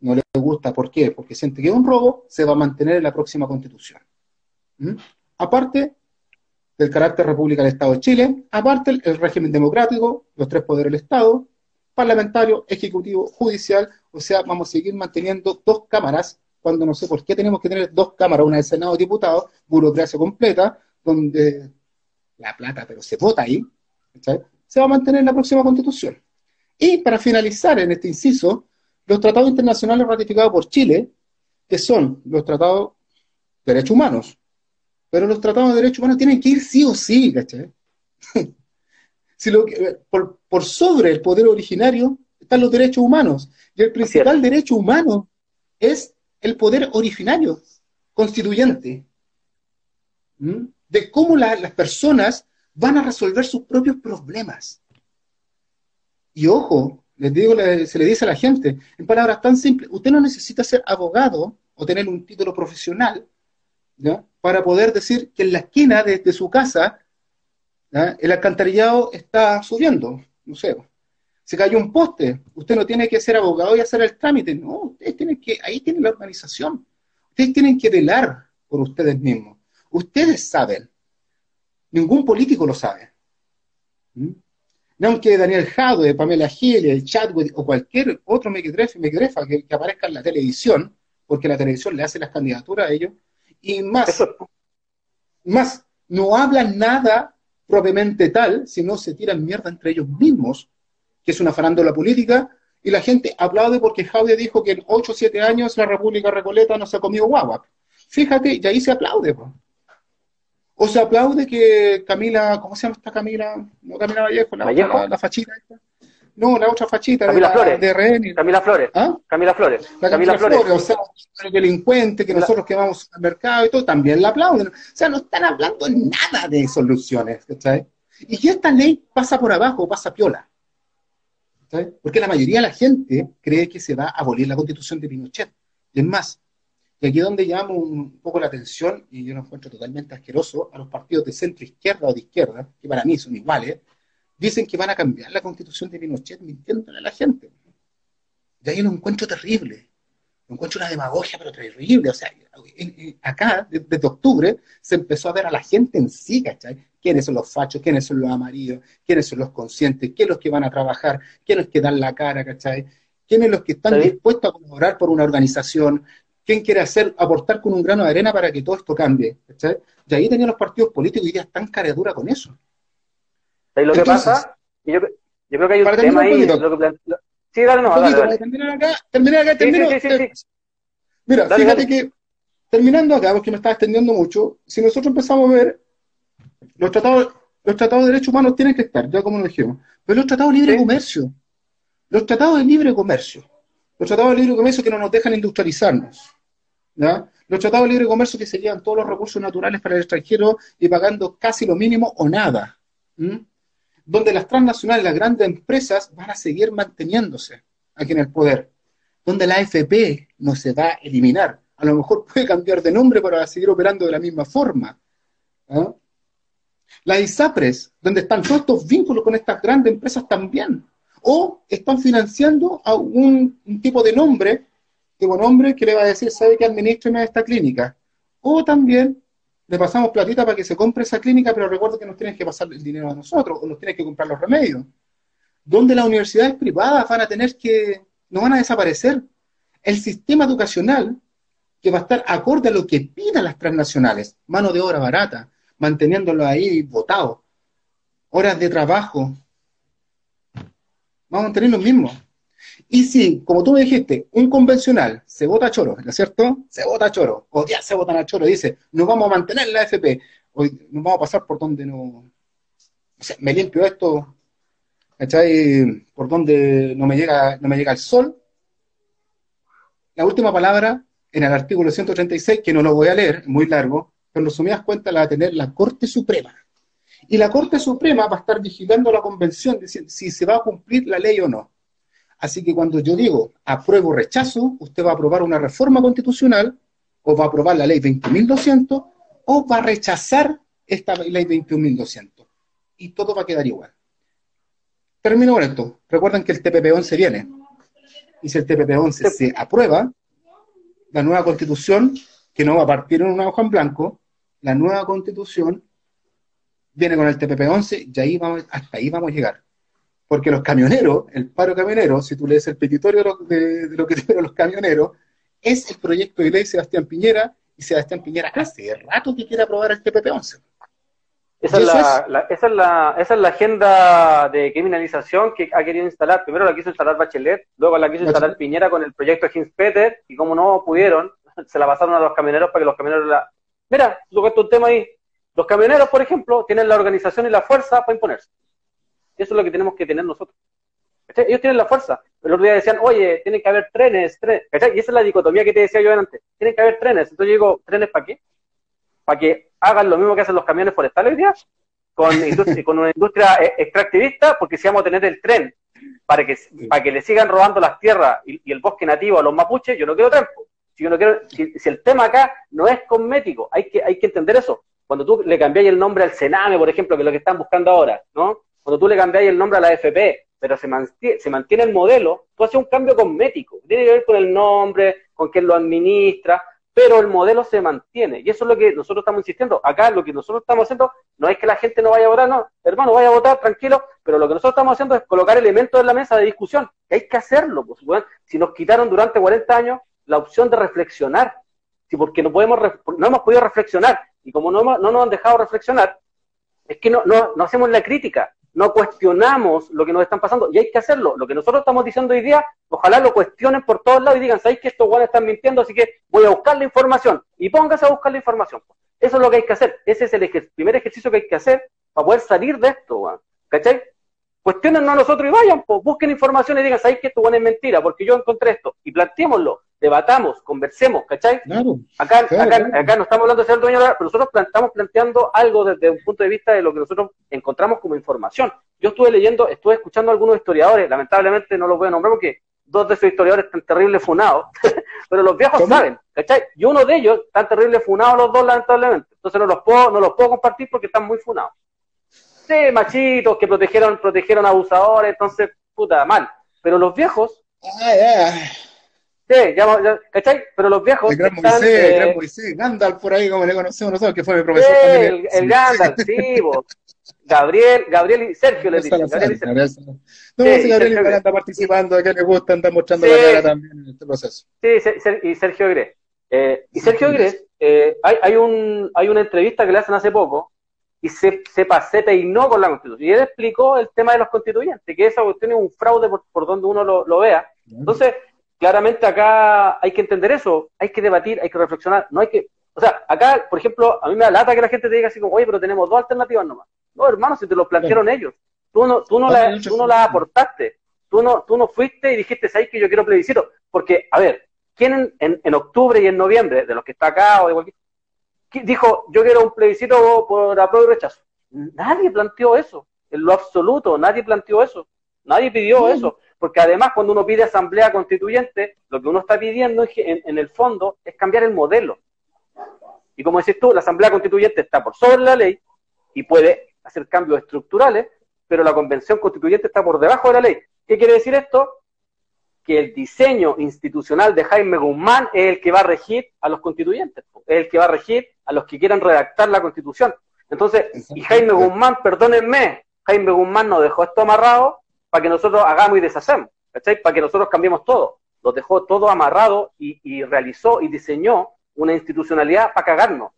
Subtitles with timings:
[0.00, 1.10] no le gusta, ¿por qué?
[1.10, 4.00] Porque siente que un robo, se va a mantener en la próxima constitución.
[4.78, 4.94] ¿Mm?
[5.38, 5.94] Aparte,
[6.76, 11.00] del carácter república del Estado de Chile, aparte el, régimen democrático, los tres poderes del
[11.00, 11.48] Estado,
[11.94, 17.24] parlamentario, ejecutivo, judicial, o sea, vamos a seguir manteniendo dos cámaras, cuando no sé por
[17.24, 21.72] qué tenemos que tener dos cámaras, una del Senado de Diputados, burocracia completa, donde
[22.38, 23.64] la plata, pero se vota ahí,
[24.20, 26.16] se va a mantener en la próxima constitución.
[26.78, 28.68] Y para finalizar en este inciso,
[29.08, 31.10] los tratados internacionales ratificados por Chile,
[31.66, 32.92] que son los tratados
[33.64, 34.38] de derechos humanos,
[35.10, 37.72] pero los tratados de derechos humanos tienen que ir sí o sí, ¿cachai?
[39.36, 39.64] si lo,
[40.10, 43.50] por, por, sobre el poder originario están los derechos humanos.
[43.74, 45.30] Y el principal derecho humano
[45.80, 47.62] es el poder originario,
[48.12, 49.06] constituyente.
[50.36, 52.44] De cómo las personas
[52.74, 54.82] van a resolver sus propios problemas.
[56.34, 60.10] Y ojo, les digo, se le dice a la gente, en palabras tan simples, usted
[60.10, 63.26] no necesita ser abogado o tener un título profesional
[64.40, 67.00] para poder decir que en la esquina de, su casa
[67.90, 70.76] el alcantarillado está subiendo, no sé,
[71.42, 74.80] se cayó un poste, usted no tiene que ser abogado y hacer el trámite, no,
[74.80, 76.86] ustedes tienen que, ahí tienen la organización,
[77.30, 79.58] ustedes tienen que velar por ustedes mismos,
[79.90, 80.88] ustedes saben,
[81.90, 83.10] ningún político lo sabe.
[84.98, 90.14] No aunque Daniel Jadwe, Pamela Giles, Chadwick o cualquier otro mequetrefa, que, que aparezca en
[90.14, 90.96] la televisión,
[91.26, 93.12] porque la televisión le hace las candidaturas a ellos,
[93.60, 94.24] y más,
[95.44, 97.36] más, no hablan nada
[97.66, 100.68] propiamente tal, sino se tiran mierda entre ellos mismos,
[101.22, 102.50] que es una farándula política,
[102.82, 106.30] y la gente aplaude porque Jaude dijo que en 8 o 7 años la República
[106.30, 107.62] Recoleta no se ha comido guagua.
[108.08, 109.36] Fíjate, y ahí se aplaude.
[110.80, 113.56] O se aplaude que Camila, ¿cómo se llama esta Camila?
[113.82, 115.74] No Camila Vallejo, la, la, fachita esta.
[116.36, 117.80] No, la otra fachita Camila de, Flores.
[117.80, 118.34] de RN.
[118.34, 118.90] Camila Flores.
[118.94, 119.18] ¿Ah?
[119.26, 119.88] Camila Flores.
[120.00, 120.60] La Camila, Flores.
[120.70, 120.96] O sea,
[121.44, 124.68] el delincuente que nosotros que vamos al mercado y todo, también la aplauden.
[124.68, 127.84] O sea, no están hablando nada de soluciones, ¿cachai?
[128.20, 130.48] Y que esta ley pasa por abajo, pasa piola.
[131.68, 131.92] ¿cachai?
[132.00, 135.08] Porque la mayoría de la gente cree que se va a abolir la constitución de
[135.08, 135.52] Pinochet.
[135.92, 136.40] Es más,
[137.00, 140.70] y aquí es donde llamo un poco la atención, y yo lo encuentro totalmente asqueroso,
[140.72, 143.78] a los partidos de centro izquierda o de izquierda, que para mí son iguales,
[144.36, 147.50] dicen que van a cambiar la constitución de Pinochet mintiéndole a la gente.
[148.64, 149.88] Y ahí lo encuentro terrible.
[150.48, 152.10] Lo encuentro una demagogia, pero terrible.
[152.10, 152.30] O sea,
[153.22, 156.76] acá, desde octubre, se empezó a ver a la gente en sí, ¿cachai?
[157.00, 157.80] ¿Quiénes son los fachos?
[157.82, 158.80] ¿Quiénes son los amarillos?
[159.04, 160.10] ¿Quiénes son los conscientes?
[160.10, 161.20] ¿Quiénes son los que van a trabajar?
[161.44, 162.86] ¿Quiénes los que dan la cara, ¿cachai?
[163.26, 166.04] ¿Quiénes son los que están dispuestos a colaborar por una organización?
[166.48, 169.36] Quién quiere hacer, aportar con un grano de arena para que todo esto cambie.
[169.46, 169.76] ¿cachai?
[170.06, 172.56] Y ahí tenían los partidos políticos y ya están caradura con eso.
[173.74, 174.56] ¿Sabes lo que pasa?
[174.82, 175.00] Yo, yo,
[175.50, 176.46] creo que hay un tema ahí.
[176.46, 176.94] Lo que,
[177.52, 178.38] sí, dale, no, dale, dale.
[178.38, 179.90] Terminar acá, terminar acá, termino.
[179.90, 180.46] Sí, sí, sí,
[181.26, 182.10] Mira, dale, fíjate que,
[182.70, 185.82] terminando acá, porque me estaba extendiendo mucho, si nosotros empezamos a ver,
[186.76, 187.28] los tratados,
[187.62, 189.76] los tratados de derechos humanos tienen que estar, ya como lo dijimos,
[190.06, 191.30] pero los tratados de libre comercio,
[192.08, 193.44] los tratados de libre comercio,
[193.98, 196.37] los tratados de libre comercio que no nos dejan industrializarnos,
[196.98, 200.58] los tratados de libre comercio que se llevan todos los recursos naturales para el extranjero
[200.78, 202.78] y pagando casi lo mínimo o nada.
[204.04, 207.62] Donde las transnacionales, las grandes empresas van a seguir manteniéndose
[207.94, 208.70] aquí en el poder.
[209.24, 211.60] Donde la AFP no se va a eliminar.
[211.76, 214.98] A lo mejor puede cambiar de nombre para seguir operando de la misma forma.
[215.68, 215.94] ¿ah?
[217.04, 220.84] La ISAPRES, donde están todos estos vínculos con estas grandes empresas también.
[221.22, 224.66] O están financiando a un tipo de nombre
[225.18, 227.96] tipo nombre que le va a decir, sabe que administre esta clínica.
[228.40, 229.22] O también
[229.66, 232.44] le pasamos platita para que se compre esa clínica, pero recuerdo que nos tienen que
[232.44, 234.84] pasar el dinero a nosotros, o nos tienen que comprar los remedios.
[235.64, 238.00] Donde las universidades privadas van a tener que,
[238.30, 239.22] no van a desaparecer.
[239.82, 241.20] El sistema educacional,
[241.80, 245.50] que va a estar acorde a lo que pidan las transnacionales, mano de obra barata,
[245.78, 247.44] manteniéndolo ahí votado,
[248.30, 249.36] horas de trabajo,
[251.28, 252.10] vamos a tener lo mismo.
[252.90, 256.58] Y si, como tú me dijiste, un convencional se vota a choro, ¿no es cierto?
[256.70, 259.68] Se vota a choro, o ya se votan a choro, dice, nos vamos a mantener
[259.68, 260.20] la FP,
[260.54, 262.02] hoy nos vamos a pasar por donde no...
[263.20, 264.36] O sea, me limpio esto,
[265.18, 266.06] ¿cachai?
[266.14, 268.40] Por donde no me llega, no me llega el sol.
[270.14, 274.14] La última palabra en el artículo 136, que no lo voy a leer, muy largo,
[274.32, 276.54] pero en resumidas cuentas la va a tener la Corte Suprema.
[277.28, 280.60] Y la Corte Suprema va a estar vigilando la convención, de si se va a
[280.60, 281.70] cumplir la ley o no.
[282.38, 286.78] Así que cuando yo digo apruebo o rechazo, usted va a aprobar una reforma constitucional,
[287.22, 289.04] o va a aprobar la ley 20.200,
[289.44, 292.46] o va a rechazar esta ley 21.200.
[292.96, 293.92] Y todo va a quedar igual.
[295.20, 296.00] Termino con esto.
[296.08, 297.48] Recuerden que el TPP-11 viene.
[298.42, 300.10] Y si el TPP-11 se aprueba,
[301.12, 302.14] la nueva constitución,
[302.52, 304.20] que no va a partir en una hoja en blanco,
[304.60, 305.84] la nueva constitución
[306.92, 309.62] viene con el TPP-11 y ahí vamos, hasta ahí vamos a llegar.
[310.28, 314.44] Porque los camioneros, el paro camionero, si tú lees el petitorio de, lo que tienen
[314.44, 315.12] los camioneros,
[315.60, 319.92] es el proyecto de ley Sebastián Piñera, y Sebastián Piñera hace rato que quiere aprobar
[319.92, 320.60] el TPP-11.
[321.60, 326.04] Esa es, la, esa, es la, esa es la agenda de criminalización que ha querido
[326.04, 326.44] instalar.
[326.44, 330.22] Primero la quiso instalar Bachelet, luego la quiso instalar Piñera con el proyecto de Hinspeter,
[330.28, 331.32] y como no pudieron,
[331.66, 333.50] se la pasaron a los camioneros para que los camioneros la...
[333.90, 335.08] Mira, esto un tema ahí.
[335.56, 338.48] Los camioneros, por ejemplo, tienen la organización y la fuerza para imponerse.
[339.38, 340.56] Eso es lo que tenemos que tener nosotros.
[341.34, 342.20] Ellos tienen la fuerza.
[342.42, 344.66] El otro día decían, oye, tiene que haber trenes, trenes.
[344.72, 346.40] Y esa es la dicotomía que te decía yo antes.
[346.58, 347.30] Tienen que haber trenes.
[347.30, 348.40] Entonces yo digo, ¿trenes para qué?
[349.24, 351.54] ¿Para que hagan lo mismo que hacen los camiones forestales hoy día?
[352.18, 352.34] con,
[352.84, 355.72] con una industria eh, extractivista, porque si vamos a tener el tren
[356.26, 356.58] para que,
[356.88, 360.04] para que le sigan robando las tierras y, el bosque nativo a los mapuches, yo
[360.04, 360.44] no quiero tren.
[360.96, 364.26] Si, yo no quiero, si, el tema acá no es cosmético, hay que, hay que
[364.26, 364.82] entender eso.
[365.06, 367.56] Cuando tú le cambiáis el nombre al Sename, por ejemplo, que es lo que están
[367.56, 368.64] buscando ahora, ¿no?
[368.82, 371.92] Cuando tú le cambiáis el nombre a la FP, pero se mantiene, se mantiene el
[371.92, 373.80] modelo, tú haces un cambio cosmético.
[373.86, 376.62] Tiene que ver con el nombre, con quién lo administra,
[376.98, 378.40] pero el modelo se mantiene.
[378.40, 379.80] Y eso es lo que nosotros estamos insistiendo.
[379.84, 382.48] Acá lo que nosotros estamos haciendo no es que la gente no vaya a votar,
[382.48, 386.00] no, hermano, vaya a votar tranquilo, pero lo que nosotros estamos haciendo es colocar elementos
[386.00, 387.86] en la mesa de discusión, que hay que hacerlo.
[387.86, 391.54] Pues, si nos quitaron durante 40 años la opción de reflexionar,
[392.08, 392.80] si porque no, podemos,
[393.16, 396.18] no hemos podido reflexionar, y como no, no nos han dejado reflexionar,
[396.88, 400.68] es que no, no, no hacemos la crítica, no cuestionamos lo que nos están pasando
[400.72, 401.34] y hay que hacerlo.
[401.36, 404.60] Lo que nosotros estamos diciendo hoy día, ojalá lo cuestionen por todos lados y digan,
[404.60, 405.82] ¿sabéis que estos guanes están mintiendo?
[405.82, 408.80] Así que voy a buscar la información y póngase a buscar la información.
[409.18, 409.96] Eso es lo que hay que hacer.
[410.06, 413.42] Ese es el primer ejercicio que hay que hacer para poder salir de esto.
[413.66, 414.00] ¿Cachai?
[414.62, 417.62] Cuestionennos a nosotros y vayan, pues, busquen información y digan, ¿sabéis que esto bueno es
[417.64, 418.00] mentira?
[418.00, 418.94] Porque yo encontré esto.
[419.02, 421.60] Y planteémoslo, debatamos, conversemos, ¿cachai?
[422.18, 425.84] acá, acá, no estamos hablando de ser dueño de la, pero nosotros estamos planteando algo
[425.84, 428.72] desde un punto de vista de lo que nosotros encontramos como información.
[429.00, 432.62] Yo estuve leyendo, estuve escuchando a algunos historiadores, lamentablemente no los voy a nombrar porque
[432.84, 434.66] dos de esos historiadores están terribles funados,
[435.28, 436.64] pero los viejos saben, ¿cachai?
[436.76, 439.28] Y uno de ellos están terribles funados los dos, lamentablemente.
[439.34, 441.72] Entonces no los puedo, no los puedo compartir porque están muy funados.
[442.28, 446.48] Sí, machitos que protegieron, protegieron abusadores, entonces, puta, mal.
[446.82, 447.64] Pero los viejos,
[449.48, 450.62] Sí, ya, ¿cachai?
[450.76, 451.30] Pero los viejos.
[451.30, 454.44] El gran Moisés, el gran eh, Moisés, Gandalf por ahí, como le conocemos nosotros, que
[454.44, 455.48] fue mi profesor sí, también.
[455.50, 456.84] El, Gandalf, sí, vos.
[457.44, 459.26] Gabriel, Gabriel y Sergio le dicen.
[459.26, 460.18] Gabriel y Sergio.
[460.56, 463.98] No, sí, si Gabriel igual anda participando, que le gusta, anda mostrando la cara también
[463.98, 464.66] en este proceso.
[464.82, 464.88] Sí,
[465.42, 466.14] y Sergio Gres.
[466.50, 470.30] Eh, y Sergio Gres, eh, hay, hay, un, hay una entrevista que le hacen hace
[470.30, 470.72] poco
[471.22, 473.28] y se, se, se peinó con la constitución.
[473.28, 476.44] Y él explicó el tema de los constituyentes, que esa cuestión es un fraude por,
[476.52, 477.66] por donde uno lo, lo vea.
[477.90, 478.34] Entonces,
[478.78, 482.68] claramente acá hay que entender eso, hay que debatir, hay que reflexionar, no hay que,
[482.94, 485.28] o sea, acá, por ejemplo, a mí me da lata que la gente te diga
[485.28, 486.88] así como, oye, pero tenemos dos alternativas nomás.
[487.14, 488.54] No, hermano, si te lo plantearon ellos,
[488.92, 490.98] tú no, tú no, la, tú no la aportaste,
[491.28, 493.70] tú no, tú no fuiste y dijiste, ¿sabes que yo quiero plebiscito?
[493.90, 497.62] Porque, a ver, ¿quién en, en, octubre y en noviembre, de los que está acá
[497.62, 497.96] o de cualquier,
[498.84, 501.40] dijo, yo quiero un plebiscito por apruebo y rechazo?
[501.70, 505.06] Nadie planteó eso, en lo absoluto, nadie planteó eso,
[505.44, 506.38] nadie pidió eso.
[506.58, 510.68] Porque además cuando uno pide asamblea constituyente, lo que uno está pidiendo en, en el
[510.68, 512.18] fondo es cambiar el modelo.
[513.36, 515.80] Y como decís tú, la asamblea constituyente está por sobre la ley
[516.34, 518.26] y puede hacer cambios estructurales,
[518.66, 520.78] pero la convención constituyente está por debajo de la ley.
[521.06, 521.88] ¿Qué quiere decir esto?
[522.84, 526.80] Que el diseño institucional de Jaime Guzmán es el que va a regir a los
[526.80, 530.34] constituyentes, es el que va a regir a los que quieran redactar la constitución.
[530.68, 534.98] Entonces, y Jaime Guzmán, perdónenme, Jaime Guzmán nos dejó esto amarrado
[535.30, 537.20] para que nosotros hagamos y deshacemos, ¿cachai?
[537.20, 538.38] Para que nosotros cambiemos todo.
[538.62, 543.52] Lo dejó todo amarrado y, realizó y diseñó una institucionalidad para cagarnos.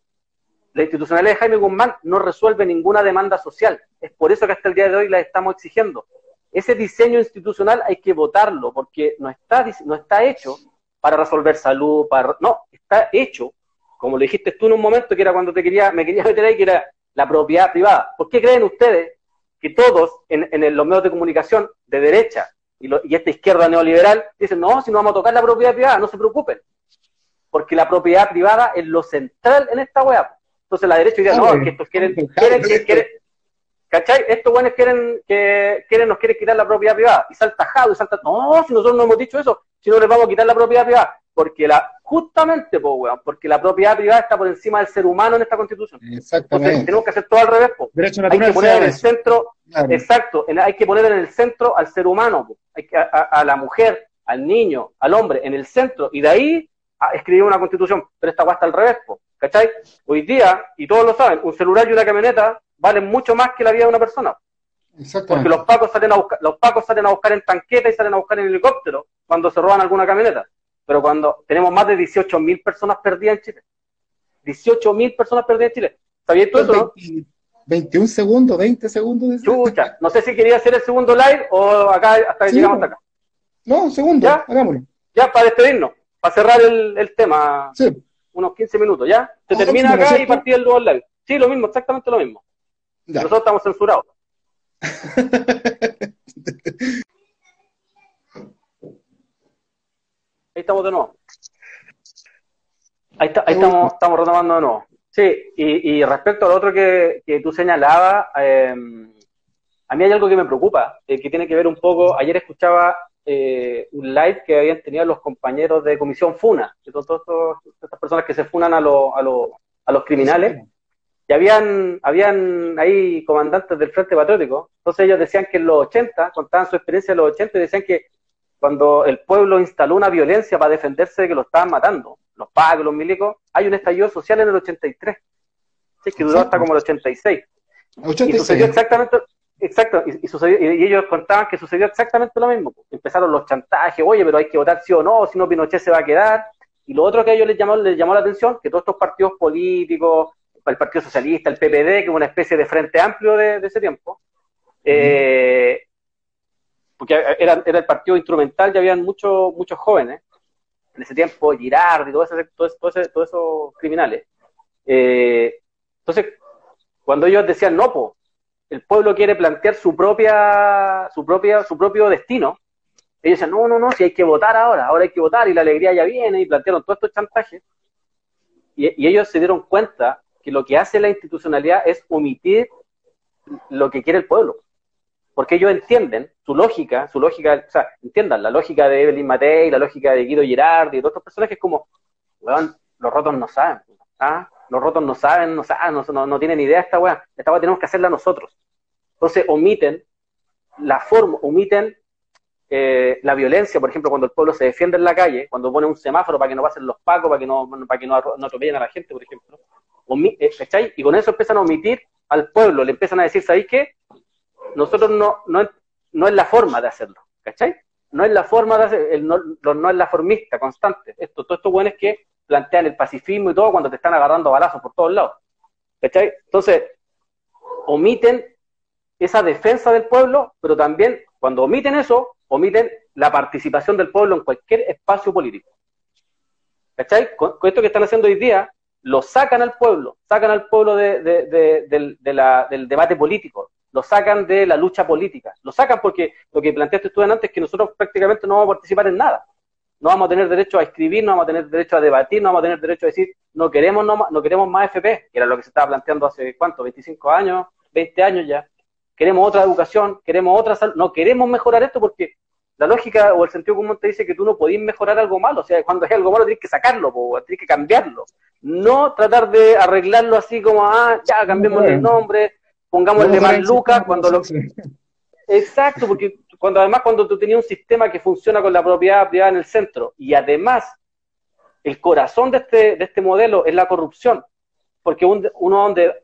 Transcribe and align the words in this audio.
La 0.73 0.83
institucionalidad 0.83 1.33
de 1.33 1.39
Jaime 1.39 1.55
Guzmán 1.57 1.95
no 2.03 2.19
resuelve 2.19 2.65
ninguna 2.65 3.03
demanda 3.03 3.37
social. 3.37 3.81
Es 3.99 4.11
por 4.11 4.31
eso 4.31 4.45
que 4.45 4.53
hasta 4.53 4.69
el 4.69 4.75
día 4.75 4.89
de 4.89 4.95
hoy 4.95 5.09
la 5.09 5.19
estamos 5.19 5.55
exigiendo. 5.55 6.05
Ese 6.51 6.75
diseño 6.75 7.19
institucional 7.19 7.81
hay 7.85 7.97
que 7.97 8.13
votarlo 8.13 8.73
porque 8.73 9.15
no 9.19 9.29
está, 9.29 9.65
no 9.85 9.95
está 9.95 10.23
hecho 10.23 10.57
para 10.99 11.17
resolver 11.17 11.55
salud, 11.55 12.07
para, 12.09 12.37
no, 12.39 12.61
está 12.71 13.09
hecho, 13.11 13.53
como 13.97 14.17
lo 14.17 14.21
dijiste 14.21 14.51
tú 14.53 14.67
en 14.67 14.73
un 14.73 14.81
momento, 14.81 15.15
que 15.15 15.21
era 15.21 15.33
cuando 15.33 15.53
te 15.53 15.63
quería, 15.63 15.91
me 15.91 16.05
quería 16.05 16.23
meter 16.23 16.45
ahí, 16.45 16.57
que 16.57 16.63
era 16.63 16.85
la 17.13 17.27
propiedad 17.27 17.71
privada. 17.71 18.13
¿Por 18.17 18.29
qué 18.29 18.41
creen 18.41 18.63
ustedes 18.63 19.13
que 19.61 19.69
todos 19.69 20.11
en, 20.27 20.75
los 20.75 20.85
medios 20.85 21.03
de 21.03 21.11
comunicación 21.11 21.69
de 21.85 21.99
derecha 21.99 22.49
y, 22.79 23.15
esta 23.15 23.29
izquierda 23.29 23.69
neoliberal 23.69 24.25
dicen, 24.39 24.59
no, 24.59 24.81
si 24.81 24.89
no 24.91 24.97
vamos 24.97 25.11
a 25.11 25.15
tocar 25.15 25.33
la 25.33 25.41
propiedad 25.41 25.73
privada, 25.73 25.99
no 25.99 26.07
se 26.07 26.17
preocupen. 26.17 26.59
Porque 27.51 27.75
la 27.75 27.87
propiedad 27.87 28.29
privada 28.29 28.71
es 28.75 28.87
lo 28.87 29.03
central 29.03 29.69
en 29.71 29.79
esta 29.79 30.01
web. 30.01 30.25
Entonces 30.63 30.89
la 30.89 30.97
derecha 30.97 31.21
dice, 31.21 31.37
no, 31.37 31.63
que 31.63 31.69
estos 31.69 31.87
quieren, 31.89 32.15
quieren, 32.15 32.61
quieren, 32.85 33.05
¿cachai? 33.87 34.25
Estos 34.27 34.51
buenos 34.51 34.73
quieren, 34.73 35.21
que 35.27 35.85
quieren, 35.87 36.07
nos 36.07 36.17
quieren 36.17 36.37
quitar 36.39 36.55
la 36.55 36.67
propiedad 36.67 36.95
privada. 36.95 37.27
Y 37.29 37.35
salta 37.35 37.65
Jado 37.65 37.91
y 37.91 37.95
salta, 37.95 38.19
no, 38.23 38.63
si 38.67 38.73
nosotros 38.73 38.95
no 38.95 39.03
hemos 39.03 39.17
dicho 39.17 39.37
eso, 39.37 39.61
si 39.81 39.89
no 39.89 39.99
les 39.99 40.07
vamos 40.07 40.25
a 40.25 40.29
quitar 40.29 40.45
la 40.45 40.55
propiedad 40.55 40.85
privada 40.85 41.21
porque 41.33 41.67
la, 41.67 41.91
justamente, 42.03 42.79
porque 43.23 43.47
la 43.47 43.61
propiedad 43.61 43.95
privada 43.95 44.21
está 44.21 44.37
por 44.37 44.47
encima 44.47 44.79
del 44.79 44.87
ser 44.87 45.05
humano 45.05 45.37
en 45.37 45.43
esta 45.43 45.57
constitución. 45.57 45.99
Exactamente. 46.11 46.85
tenemos 46.85 47.03
que 47.03 47.09
hacer 47.09 47.27
todo 47.29 47.39
al 47.39 47.47
revés, 47.47 47.71
hay 48.29 48.39
que 48.39 48.53
poner 48.53 48.77
en 48.77 48.83
el 48.83 48.93
centro, 48.93 49.53
exacto, 49.89 50.45
hay 50.63 50.75
que 50.75 50.85
poner 50.85 51.05
en 51.05 51.13
el 51.13 51.29
centro 51.29 51.77
al 51.77 51.87
ser 51.87 52.07
humano, 52.07 52.47
hay 52.75 52.85
que, 52.85 52.97
a, 52.97 53.43
la 53.45 53.55
mujer, 53.55 54.07
al 54.25 54.45
niño, 54.45 54.91
al 54.99 55.13
hombre, 55.13 55.41
en 55.43 55.53
el 55.53 55.65
centro, 55.65 56.09
y 56.11 56.21
de 56.21 56.29
ahí 56.29 56.69
a 56.99 57.13
escribir 57.13 57.43
una 57.43 57.59
constitución, 57.59 58.03
pero 58.19 58.31
esta 58.31 58.43
está 58.43 58.65
al 58.65 58.73
revés, 58.73 58.97
¿cachai? 59.37 59.69
Hoy 60.05 60.21
día, 60.21 60.63
y 60.77 60.87
todos 60.87 61.05
lo 61.05 61.13
saben, 61.15 61.39
un 61.43 61.53
celular 61.53 61.89
y 61.89 61.93
una 61.93 62.05
camioneta 62.05 62.61
valen 62.77 63.07
mucho 63.07 63.35
más 63.35 63.51
que 63.57 63.63
la 63.63 63.71
vida 63.71 63.85
de 63.85 63.89
una 63.89 63.99
persona. 63.99 64.35
Porque 65.27 65.49
los 65.49 65.63
pacos 65.63 65.91
salen 65.91 66.11
a 66.11 66.17
buscar, 66.17 66.39
los 66.41 66.57
pacos 66.57 66.85
salen 66.85 67.05
a 67.05 67.09
buscar 67.09 67.31
en 67.31 67.41
tanqueta 67.41 67.89
y 67.89 67.93
salen 67.93 68.13
a 68.13 68.17
buscar 68.17 68.39
en 68.39 68.47
helicóptero 68.47 69.07
cuando 69.25 69.49
se 69.49 69.61
roban 69.61 69.81
alguna 69.81 70.05
camioneta 70.05 70.45
pero 70.91 71.01
cuando 71.01 71.45
tenemos 71.47 71.71
más 71.71 71.87
de 71.87 71.97
18.000 71.97 72.63
personas 72.63 72.97
perdidas 73.01 73.37
en 73.37 73.43
Chile. 73.43 73.63
18.000 74.43 75.15
personas 75.15 75.45
perdidas 75.45 75.69
en 75.69 75.73
Chile. 75.73 75.99
¿Sabías 76.27 76.49
tú 76.51 76.59
eso, 76.59 76.73
no? 76.73 76.93
21 77.65 78.07
segundos, 78.07 78.57
20 78.57 78.89
segundos. 78.89 79.41
Chucha, 79.41 79.97
no 80.01 80.09
sé 80.09 80.21
si 80.21 80.35
quería 80.35 80.57
hacer 80.57 80.73
el 80.73 80.81
segundo 80.81 81.15
live 81.15 81.47
o 81.51 81.89
acá 81.89 82.15
hasta 82.29 82.45
que 82.45 82.51
llegamos 82.51 82.75
hasta 82.75 82.87
acá. 82.87 82.97
No, 83.63 83.83
un 83.83 83.91
segundo, 83.91 84.27
¿Ya? 84.27 84.43
hagámoslo. 84.45 84.81
Ya, 85.15 85.31
para 85.31 85.45
despedirnos, 85.45 85.91
para 86.19 86.33
cerrar 86.33 86.61
el, 86.61 86.97
el 86.97 87.15
tema. 87.15 87.71
Sí. 87.73 88.03
Unos 88.33 88.53
15 88.53 88.79
minutos, 88.79 89.07
¿ya? 89.07 89.31
Se 89.47 89.55
termina 89.55 89.93
acá 89.93 90.19
y 90.19 90.25
partir 90.25 90.55
el 90.55 90.63
nuevo 90.65 90.79
live. 90.81 91.05
Sí, 91.25 91.37
lo 91.37 91.47
mismo, 91.47 91.67
exactamente 91.67 92.11
lo 92.11 92.17
mismo. 92.17 92.43
Nosotros 93.05 93.39
estamos 93.39 93.63
censurados. 93.63 94.05
Ahí 100.53 100.61
estamos 100.61 100.83
de 100.83 100.91
nuevo. 100.91 101.15
Ahí, 103.17 103.27
estamos, 103.27 103.93
estamos 103.93 104.19
retomando 104.19 104.55
de 104.55 104.61
nuevo. 104.61 104.85
Sí, 105.09 105.53
y, 105.57 106.03
respecto 106.05 106.45
al 106.45 106.53
otro 106.53 106.73
que, 106.73 107.21
tú 107.43 107.51
señalabas, 107.51 108.27
eh, 108.37 108.73
a 109.87 109.95
mí 109.95 110.03
hay 110.05 110.11
algo 110.11 110.29
que 110.29 110.37
me 110.37 110.45
preocupa, 110.45 110.99
eh, 111.05 111.19
que 111.19 111.29
tiene 111.29 111.47
que 111.47 111.55
ver 111.55 111.67
un 111.67 111.75
poco, 111.75 112.17
ayer 112.17 112.37
escuchaba 112.37 112.95
eh, 113.25 113.89
un 113.91 114.13
live 114.13 114.41
que 114.45 114.57
habían 114.57 114.81
tenido 114.81 115.03
los 115.03 115.19
compañeros 115.19 115.83
de 115.83 115.99
Comisión 115.99 116.35
FUNA, 116.35 116.73
de 116.83 116.91
todas 116.93 117.21
estas 117.81 117.99
personas 117.99 118.25
que 118.25 118.33
se 118.33 118.45
funan 118.45 118.73
a, 118.73 118.77
a, 118.77 118.81
los 118.81 120.05
criminales, 120.05 120.65
y 121.27 121.33
habían, 121.33 121.99
habían 122.03 122.77
ahí 122.79 123.23
comandantes 123.25 123.77
del 123.77 123.91
Frente 123.91 124.15
Patriótico, 124.15 124.71
entonces 124.77 125.05
ellos 125.05 125.19
decían 125.19 125.47
que 125.49 125.57
en 125.57 125.65
los 125.65 125.87
80, 125.87 126.31
contaban 126.31 126.69
su 126.69 126.75
experiencia 126.75 127.13
en 127.13 127.17
los 127.17 127.31
80, 127.31 127.57
y 127.57 127.61
decían 127.61 127.83
que 127.83 128.05
cuando 128.59 129.05
el 129.05 129.19
pueblo 129.19 129.59
instaló 129.59 129.95
una 129.95 130.09
violencia 130.09 130.59
para 130.59 130.71
defenderse 130.71 131.23
de 131.23 131.27
que 131.29 131.35
lo 131.35 131.41
estaban 131.41 131.69
matando, 131.69 132.19
los 132.35 132.49
pagos, 132.51 132.85
los 132.85 132.93
milicos, 132.93 133.37
hay 133.53 133.67
un 133.67 133.73
estallido 133.73 134.09
social 134.09 134.39
en 134.39 134.49
el 134.49 134.55
83, 134.55 135.17
que 136.15 136.23
duró 136.23 136.39
hasta 136.39 136.59
como 136.59 136.73
el 136.73 136.77
86. 136.77 137.43
86. 137.97 138.35
Y 138.35 138.37
sucedió 138.37 138.65
exactamente, 138.65 139.17
exacto, 139.59 140.03
y, 140.05 140.27
sucedió, 140.27 140.59
y, 140.59 140.83
ellos 140.83 141.05
contaban 141.09 141.47
que 141.49 141.57
sucedió 141.57 141.85
exactamente 141.85 142.39
lo 142.39 142.47
mismo. 142.47 142.73
Empezaron 142.89 143.31
los 143.31 143.45
chantajes, 143.45 144.03
oye, 144.05 144.25
pero 144.25 144.37
hay 144.37 144.49
que 144.49 144.57
votar 144.57 144.81
sí 144.83 144.93
o 144.93 145.03
no, 145.03 145.25
si 145.27 145.37
no 145.37 145.47
Pinochet 145.47 145.81
se 145.81 145.91
va 145.91 145.99
a 145.99 146.05
quedar. 146.05 146.45
Y 146.85 146.93
lo 146.93 147.03
otro 147.03 147.23
que 147.23 147.31
a 147.31 147.33
ellos 147.33 147.47
les 147.47 147.57
llamó, 147.57 147.75
les 147.75 147.97
llamó 147.97 148.13
la 148.13 148.19
atención, 148.21 148.59
que 148.61 148.69
todos 148.69 148.81
estos 148.81 148.97
partidos 148.97 149.33
políticos, 149.39 150.31
el 150.65 150.77
Partido 150.77 151.03
Socialista, 151.03 151.49
el 151.49 151.57
PPD, 151.57 152.03
que 152.03 152.03
es 152.03 152.09
una 152.09 152.25
especie 152.25 152.57
de 152.57 152.65
frente 152.65 152.99
amplio 152.99 153.35
de, 153.35 153.57
ese 153.57 153.79
tiempo, 153.79 154.21
eh, 154.83 155.83
porque 156.97 157.15
era, 157.39 157.63
era, 157.65 157.79
el 157.79 157.85
partido 157.85 158.15
instrumental, 158.15 158.71
ya 158.73 158.79
habían 158.79 159.01
muchos 159.01 159.53
muchos 159.55 159.77
jóvenes, 159.79 160.21
en 160.93 161.01
ese 161.01 161.15
tiempo, 161.15 161.51
Girard 161.57 162.07
y 162.07 162.11
todo 162.11 162.23
ese, 162.23 162.45
todo 162.55 162.69
todos 162.79 163.27
esos 163.27 163.73
criminales. 163.79 164.25
Eh, 164.85 165.61
entonces, 165.99 166.33
cuando 167.03 167.25
ellos 167.25 167.47
decían, 167.47 167.75
no, 167.75 167.91
po, 167.91 168.17
el 168.69 168.83
pueblo 168.83 169.15
quiere 169.15 169.35
plantear 169.35 169.75
su 169.75 169.95
propia, 169.95 171.09
su 171.13 171.25
propia, 171.25 171.63
su 171.63 171.77
propio 171.77 172.09
destino, 172.09 172.57
ellos 173.21 173.39
decían, 173.39 173.51
no, 173.51 173.67
no, 173.67 173.79
no, 173.79 173.91
si 173.91 174.03
hay 174.03 174.13
que 174.13 174.23
votar 174.23 174.55
ahora, 174.55 174.87
ahora 174.87 175.03
hay 175.03 175.09
que 175.09 175.21
votar 175.21 175.47
y 175.47 175.53
la 175.53 175.61
alegría 175.61 175.93
ya 175.93 176.03
viene 176.05 176.41
y 176.41 176.45
plantearon 176.45 176.83
todos 176.83 176.97
estos 176.97 177.13
chantajes. 177.13 177.61
Y, 178.75 179.03
y 179.03 179.07
ellos 179.07 179.27
se 179.27 179.39
dieron 179.39 179.61
cuenta 179.63 180.23
que 180.41 180.51
lo 180.51 180.65
que 180.65 180.77
hace 180.77 180.99
la 180.99 181.09
institucionalidad 181.09 181.83
es 181.85 182.03
omitir 182.09 182.69
lo 183.69 183.89
que 183.89 184.03
quiere 184.03 184.19
el 184.19 184.27
pueblo 184.27 184.57
porque 185.33 185.55
ellos 185.55 185.71
entienden 185.71 186.31
su 186.45 186.55
lógica, 186.55 187.07
su 187.07 187.19
lógica, 187.19 187.63
o 187.67 187.71
sea, 187.71 187.89
entiendan 188.01 188.43
la 188.43 188.49
lógica 188.49 188.87
de 188.87 189.03
Evelyn 189.03 189.25
Matei, 189.25 189.71
la 189.71 189.77
lógica 189.77 190.11
de 190.11 190.25
Guido 190.25 190.43
Girardi 190.43 190.97
y 190.97 191.01
de 191.01 191.07
otros 191.07 191.23
personajes 191.23 191.57
como, 191.59 191.87
weón, 192.39 192.75
los 192.99 193.13
rotos 193.13 193.33
no 193.33 193.47
saben, 193.47 193.81
¿ah? 194.19 194.49
Los 194.69 194.81
rotos 194.81 195.03
no 195.03 195.15
saben, 195.15 195.55
no 195.55 195.63
saben, 195.63 195.95
no, 196.13 196.27
no, 196.27 196.39
tienen 196.39 196.59
idea 196.59 196.77
de 196.77 196.83
esta 196.83 196.99
weá, 196.99 197.23
esta 197.35 197.51
weá 197.51 197.59
tenemos 197.59 197.79
que 197.79 197.85
hacerla 197.85 198.09
nosotros. 198.09 198.57
Entonces 199.13 199.45
omiten 199.47 200.03
la 200.77 200.99
forma, 200.99 201.37
omiten 201.41 201.97
eh, 202.69 203.19
la 203.23 203.35
violencia, 203.35 203.79
por 203.79 203.89
ejemplo, 203.89 204.09
cuando 204.09 204.25
el 204.25 204.31
pueblo 204.31 204.53
se 204.53 204.65
defiende 204.65 204.97
en 204.97 205.03
la 205.03 205.13
calle, 205.13 205.47
cuando 205.49 205.73
pone 205.73 205.87
un 205.87 205.97
semáforo 205.97 206.39
para 206.39 206.49
que 206.49 206.55
no 206.55 206.61
pasen 206.61 206.85
los 206.85 206.97
pacos, 207.03 207.29
para 207.29 207.39
que 207.39 207.47
no, 207.47 207.69
para 207.87 207.99
que 207.99 208.07
no, 208.07 208.15
atropellen 208.15 208.75
a 208.77 208.79
la 208.81 208.87
gente, 208.87 209.13
por 209.13 209.23
ejemplo. 209.23 209.59
Eh, 210.39 210.93
y 210.95 211.03
con 211.03 211.15
eso 211.15 211.31
empiezan 211.31 211.57
a 211.57 211.61
omitir 211.61 212.01
al 212.29 212.51
pueblo, 212.51 212.83
le 212.83 212.91
empiezan 212.91 213.19
a 213.19 213.23
decir, 213.23 213.41
¿sabéis 213.41 213.67
qué? 213.67 213.95
nosotros 214.75 215.09
no, 215.09 215.39
no, 215.47 215.69
no 216.13 216.27
es 216.27 216.33
la 216.33 216.45
forma 216.45 216.81
de 216.81 216.87
hacerlo, 216.87 217.21
¿cachai? 217.43 217.75
No 218.11 218.25
es 218.25 218.31
la 218.31 218.43
forma 218.43 218.77
de 218.77 218.83
hacer, 218.83 219.23
no, 219.23 219.37
no, 219.61 219.89
es 219.89 219.95
la 219.95 220.07
formista 220.07 220.59
constante. 220.59 221.15
Esto, 221.17 221.45
todo 221.45 221.57
esto 221.57 221.71
bueno 221.71 221.89
es 221.89 221.97
que 221.97 222.27
plantean 222.45 222.85
el 222.87 222.95
pacifismo 222.95 223.51
y 223.51 223.55
todo 223.55 223.71
cuando 223.71 223.89
te 223.89 223.95
están 223.95 224.13
agarrando 224.13 224.51
balazos 224.51 224.81
por 224.81 224.93
todos 224.93 225.11
lados. 225.13 225.33
¿Cachai? 226.01 226.33
Entonces, 226.45 226.83
omiten 227.87 228.45
esa 229.19 229.43
defensa 229.43 229.91
del 229.91 230.07
pueblo, 230.07 230.55
pero 230.59 230.75
también 230.75 231.21
cuando 231.39 231.63
omiten 231.63 231.95
eso, 231.95 232.35
omiten 232.47 232.91
la 233.15 233.31
participación 233.31 233.95
del 233.95 234.11
pueblo 234.11 234.35
en 234.35 234.43
cualquier 234.43 234.81
espacio 234.81 235.31
político. 235.31 235.69
¿Cachai? 236.95 237.35
Con, 237.37 237.55
esto 237.63 237.81
que 237.81 237.87
están 237.87 238.03
haciendo 238.03 238.27
hoy 238.27 238.35
día, 238.35 238.71
lo 239.03 239.21
sacan 239.21 239.61
al 239.61 239.73
pueblo, 239.73 240.17
sacan 240.27 240.51
al 240.51 240.67
pueblo 240.67 240.95
de, 240.95 241.21
del 241.89 242.87
debate 242.87 243.15
político, 243.15 243.71
lo 243.91 244.03
sacan 244.03 244.47
de 244.47 244.65
la 244.65 244.77
lucha 244.77 245.05
política. 245.05 245.53
Lo 245.63 245.71
sacan 245.71 245.99
porque 246.01 246.33
lo 246.51 246.61
que 246.61 246.73
planteaste 246.73 247.09
tú 247.09 247.21
antes 247.21 247.49
es 247.49 247.51
que 247.51 247.61
nosotros 247.61 247.91
prácticamente 247.97 248.47
no 248.47 248.55
vamos 248.55 248.71
a 248.71 248.75
participar 248.75 249.07
en 249.07 249.17
nada. 249.17 249.45
No 249.99 250.09
vamos 250.09 250.25
a 250.25 250.29
tener 250.29 250.49
derecho 250.49 250.79
a 250.79 250.83
escribir, 250.83 251.23
no 251.23 251.31
vamos 251.33 251.43
a 251.43 251.47
tener 251.47 251.67
derecho 251.67 251.97
a 251.97 252.01
debatir, 252.01 252.41
no 252.41 252.49
vamos 252.49 252.59
a 252.59 252.63
tener 252.63 252.79
derecho 252.79 253.05
a 253.05 253.09
decir 253.09 253.35
no 253.53 253.69
queremos, 253.69 254.05
no, 254.05 254.27
no 254.31 254.41
queremos 254.41 254.67
más 254.67 254.85
FP, 254.85 255.29
que 255.31 255.37
era 255.37 255.45
lo 255.45 255.57
que 255.57 255.63
se 255.63 255.69
estaba 255.69 255.87
planteando 255.87 256.25
hace 256.25 256.55
cuánto, 256.57 256.83
25 256.83 257.31
años, 257.31 257.67
20 257.91 258.23
años 258.23 258.47
ya. 258.47 258.65
Queremos 259.15 259.47
otra 259.47 259.63
educación, 259.63 260.19
queremos 260.23 260.59
otra 260.59 260.75
salud, 260.75 260.95
no 260.95 261.11
queremos 261.11 261.47
mejorar 261.47 261.83
esto 261.83 261.99
porque 261.99 262.35
la 262.81 262.87
lógica 262.87 263.35
o 263.35 263.45
el 263.45 263.51
sentido 263.51 263.75
común 263.75 263.95
te 264.01 264.07
dice 264.07 264.25
que 264.25 264.33
tú 264.33 264.43
no 264.43 264.57
podés 264.57 264.79
mejorar 264.79 265.19
algo 265.19 265.39
malo, 265.39 265.61
o 265.61 265.63
sea, 265.63 265.83
cuando 265.83 266.07
hay 266.07 266.13
algo 266.15 266.31
malo 266.31 266.45
tienes 266.45 266.59
que 266.59 266.67
sacarlo, 266.67 267.13
tienes 267.45 267.59
que 267.59 267.67
cambiarlo, 267.67 268.25
no 268.63 269.13
tratar 269.13 269.51
de 269.51 269.77
arreglarlo 269.77 270.35
así 270.35 270.63
como, 270.63 270.83
ah, 270.83 271.21
ya 271.23 271.45
cambiemos 271.45 271.85
el 271.85 272.01
nombre, 272.01 272.55
pongámosle 272.89 273.39
más 273.39 273.59
lucas 273.59 274.01
cuando 274.03 274.31
lo... 274.31 274.41
Exacto, 275.47 276.07
porque 276.07 276.39
cuando 276.57 276.79
además 276.79 277.01
cuando 277.03 277.27
tú 277.27 277.37
tenías 277.37 277.57
un 277.57 277.69
sistema 277.69 278.11
que 278.11 278.19
funciona 278.19 278.63
con 278.63 278.73
la 278.73 278.83
propiedad 278.83 279.29
privada 279.29 279.51
en 279.51 279.57
el 279.57 279.65
centro 279.65 280.15
y 280.17 280.33
además 280.33 280.91
el 281.83 282.01
corazón 282.01 282.49
de 282.49 282.57
este, 282.57 282.95
de 282.95 283.03
este 283.03 283.21
modelo 283.21 283.63
es 283.63 283.75
la 283.75 283.87
corrupción, 283.87 284.43
porque 285.03 285.23
uno 285.23 285.51
donde 285.83 286.15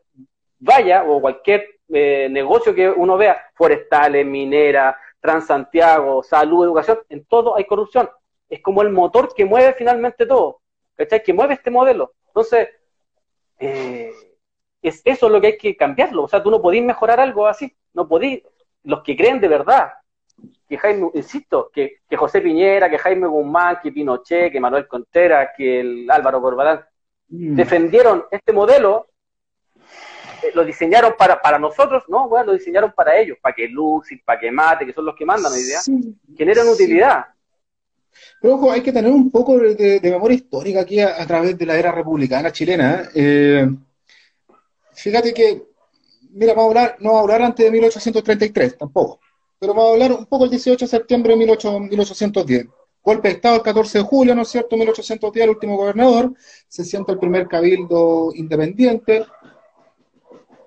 vaya 0.58 1.04
o 1.04 1.20
cualquier 1.20 1.68
eh, 1.88 2.26
negocio 2.28 2.74
que 2.74 2.90
uno 2.90 3.16
vea, 3.16 3.40
forestales, 3.54 4.26
minera, 4.26 4.98
Transantiago, 5.20 6.22
salud, 6.22 6.64
educación, 6.64 6.98
en 7.08 7.24
todo 7.24 7.56
hay 7.56 7.64
corrupción. 7.64 8.08
Es 8.48 8.62
como 8.62 8.82
el 8.82 8.90
motor 8.90 9.32
que 9.34 9.44
mueve 9.44 9.74
finalmente 9.74 10.26
todo, 10.26 10.60
¿cachai? 10.94 11.22
Que 11.22 11.32
mueve 11.32 11.54
este 11.54 11.70
modelo. 11.70 12.14
Entonces, 12.28 12.68
eh, 13.58 14.12
es 14.82 15.02
eso 15.04 15.28
lo 15.28 15.40
que 15.40 15.48
hay 15.48 15.58
que 15.58 15.76
cambiarlo. 15.76 16.24
O 16.24 16.28
sea, 16.28 16.42
tú 16.42 16.50
no 16.50 16.62
podís 16.62 16.82
mejorar 16.82 17.20
algo 17.20 17.46
así. 17.46 17.74
No 17.94 18.08
podís. 18.08 18.42
Los 18.84 19.02
que 19.02 19.16
creen 19.16 19.40
de 19.40 19.48
verdad, 19.48 19.92
que 20.68 20.78
Jaime, 20.78 21.10
insisto, 21.14 21.70
que, 21.72 22.00
que 22.08 22.16
José 22.16 22.40
Piñera, 22.40 22.88
que 22.88 22.98
Jaime 22.98 23.26
Guzmán, 23.26 23.78
que 23.82 23.92
Pinochet, 23.92 24.52
que 24.52 24.60
Manuel 24.60 24.86
Contreras, 24.86 25.50
que 25.56 25.80
el 25.80 26.10
Álvaro 26.10 26.40
Corbalán, 26.40 26.84
mm. 27.28 27.56
defendieron 27.56 28.24
este 28.30 28.52
modelo, 28.52 29.08
lo 30.54 30.64
diseñaron 30.64 31.14
para, 31.18 31.40
para 31.40 31.58
nosotros, 31.58 32.04
no, 32.08 32.28
bueno, 32.28 32.46
lo 32.46 32.52
diseñaron 32.52 32.92
para 32.92 33.18
ellos, 33.18 33.38
para 33.40 33.54
que 33.54 33.68
Luxi, 33.68 34.16
para 34.16 34.40
que 34.40 34.50
Mate, 34.50 34.86
que 34.86 34.92
son 34.92 35.04
los 35.04 35.14
que 35.14 35.24
mandan 35.24 35.52
la 35.52 35.58
idea, 35.58 35.80
generan 36.36 36.68
utilidad. 36.68 37.26
Pero 38.40 38.54
ojo, 38.54 38.70
hay 38.72 38.82
que 38.82 38.92
tener 38.92 39.12
un 39.12 39.30
poco 39.30 39.58
de, 39.58 40.00
memoria 40.02 40.36
histórica 40.36 40.80
aquí 40.80 41.00
a, 41.00 41.26
través 41.26 41.56
de 41.56 41.66
la 41.66 41.76
era 41.76 41.92
republicana 41.92 42.50
chilena. 42.50 43.08
Eh, 43.14 43.68
Fíjate 44.98 45.32
que, 45.32 45.62
mira, 46.30 46.54
vamos 46.54 46.74
a 46.74 46.80
hablar, 46.80 46.96
no 46.98 47.10
vamos 47.10 47.20
a 47.20 47.22
hablar 47.22 47.42
antes 47.42 47.64
de 47.64 47.70
1833, 47.70 48.78
tampoco, 48.78 49.20
pero 49.56 49.72
vamos 49.72 49.90
a 49.90 49.92
hablar 49.92 50.12
un 50.12 50.26
poco 50.26 50.44
el 50.44 50.50
18 50.50 50.84
de 50.84 50.90
septiembre 50.90 51.34
de 51.34 51.38
1810. 51.38 52.66
Golpe 53.00 53.28
de 53.28 53.34
Estado 53.34 53.56
el 53.56 53.62
14 53.62 53.98
de 53.98 54.04
julio, 54.04 54.34
¿no 54.34 54.42
es 54.42 54.48
cierto? 54.48 54.76
1810, 54.76 55.44
el 55.44 55.50
último 55.50 55.76
gobernador, 55.76 56.34
se 56.66 56.84
sienta 56.84 57.12
el 57.12 57.18
primer 57.20 57.46
cabildo 57.46 58.32
independiente, 58.34 59.24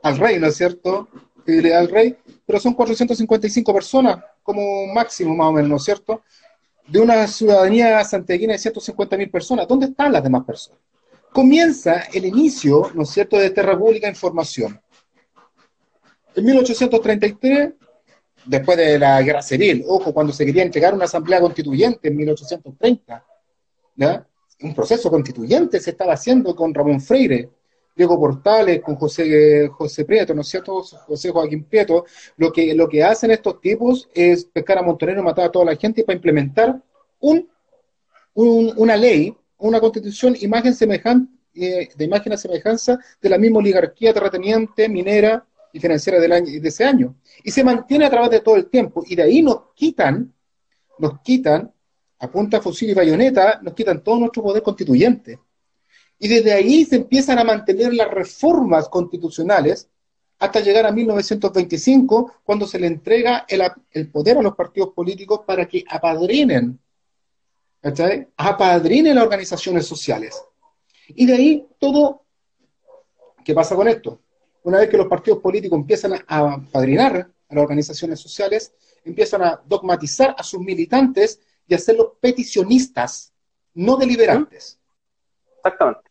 al 0.03 0.17
rey, 0.17 0.39
¿no 0.39 0.47
es 0.47 0.55
cierto? 0.55 1.07
Fidelidad 1.45 1.79
al 1.79 1.89
rey, 1.89 2.17
pero 2.45 2.59
son 2.59 2.73
455 2.73 3.73
personas, 3.73 4.23
como 4.43 4.87
máximo 4.87 5.35
más 5.35 5.47
o 5.47 5.51
menos, 5.53 5.69
¿no 5.69 5.75
es 5.77 5.83
cierto? 5.83 6.21
De 6.87 6.99
una 6.99 7.27
ciudadanía 7.27 8.03
santiaguina 8.03 8.53
de 8.53 8.59
150.000 8.59 9.31
personas. 9.31 9.67
¿Dónde 9.67 9.87
están 9.87 10.11
las 10.11 10.23
demás 10.23 10.43
personas? 10.43 10.79
comienza 11.31 12.03
el 12.13 12.25
inicio, 12.25 12.91
¿no 12.93 13.03
es 13.03 13.09
cierto?, 13.09 13.37
de 13.37 13.47
esta 13.47 13.61
República 13.61 14.07
Información. 14.07 14.79
En 16.35 16.45
1833, 16.45 17.73
después 18.45 18.77
de 18.77 18.99
la 18.99 19.21
Guerra 19.21 19.41
Civil, 19.41 19.83
ojo, 19.87 20.13
cuando 20.13 20.33
se 20.33 20.45
quería 20.45 20.63
entregar 20.63 20.93
una 20.93 21.05
asamblea 21.05 21.39
constituyente 21.39 22.07
en 22.09 22.15
1830, 22.15 23.25
¿ya? 23.95 24.27
un 24.61 24.75
proceso 24.75 25.09
constituyente 25.09 25.79
se 25.79 25.91
estaba 25.91 26.13
haciendo 26.13 26.55
con 26.55 26.73
Ramón 26.73 27.01
Freire, 27.01 27.49
Diego 27.95 28.19
Portales, 28.19 28.81
con 28.81 28.95
José, 28.95 29.67
José 29.67 30.05
Prieto, 30.05 30.33
¿no 30.33 30.41
es 30.41 30.47
cierto? 30.47 30.81
José 30.81 31.29
Joaquín 31.29 31.63
Prieto, 31.65 32.05
lo 32.37 32.51
que, 32.51 32.73
lo 32.73 32.87
que 32.87 33.03
hacen 33.03 33.31
estos 33.31 33.59
tipos 33.59 34.09
es 34.13 34.45
pescar 34.45 34.77
a 34.77 34.81
Montonero, 34.81 35.23
matar 35.23 35.45
a 35.45 35.51
toda 35.51 35.65
la 35.65 35.75
gente 35.75 36.03
para 36.03 36.15
implementar 36.15 36.81
un, 37.19 37.47
una 38.33 38.95
ley 38.95 39.35
una 39.61 39.79
constitución 39.79 40.35
imagen 40.41 40.73
semejante, 40.73 41.31
eh, 41.53 41.89
de 41.95 42.05
imagen 42.05 42.33
a 42.33 42.37
semejanza 42.37 42.99
de 43.21 43.29
la 43.29 43.37
misma 43.37 43.59
oligarquía 43.59 44.13
terrateniente, 44.13 44.89
minera 44.89 45.45
y 45.73 45.79
financiera 45.79 46.19
del 46.19 46.31
año, 46.31 46.61
de 46.61 46.67
ese 46.67 46.83
año. 46.83 47.15
Y 47.43 47.51
se 47.51 47.63
mantiene 47.63 48.05
a 48.05 48.09
través 48.09 48.29
de 48.31 48.39
todo 48.41 48.55
el 48.55 48.69
tiempo. 48.69 49.03
Y 49.05 49.15
de 49.15 49.23
ahí 49.23 49.41
nos 49.41 49.73
quitan, 49.75 50.33
nos 50.97 51.19
quitan, 51.21 51.71
a 52.19 52.61
fusil 52.61 52.89
y 52.89 52.93
bayoneta, 52.93 53.59
nos 53.63 53.73
quitan 53.73 54.03
todo 54.03 54.19
nuestro 54.19 54.43
poder 54.43 54.61
constituyente. 54.61 55.39
Y 56.23 56.27
desde 56.27 56.53
ahí 56.53 56.85
se 56.85 56.97
empiezan 56.97 57.39
a 57.39 57.43
mantener 57.43 57.95
las 57.95 58.11
reformas 58.11 58.87
constitucionales 58.89 59.89
hasta 60.37 60.59
llegar 60.59 60.85
a 60.85 60.91
1925, 60.91 62.41
cuando 62.43 62.67
se 62.67 62.79
le 62.79 62.85
entrega 62.85 63.47
el, 63.47 64.11
poder 64.11 64.37
a 64.37 64.43
los 64.43 64.53
partidos 64.55 64.93
políticos 64.93 65.41
para 65.47 65.67
que 65.67 65.83
apadrinen, 65.89 66.79
¿cachai? 67.81 68.27
Apadrinen 68.37 69.15
las 69.15 69.23
organizaciones 69.23 69.87
sociales. 69.87 70.39
Y 71.07 71.25
de 71.25 71.33
ahí 71.33 71.67
todo, 71.79 72.23
¿qué 73.43 73.55
pasa 73.55 73.75
con 73.75 73.87
esto? 73.87 74.21
Una 74.61 74.77
vez 74.77 74.89
que 74.89 74.97
los 74.97 75.07
partidos 75.07 75.39
políticos 75.39 75.79
empiezan 75.79 76.13
a 76.27 76.53
apadrinar 76.53 77.15
a 77.49 77.55
las 77.55 77.63
organizaciones 77.63 78.19
sociales, 78.19 78.75
empiezan 79.03 79.41
a 79.41 79.59
dogmatizar 79.65 80.35
a 80.37 80.43
sus 80.43 80.59
militantes 80.59 81.39
y 81.67 81.73
hacerlos 81.73 82.09
peticionistas, 82.19 83.33
no 83.73 83.97
deliberantes. 83.97 84.77
Exactamente. 85.57 86.10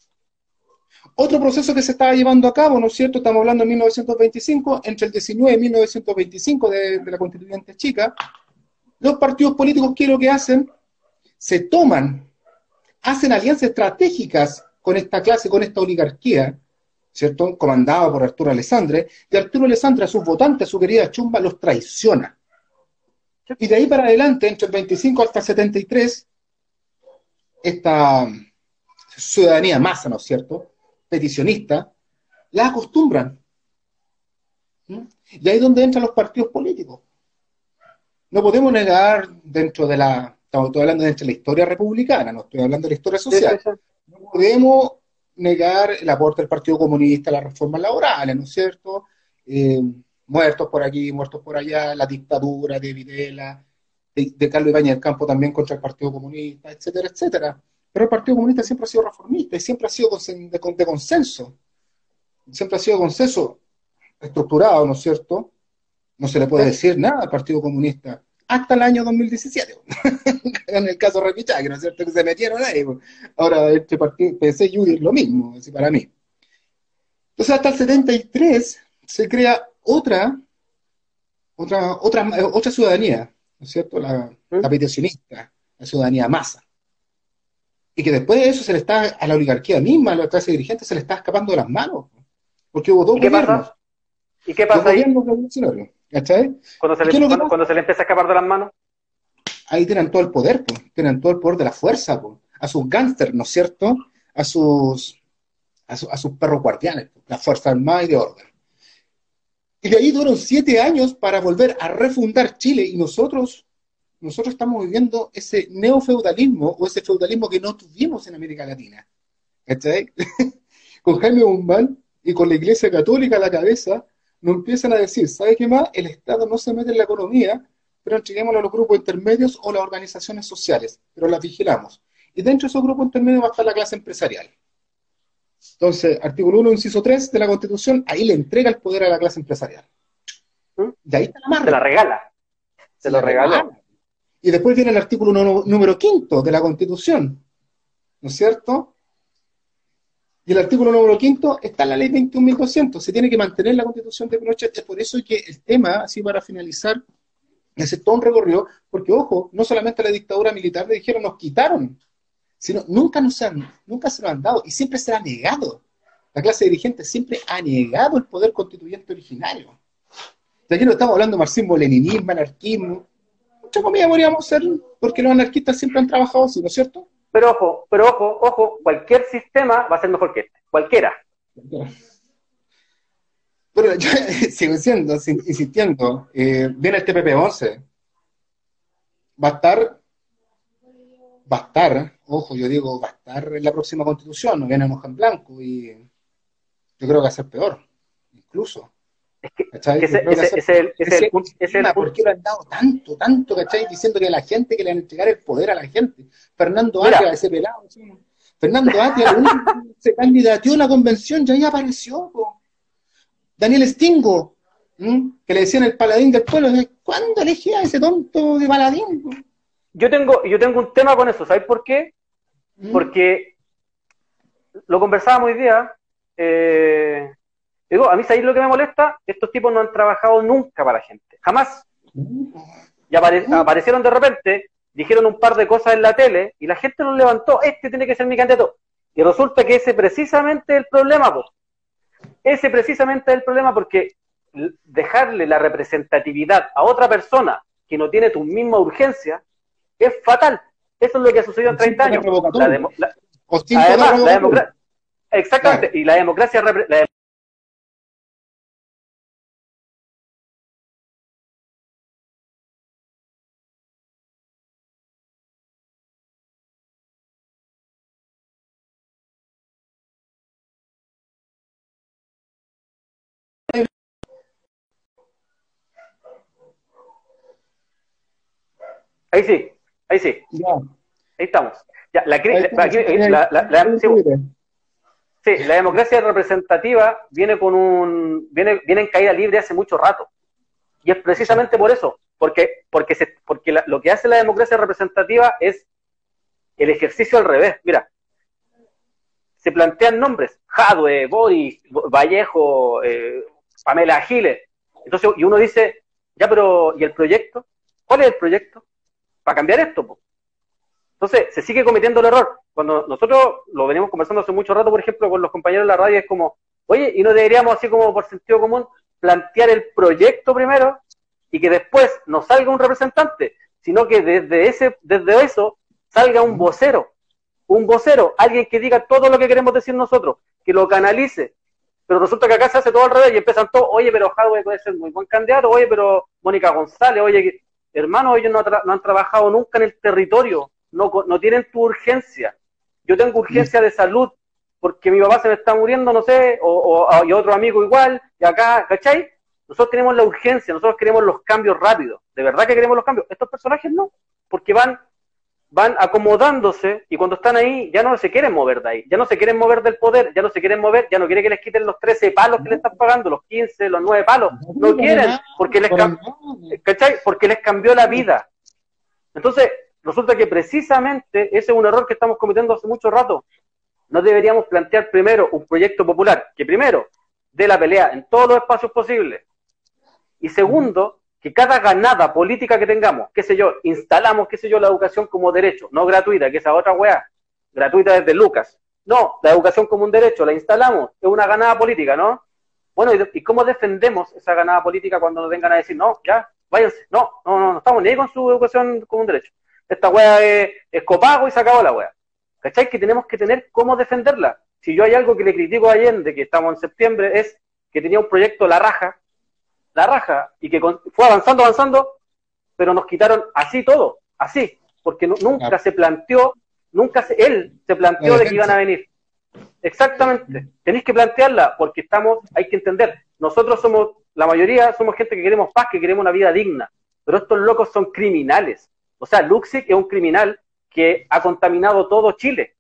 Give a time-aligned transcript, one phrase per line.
[1.15, 3.19] Otro proceso que se estaba llevando a cabo, ¿no es cierto?
[3.19, 8.15] Estamos hablando de 1925, entre el 19 y 1925 de, de la constituyente chica,
[9.01, 10.71] los partidos políticos, ¿qué es lo que hacen?
[11.37, 12.29] Se toman,
[13.03, 16.59] hacen alianzas estratégicas con esta clase, con esta oligarquía,
[17.13, 17.57] ¿cierto?
[17.57, 21.59] Comandada por Arturo Alessandre, y Arturo Alessandre a sus votantes, a su querida chumba, los
[21.59, 22.37] traiciona.
[23.59, 26.27] Y de ahí para adelante, entre el 25 hasta el 73,
[27.63, 28.29] esta
[29.17, 30.70] ciudadanía masa, ¿no es cierto?
[31.11, 31.93] Peticionista,
[32.53, 33.39] la acostumbran.
[34.87, 35.03] ¿Mm?
[35.33, 37.01] Y ahí es donde entran los partidos políticos.
[38.31, 42.63] No podemos negar dentro de la, estamos hablando dentro de la historia republicana, no estoy
[42.63, 43.61] hablando de la historia social.
[44.07, 44.93] No podemos
[45.37, 49.05] negar el aporte del Partido Comunista a las reformas laborales, ¿no es cierto?
[49.47, 49.83] Eh,
[50.27, 53.65] muertos por aquí, muertos por allá, la dictadura de Videla,
[54.15, 57.61] de, Carlos Ibañez del Campo también contra el Partido Comunista, etcétera, etcétera.
[57.93, 61.57] Pero el Partido Comunista siempre ha sido reformista y siempre ha sido de, consenso.
[62.51, 63.59] Siempre ha sido consenso
[64.21, 65.51] estructurado, ¿no es cierto?
[66.19, 69.79] No se le puede decir nada al Partido Comunista hasta el año 2017.
[70.67, 72.05] en el caso Repichaque, ¿no es cierto?
[72.05, 72.85] Que se metieron ahí.
[72.85, 72.99] Pues.
[73.37, 76.11] Ahora, este partido, PC y es lo mismo, así para mí.
[77.31, 80.39] Entonces, hasta el 73 se crea otra,
[81.55, 84.01] otra, otra, otra ciudadanía, ¿no es cierto?
[84.01, 86.61] La, la peticionista, la ciudadanía masa.
[88.01, 90.53] Y que después de eso se le está, a la oligarquía misma, a la clase
[90.53, 92.07] dirigente, se le está escapando de las manos.
[92.73, 93.77] Porque hubo dos ¿Y qué Pasa?
[94.47, 95.05] ¿Y qué pasa ahí?
[96.11, 96.57] ¿Cachai?
[96.79, 98.71] Cuando se, le, cuando, se le empieza a escapar de las manos.
[99.69, 100.81] Ahí tienen todo el poder, pues.
[100.95, 102.39] tienen todo el poder de la fuerza, pues.
[102.59, 103.95] a sus gángsters, ¿no es cierto?
[104.33, 105.23] A sus,
[105.87, 108.47] a, a sus perros guardianes, la fuerza armada y de orden.
[109.83, 113.67] Y de ahí duran siete años para volver a refundar Chile y nosotros,
[114.21, 119.07] nosotros estamos viviendo ese neofeudalismo o ese feudalismo que no tuvimos en América Latina.
[119.65, 120.13] ¿Cachai?
[121.03, 124.05] con Jaime Guzmán y con la Iglesia Católica a la cabeza,
[124.41, 125.91] nos empiezan a decir, ¿sabe qué más?
[125.93, 127.67] El Estado no se mete en la economía,
[128.03, 132.03] pero entreguémoslo a los grupos intermedios o las organizaciones sociales, pero las vigilamos.
[132.35, 134.51] Y dentro de esos grupos intermedios va a estar la clase empresarial.
[135.73, 139.19] Entonces, artículo 1, inciso 3 de la Constitución, ahí le entrega el poder a la
[139.19, 139.85] clase empresarial.
[141.05, 142.33] De ahí está la Se la regala.
[142.97, 143.80] Se, lo regala.
[144.43, 145.33] Y después viene el artículo
[145.65, 147.45] número 5 de la Constitución,
[148.21, 148.97] ¿no es cierto?
[150.47, 153.01] Y el artículo número 5 está en la ley 21.200.
[153.01, 154.79] Se tiene que mantener la Constitución de Pinochet.
[154.79, 157.03] Es por eso que el tema, así para finalizar,
[157.77, 161.99] es todo un recorrido, porque ojo, no solamente la dictadura militar le dijeron, nos quitaron
[162.61, 165.83] sino nunca, nos han, nunca se lo han dado y siempre se lo ha negado.
[166.35, 169.81] La clase dirigente siempre ha negado el poder constituyente originario.
[170.69, 173.09] De aquí no estamos hablando de marxismo, leninismo, anarquismo.
[173.71, 174.63] Mucha comida podríamos ser,
[174.99, 177.07] porque los anarquistas siempre han trabajado así, ¿no es cierto?
[177.31, 181.13] Pero ojo, pero ojo, ojo, cualquier sistema va a ser mejor que este, cualquiera.
[183.73, 184.09] Pero yo
[184.51, 187.81] sigo diciendo, insistiendo, eh, viene el TPP-11,
[189.43, 190.01] va a estar
[191.53, 194.87] va a estar, ojo, yo digo, va a estar en la próxima constitución, no viene
[194.87, 195.97] en hoja en blanco y
[196.99, 197.79] yo creo que va a ser peor,
[198.33, 198.93] incluso.
[199.43, 200.25] Es que, ese,
[200.59, 201.51] es el, punto.
[201.95, 203.87] ¿Por qué lo han dado tanto, tanto, ¿cachai?
[203.89, 206.27] Diciendo que a la gente, que le van a entregar el poder a la gente.
[206.55, 207.87] Fernando Atia, ese pelado,
[208.59, 209.35] Fernando Atia,
[209.99, 212.31] se candidateó a la convención y ahí apareció.
[213.57, 214.57] Daniel Stingo,
[214.99, 216.69] que le decían el paladín del pueblo,
[217.03, 219.45] ¿cuándo elegía a ese tonto de paladín?
[219.93, 222.15] yo tengo, yo tengo un tema con eso, ¿sabes por qué?
[222.77, 222.93] Mm.
[222.93, 223.57] Porque
[224.87, 225.93] lo conversábamos hoy día.
[226.37, 227.31] Eh,
[227.91, 229.19] digo, a mí, ¿sabéis lo que me molesta?
[229.27, 231.85] Estos tipos no han trabajado nunca para la gente, jamás.
[233.11, 237.03] Y aparecieron de repente, dijeron un par de cosas en la tele y la gente
[237.03, 237.61] los levantó.
[237.63, 238.77] Este tiene que ser mi candidato.
[239.15, 241.47] Y resulta que ese precisamente es el problema, pues.
[242.45, 244.13] Ese precisamente es el problema porque
[244.85, 249.43] dejarle la representatividad a otra persona que no tiene tu misma urgencia
[249.99, 250.61] es fatal.
[250.99, 252.25] Eso es lo que ha sucedido en 30 años.
[252.55, 254.75] La además, la democracia.
[255.31, 255.91] Exactamente.
[255.95, 256.63] Y la democracia,
[279.41, 279.73] Ahí sí,
[280.09, 280.43] ahí sí.
[281.39, 281.73] Ahí estamos.
[282.13, 282.37] Ya, la,
[283.51, 283.85] la,
[285.67, 290.29] la democracia representativa viene con un viene, viene en caída libre hace mucho rato.
[291.03, 295.55] Y es precisamente por eso, porque, porque, se, porque lo que hace la democracia representativa
[295.61, 295.87] es
[296.77, 297.77] el ejercicio al revés.
[297.85, 298.11] Mira,
[299.57, 303.47] se plantean nombres, Jadwe, Boris, Vallejo, eh,
[303.83, 304.61] Pamela Giles.
[305.07, 306.03] Entonces, y uno dice,
[306.35, 307.67] ya, pero, ¿y el proyecto?
[308.05, 308.85] ¿Cuál es el proyecto?
[309.43, 310.19] Para cambiar esto.
[311.15, 312.61] Entonces, se sigue cometiendo el error.
[312.73, 315.97] Cuando nosotros lo venimos conversando hace mucho rato, por ejemplo, con los compañeros de la
[315.97, 316.57] radio, es como,
[316.87, 318.87] oye, y no deberíamos, así como por sentido común,
[319.19, 320.99] plantear el proyecto primero
[321.51, 326.57] y que después nos salga un representante, sino que desde, ese, desde eso salga un
[326.57, 327.13] vocero,
[327.67, 331.55] un vocero, alguien que diga todo lo que queremos decir nosotros, que lo canalice.
[332.07, 334.65] Pero resulta que acá se hace todo al revés y empiezan todos, oye, pero Hadwe
[334.65, 337.63] puede ser muy buen candidato, oye, pero Mónica González, oye,
[337.93, 342.57] hermano, ellos no, han trabajado nunca en el territorio, no, no tienen tu urgencia.
[343.05, 344.31] Yo tengo urgencia de salud
[344.79, 348.21] porque mi papá se me está muriendo, no sé, o, o y otro amigo igual,
[348.39, 349.29] y acá, ¿cachai?
[349.69, 352.21] Nosotros tenemos la urgencia, nosotros queremos los cambios rápidos.
[352.35, 353.27] De verdad que queremos los cambios.
[353.31, 354.11] Estos personajes no,
[354.49, 354.99] porque van
[355.71, 359.25] van acomodándose y cuando están ahí ya no se quieren mover de ahí, ya no
[359.25, 361.61] se quieren mover del poder, ya no se quieren mover, ya no quieren que les
[361.61, 365.31] quiten los 13 palos que le están pagando, los 15, los 9 palos, no quieren,
[365.57, 365.91] porque les,
[367.25, 368.49] porque les cambió la vida.
[369.33, 369.71] Entonces,
[370.03, 373.45] resulta que precisamente ese es un error que estamos cometiendo hace mucho rato.
[374.09, 377.07] No deberíamos plantear primero un proyecto popular, que primero
[377.53, 379.45] dé la pelea en todos los espacios posibles,
[380.41, 384.79] y segundo, que cada ganada política que tengamos, qué sé yo, instalamos, qué sé yo,
[384.79, 387.27] la educación como derecho, no gratuita, que esa otra weá,
[387.73, 388.79] gratuita desde Lucas.
[389.07, 392.45] No, la educación como un derecho, la instalamos, es una ganada política, ¿no?
[392.95, 397.07] Bueno, ¿y, cómo defendemos esa ganada política cuando nos vengan a decir, no, ya, váyanse,
[397.11, 399.53] no, no, no, no estamos ni ahí con su educación como un derecho?
[399.89, 402.13] Esta weá es, es copago y se acabó la weá.
[402.61, 402.91] ¿Cachai?
[402.91, 404.61] Que tenemos que tener cómo defenderla.
[404.81, 407.59] Si yo hay algo que le critico a Allende, que estamos en septiembre, es
[407.91, 409.19] que tenía un proyecto La Raja,
[409.95, 412.09] la raja y que fue avanzando, avanzando,
[412.77, 416.55] pero nos quitaron así todo, así, porque nunca se planteó,
[416.93, 419.07] nunca se, él se planteó de que iban a venir.
[419.83, 425.37] Exactamente, tenéis que plantearla porque estamos, hay que entender, nosotros somos, la mayoría somos gente
[425.37, 426.91] que queremos paz, que queremos una vida digna,
[427.25, 428.91] pero estos locos son criminales.
[429.19, 430.59] O sea, Luxic es un criminal
[430.89, 432.75] que ha contaminado todo Chile.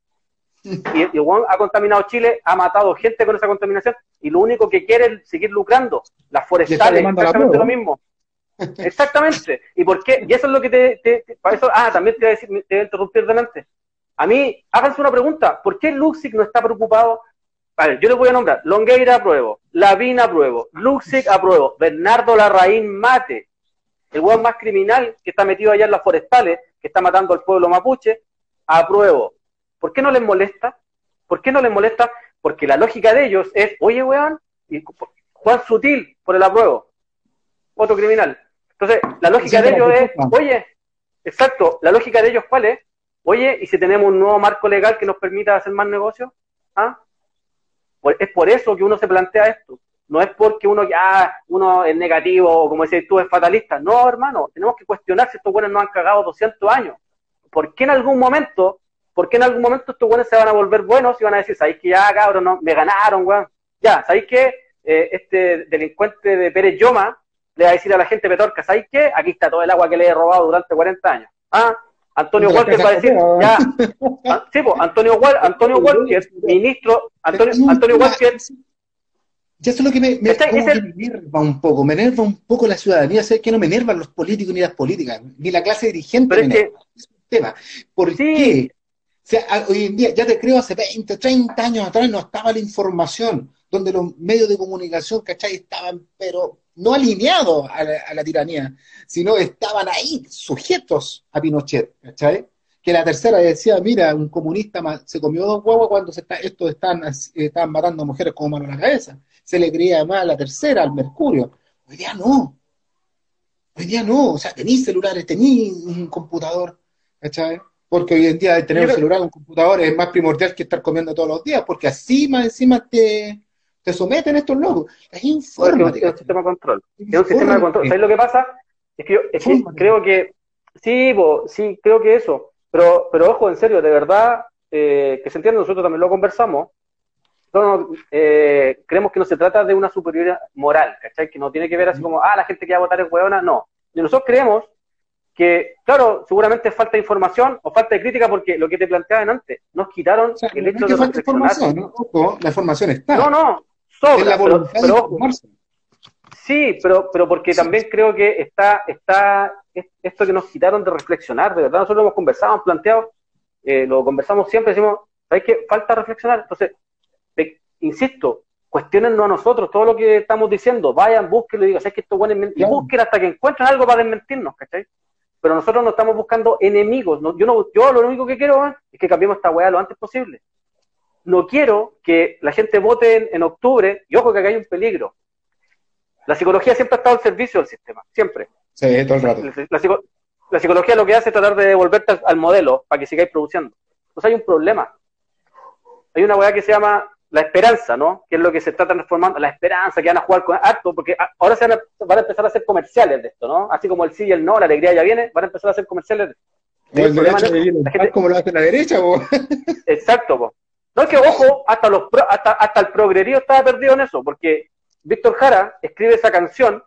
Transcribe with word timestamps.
Y, 0.62 0.82
y 1.12 1.18
Juan 1.18 1.42
ha 1.48 1.56
contaminado 1.56 2.02
Chile, 2.02 2.40
ha 2.44 2.54
matado 2.54 2.94
gente 2.94 3.24
con 3.24 3.36
esa 3.36 3.46
contaminación 3.46 3.94
y 4.20 4.30
lo 4.30 4.40
único 4.40 4.68
que 4.68 4.84
quiere 4.84 5.06
es 5.06 5.28
seguir 5.28 5.50
lucrando. 5.50 6.02
Las 6.30 6.46
forestales, 6.48 7.04
exactamente 7.04 7.58
lo 7.58 7.64
mismo. 7.64 8.00
Exactamente. 8.78 9.62
¿Y 9.74 9.84
por 9.84 10.02
qué? 10.04 10.24
Y 10.28 10.32
eso 10.32 10.46
es 10.46 10.52
lo 10.52 10.60
que 10.60 10.70
te, 10.70 11.24
para 11.40 11.56
eso, 11.56 11.70
ah, 11.72 11.90
también 11.92 12.16
te 12.16 12.20
voy 12.20 12.28
a 12.28 12.30
decir, 12.30 12.48
te 12.68 12.74
voy 12.74 12.80
a 12.80 12.84
interrumpir 12.84 13.26
delante. 13.26 13.66
A 14.16 14.26
mí, 14.26 14.62
háganse 14.70 15.00
una 15.00 15.10
pregunta, 15.10 15.62
¿por 15.62 15.78
qué 15.78 15.90
Luxic 15.90 16.34
no 16.34 16.42
está 16.42 16.62
preocupado? 16.62 17.22
A 17.76 17.86
ver, 17.86 18.00
yo 18.00 18.10
les 18.10 18.18
voy 18.18 18.28
a 18.28 18.32
nombrar, 18.32 18.60
Longueira 18.64 19.16
apruebo, 19.16 19.60
Lavina 19.72 20.24
apruebo, 20.24 20.68
Luxic 20.72 21.26
apruebo, 21.26 21.76
Bernardo 21.78 22.36
Larraín 22.36 22.86
mate, 22.86 23.48
el 24.12 24.20
hueón 24.20 24.42
más 24.42 24.56
criminal 24.56 25.16
que 25.24 25.30
está 25.30 25.46
metido 25.46 25.72
allá 25.72 25.86
en 25.86 25.92
las 25.92 26.02
forestales, 26.02 26.58
que 26.78 26.88
está 26.88 27.00
matando 27.00 27.32
al 27.32 27.42
pueblo 27.44 27.68
mapuche, 27.70 28.22
apruebo. 28.66 29.32
¿Por 29.80 29.92
qué 29.92 30.02
no 30.02 30.12
les 30.12 30.22
molesta? 30.22 30.78
¿Por 31.26 31.42
qué 31.42 31.50
no 31.50 31.60
les 31.60 31.72
molesta? 31.72 32.12
Porque 32.40 32.66
la 32.66 32.76
lógica 32.76 33.12
de 33.12 33.26
ellos 33.26 33.50
es, 33.54 33.74
oye, 33.80 34.04
weón, 34.04 34.38
y 34.68 34.84
Juan 35.32 35.62
Sutil 35.66 36.16
por 36.22 36.36
el 36.36 36.42
apruebo, 36.42 36.90
otro 37.74 37.96
criminal. 37.96 38.38
Entonces, 38.72 39.00
la 39.20 39.30
lógica 39.30 39.60
de 39.62 39.70
ellos 39.70 39.92
es, 39.92 40.10
oye, 40.30 40.66
exacto, 41.24 41.78
la 41.82 41.90
lógica 41.90 42.22
de 42.22 42.28
ellos 42.28 42.44
cuál 42.48 42.66
es, 42.66 42.78
oye, 43.24 43.58
¿y 43.60 43.66
si 43.66 43.78
tenemos 43.78 44.08
un 44.08 44.20
nuevo 44.20 44.38
marco 44.38 44.68
legal 44.68 44.98
que 44.98 45.06
nos 45.06 45.16
permita 45.16 45.56
hacer 45.56 45.72
más 45.72 45.86
negocios? 45.86 46.30
¿Ah? 46.76 46.98
Es 48.18 48.30
por 48.30 48.48
eso 48.48 48.76
que 48.76 48.84
uno 48.84 48.96
se 48.96 49.08
plantea 49.08 49.46
esto. 49.46 49.78
No 50.08 50.20
es 50.20 50.30
porque 50.30 50.66
uno, 50.66 50.82
ah, 50.96 51.32
uno 51.48 51.84
es 51.84 51.94
negativo 51.94 52.50
o 52.50 52.68
como 52.68 52.82
decías 52.82 53.04
tú, 53.08 53.20
es 53.20 53.28
fatalista. 53.28 53.78
No, 53.78 54.08
hermano, 54.08 54.50
tenemos 54.52 54.74
que 54.76 54.84
cuestionar 54.84 55.30
si 55.30 55.36
estos 55.36 55.52
buenos 55.52 55.70
nos 55.70 55.82
han 55.82 55.88
cagado 55.88 56.24
200 56.24 56.70
años. 56.70 56.96
¿Por 57.50 57.74
qué 57.74 57.84
en 57.84 57.90
algún 57.90 58.18
momento 58.18 58.79
porque 59.20 59.36
en 59.36 59.42
algún 59.42 59.60
momento 59.60 59.92
estos 59.92 60.08
buenos 60.08 60.26
se 60.28 60.34
van 60.34 60.48
a 60.48 60.52
volver 60.52 60.80
buenos 60.80 61.20
y 61.20 61.24
van 61.24 61.34
a 61.34 61.36
decir, 61.36 61.54
¿sabéis 61.54 61.76
que 61.78 61.90
ya, 61.90 62.10
cabrón, 62.14 62.42
no, 62.42 62.58
me 62.62 62.72
ganaron, 62.72 63.26
weón? 63.26 63.46
Ya, 63.78 64.02
¿sabéis 64.06 64.24
que 64.24 64.54
eh, 64.82 65.10
este 65.12 65.66
delincuente 65.66 66.38
de 66.38 66.50
Pérez 66.50 66.80
Yoma 66.80 67.20
le 67.54 67.64
va 67.64 67.68
a 67.68 67.74
decir 67.74 67.92
a 67.92 67.98
la 67.98 68.06
gente 68.06 68.30
petorca, 68.30 68.62
¿sabéis 68.62 68.86
qué? 68.90 69.12
Aquí 69.14 69.32
está 69.32 69.50
todo 69.50 69.62
el 69.62 69.70
agua 69.70 69.90
que 69.90 69.98
le 69.98 70.06
he 70.06 70.14
robado 70.14 70.46
durante 70.46 70.74
40 70.74 71.12
años. 71.12 71.28
Ah, 71.50 71.76
Antonio 72.14 72.48
Walker 72.48 72.82
va 72.82 72.88
a 72.88 72.92
decir, 72.92 73.12
ya, 73.42 73.58
ah, 74.24 74.46
sí, 74.50 74.62
pues, 74.62 74.74
Antonio, 74.78 75.18
Walker, 75.18 75.40
Antonio 75.42 75.78
Walker, 75.80 76.30
ministro, 76.42 77.12
Antonio, 77.22 77.52
Antonio 77.68 77.96
Walker... 77.98 78.36
Ya 79.58 79.70
eso 79.72 79.82
es 79.82 79.84
lo 79.84 79.92
que 79.92 80.00
me, 80.00 80.18
me, 80.22 80.30
enerva 80.30 81.40
un 81.40 81.60
poco, 81.60 81.84
me 81.84 81.92
enerva 81.92 82.22
un 82.22 82.36
poco 82.46 82.66
la 82.66 82.78
ciudadanía, 82.78 83.22
¿sabes 83.22 83.42
que 83.42 83.52
no 83.52 83.58
me 83.58 83.66
enervan 83.66 83.98
los 83.98 84.08
políticos 84.08 84.54
ni 84.54 84.60
las 84.60 84.74
políticas, 84.74 85.20
ni 85.36 85.50
la 85.50 85.62
clase 85.62 85.88
dirigente 85.88 86.34
Pero 86.34 86.70
es 86.96 87.10
tema. 87.30 87.54
¿Por 87.94 88.14
qué? 88.14 88.70
Sea, 89.22 89.66
hoy 89.68 89.84
en 89.84 89.96
día, 89.96 90.14
ya 90.14 90.26
te 90.26 90.38
creo, 90.38 90.58
hace 90.58 90.74
20, 90.74 91.16
30 91.16 91.62
años 91.62 91.86
atrás 91.86 92.08
no 92.08 92.18
estaba 92.18 92.52
la 92.52 92.58
información, 92.58 93.52
donde 93.70 93.92
los 93.92 94.16
medios 94.18 94.48
de 94.48 94.58
comunicación, 94.58 95.20
¿cachai? 95.20 95.54
Estaban, 95.54 96.06
pero 96.16 96.60
no 96.76 96.94
alineados 96.94 97.68
a 97.70 98.14
la, 98.14 98.24
tiranía, 98.24 98.74
sino 99.06 99.36
estaban 99.36 99.86
ahí, 99.88 100.26
sujetos 100.28 101.26
a 101.32 101.40
Pinochet, 101.40 101.94
¿cachai? 102.00 102.48
Que 102.82 102.92
la 102.92 103.04
tercera 103.04 103.38
decía, 103.38 103.78
mira, 103.78 104.14
un 104.14 104.28
comunista 104.28 104.82
se 105.04 105.20
comió 105.20 105.44
dos 105.44 105.62
huevos 105.64 105.88
cuando 105.88 106.12
se 106.12 106.22
está, 106.22 106.36
estos 106.36 106.70
están, 106.70 107.02
están 107.34 107.70
matando 107.70 108.06
mujeres 108.06 108.32
como 108.32 108.58
mano 108.58 108.72
a 108.72 108.74
la 108.74 108.80
cabeza. 108.80 109.18
Se 109.44 109.58
le 109.58 109.70
creía 109.70 110.04
más 110.04 110.22
a 110.22 110.24
la 110.24 110.36
tercera, 110.36 110.82
al 110.82 110.92
Mercurio. 110.94 111.52
Hoy 111.86 111.96
día 111.96 112.14
no. 112.14 112.58
Hoy 113.74 113.84
día 113.84 114.02
no. 114.02 114.32
O 114.32 114.38
sea, 114.38 114.52
tenéis 114.52 114.84
celulares, 114.84 115.26
tenéis 115.26 115.72
un 115.72 116.06
computador, 116.06 116.80
¿cachai? 117.20 117.60
Porque 117.90 118.14
hoy 118.14 118.26
en 118.26 118.38
día 118.38 118.64
tener 118.64 118.86
un 118.86 118.94
celular, 118.94 119.20
un 119.20 119.28
computador 119.28 119.80
es 119.80 119.96
más 119.96 120.06
primordial 120.06 120.54
que 120.54 120.62
estar 120.62 120.80
comiendo 120.80 121.12
todos 121.12 121.28
los 121.28 121.44
días, 121.44 121.64
porque 121.66 121.88
así 121.88 122.28
más 122.28 122.44
encima 122.44 122.86
te, 122.88 123.40
te 123.82 123.92
someten 123.92 124.36
estos 124.36 124.56
locos. 124.56 124.92
Es 125.10 125.24
informática. 125.24 126.06
Es 126.06 126.12
un 126.12 126.18
sistema 126.18 126.40
de 126.40 126.44
control. 126.44 126.82
Es 126.96 127.18
un 127.18 127.24
sistema 127.26 127.54
de 127.56 127.60
control. 127.60 127.88
¿Sabes 127.88 128.00
lo 128.00 128.08
que 128.08 128.16
pasa? 128.16 128.46
Es 128.96 129.04
que, 129.04 129.14
yo, 129.14 129.20
creo 129.74 130.02
que, 130.02 130.34
sí, 130.80 131.12
sí, 131.48 131.80
creo 131.82 132.00
que 132.00 132.14
eso. 132.14 132.52
Pero, 132.70 133.08
pero 133.10 133.32
ojo, 133.32 133.48
en 133.48 133.56
serio, 133.56 133.82
de 133.82 133.90
verdad, 133.90 134.44
eh, 134.70 135.20
que 135.24 135.28
se 135.28 135.38
entiende, 135.38 135.58
nosotros 135.58 135.82
también 135.82 136.00
lo 136.00 136.08
conversamos. 136.08 136.68
No, 137.52 137.88
eh, 138.12 138.84
creemos 138.86 139.10
que 139.10 139.18
no 139.18 139.24
se 139.24 139.36
trata 139.36 139.64
de 139.64 139.74
una 139.74 139.88
superioridad 139.88 140.38
moral, 140.54 140.94
¿cachai? 141.02 141.28
Que 141.28 141.40
no 141.40 141.50
tiene 141.50 141.68
que 141.68 141.76
ver 141.76 141.88
así 141.88 142.00
como, 142.00 142.22
ah, 142.22 142.36
la 142.36 142.44
gente 142.44 142.64
que 142.64 142.72
va 142.72 142.76
a 142.76 142.82
votar 142.82 143.00
es 143.00 143.10
hueona. 143.10 143.42
No. 143.42 143.66
Y 143.92 144.00
nosotros 144.00 144.22
creemos 144.24 144.64
que, 145.40 145.76
claro, 145.86 146.26
seguramente 146.28 146.70
falta 146.70 146.98
información 146.98 147.58
o 147.62 147.72
falta 147.72 147.94
de 147.94 148.02
crítica 148.02 148.28
porque 148.28 148.58
lo 148.58 148.68
que 148.68 148.76
te 148.76 148.86
planteaban 148.86 149.30
antes, 149.30 149.62
nos 149.72 149.88
quitaron 149.88 150.34
el 150.54 150.68
hecho 150.68 150.86
de 150.86 150.96
falta 150.98 151.18
información, 151.18 151.76
¿no? 151.76 152.38
la 152.42 152.50
información 152.50 152.90
está. 152.90 153.16
No, 153.16 153.30
no, 153.30 153.64
sobra, 153.88 154.36
pero, 154.36 154.68
Sí, 156.36 156.78
pero, 156.82 157.08
pero 157.10 157.26
porque 157.26 157.54
también 157.54 157.86
creo 157.90 158.14
que 158.14 158.42
está, 158.42 158.82
está 158.86 159.54
esto 160.02 160.26
que 160.26 160.32
nos 160.34 160.44
quitaron 160.44 160.84
de 160.84 160.90
reflexionar, 160.90 161.54
de 161.54 161.62
verdad, 161.62 161.78
nosotros 161.78 161.96
lo 161.96 162.02
hemos 162.02 162.14
conversado, 162.14 162.52
hemos 162.52 162.64
planteado, 162.64 163.12
eh, 163.62 163.86
lo 163.86 164.04
conversamos 164.04 164.50
siempre, 164.50 164.74
decimos, 164.74 164.98
¿sabes 165.26 165.44
qué? 165.46 165.64
Falta 165.66 165.94
reflexionar. 165.94 166.40
Entonces, 166.40 166.72
insisto, 167.80 168.42
cuestionennos 168.68 169.24
a 169.24 169.28
nosotros 169.28 169.70
todo 169.70 169.86
lo 169.86 169.96
que 169.96 170.18
estamos 170.18 170.50
diciendo, 170.50 170.92
vayan, 170.92 171.30
busquen, 171.30 171.62
y 171.62 171.66
digan, 171.68 171.80
¿sabes 171.80 171.94
que 171.94 172.02
esto 172.02 172.18
bueno 172.18 172.44
es 172.44 172.52
Y 172.56 172.64
busquen 172.64 173.00
hasta 173.00 173.18
que 173.18 173.28
encuentren 173.28 173.68
algo 173.68 173.86
para 173.86 174.02
desmentirnos, 174.02 174.54
¿cachai? 174.54 174.86
Pero 175.40 175.54
nosotros 175.54 175.82
no 175.82 175.90
estamos 175.90 176.14
buscando 176.16 176.58
enemigos, 176.60 177.20
yo, 177.36 177.46
no, 177.46 177.66
yo 177.74 177.92
lo 177.92 178.06
único 178.06 178.26
que 178.26 178.36
quiero 178.36 178.66
es 178.66 178.98
que 178.98 179.08
cambiemos 179.08 179.36
esta 179.36 179.50
weá 179.50 179.70
lo 179.70 179.78
antes 179.78 179.96
posible. 179.96 180.42
No 181.24 181.46
quiero 181.46 181.96
que 182.02 182.38
la 182.42 182.52
gente 182.52 182.78
vote 182.78 183.34
en 183.34 183.42
octubre, 183.42 184.04
y 184.08 184.16
ojo 184.16 184.32
que 184.32 184.38
acá 184.38 184.48
hay 184.48 184.56
un 184.56 184.66
peligro, 184.66 185.14
la 186.26 186.34
psicología 186.34 186.74
siempre 186.74 186.94
ha 186.94 186.98
estado 186.98 187.16
al 187.16 187.22
servicio 187.22 187.60
del 187.60 187.66
sistema, 187.66 188.02
siempre. 188.12 188.48
Sí, 188.74 189.04
todo 189.04 189.16
el 189.16 189.22
rato. 189.22 189.42
La, 190.50 190.60
psicología 190.60 190.94
lo 190.94 191.06
que 191.06 191.14
hace 191.14 191.30
es 191.30 191.32
tratar 191.32 191.56
de 191.56 191.66
devolverte 191.66 192.20
al, 192.24 192.36
modelo 192.36 192.84
para 192.86 193.00
que 193.00 193.06
sigáis 193.06 193.30
produciendo. 193.30 193.74
Entonces 194.08 194.28
hay 194.28 194.34
un 194.34 194.44
problema. 194.44 194.94
Hay 196.14 196.22
una 196.24 196.36
weá 196.36 196.52
que 196.52 196.62
se 196.62 196.72
llama 196.72 197.08
la 197.30 197.42
esperanza, 197.42 197.96
¿no? 197.96 198.24
Que 198.28 198.36
es 198.36 198.42
lo 198.42 198.50
que 198.50 198.60
se 198.60 198.70
está 198.70 198.86
transformando, 198.86 199.38
la 199.38 199.48
esperanza, 199.48 200.02
que 200.02 200.08
van 200.08 200.18
a 200.18 200.22
jugar 200.22 200.44
con 200.44 200.58
acto, 200.60 200.94
porque 200.94 201.16
ahora 201.38 201.56
se 201.56 201.66
van 201.66 201.78
a, 201.78 202.20
empezar 202.20 202.44
a 202.44 202.48
hacer 202.48 202.64
comerciales 202.64 203.22
de 203.22 203.28
esto, 203.28 203.46
¿no? 203.46 203.68
Así 203.70 203.88
como 203.88 204.04
el 204.04 204.12
sí 204.12 204.24
y 204.24 204.32
el 204.32 204.44
no, 204.44 204.58
la 204.58 204.66
alegría 204.66 204.92
ya 204.92 205.02
viene, 205.02 205.30
van 205.32 205.44
a 205.44 205.46
empezar 205.46 205.68
a 205.68 205.72
hacer 205.72 205.86
comerciales 205.86 206.28
de 206.28 206.32
esto. 206.32 206.50
El 206.92 208.10
como 208.10 208.28
lo 208.28 208.36
hace 208.36 208.52
la 208.52 208.60
derecha, 208.60 208.98
Exacto, 209.86 210.38
po. 210.38 210.54
No 210.96 211.04
es 211.04 211.08
que, 211.08 211.16
ojo, 211.16 211.64
hasta, 211.68 211.88
los 211.88 212.08
hasta, 212.28 212.52
hasta 212.52 212.80
el 212.80 212.88
progrerío 212.88 213.38
estaba 213.38 213.64
perdido 213.64 213.94
en 213.94 214.00
eso, 214.00 214.24
porque 214.24 214.70
Víctor 215.04 215.34
Jara 215.34 215.78
escribe 215.80 216.14
esa 216.14 216.32
canción 216.32 216.82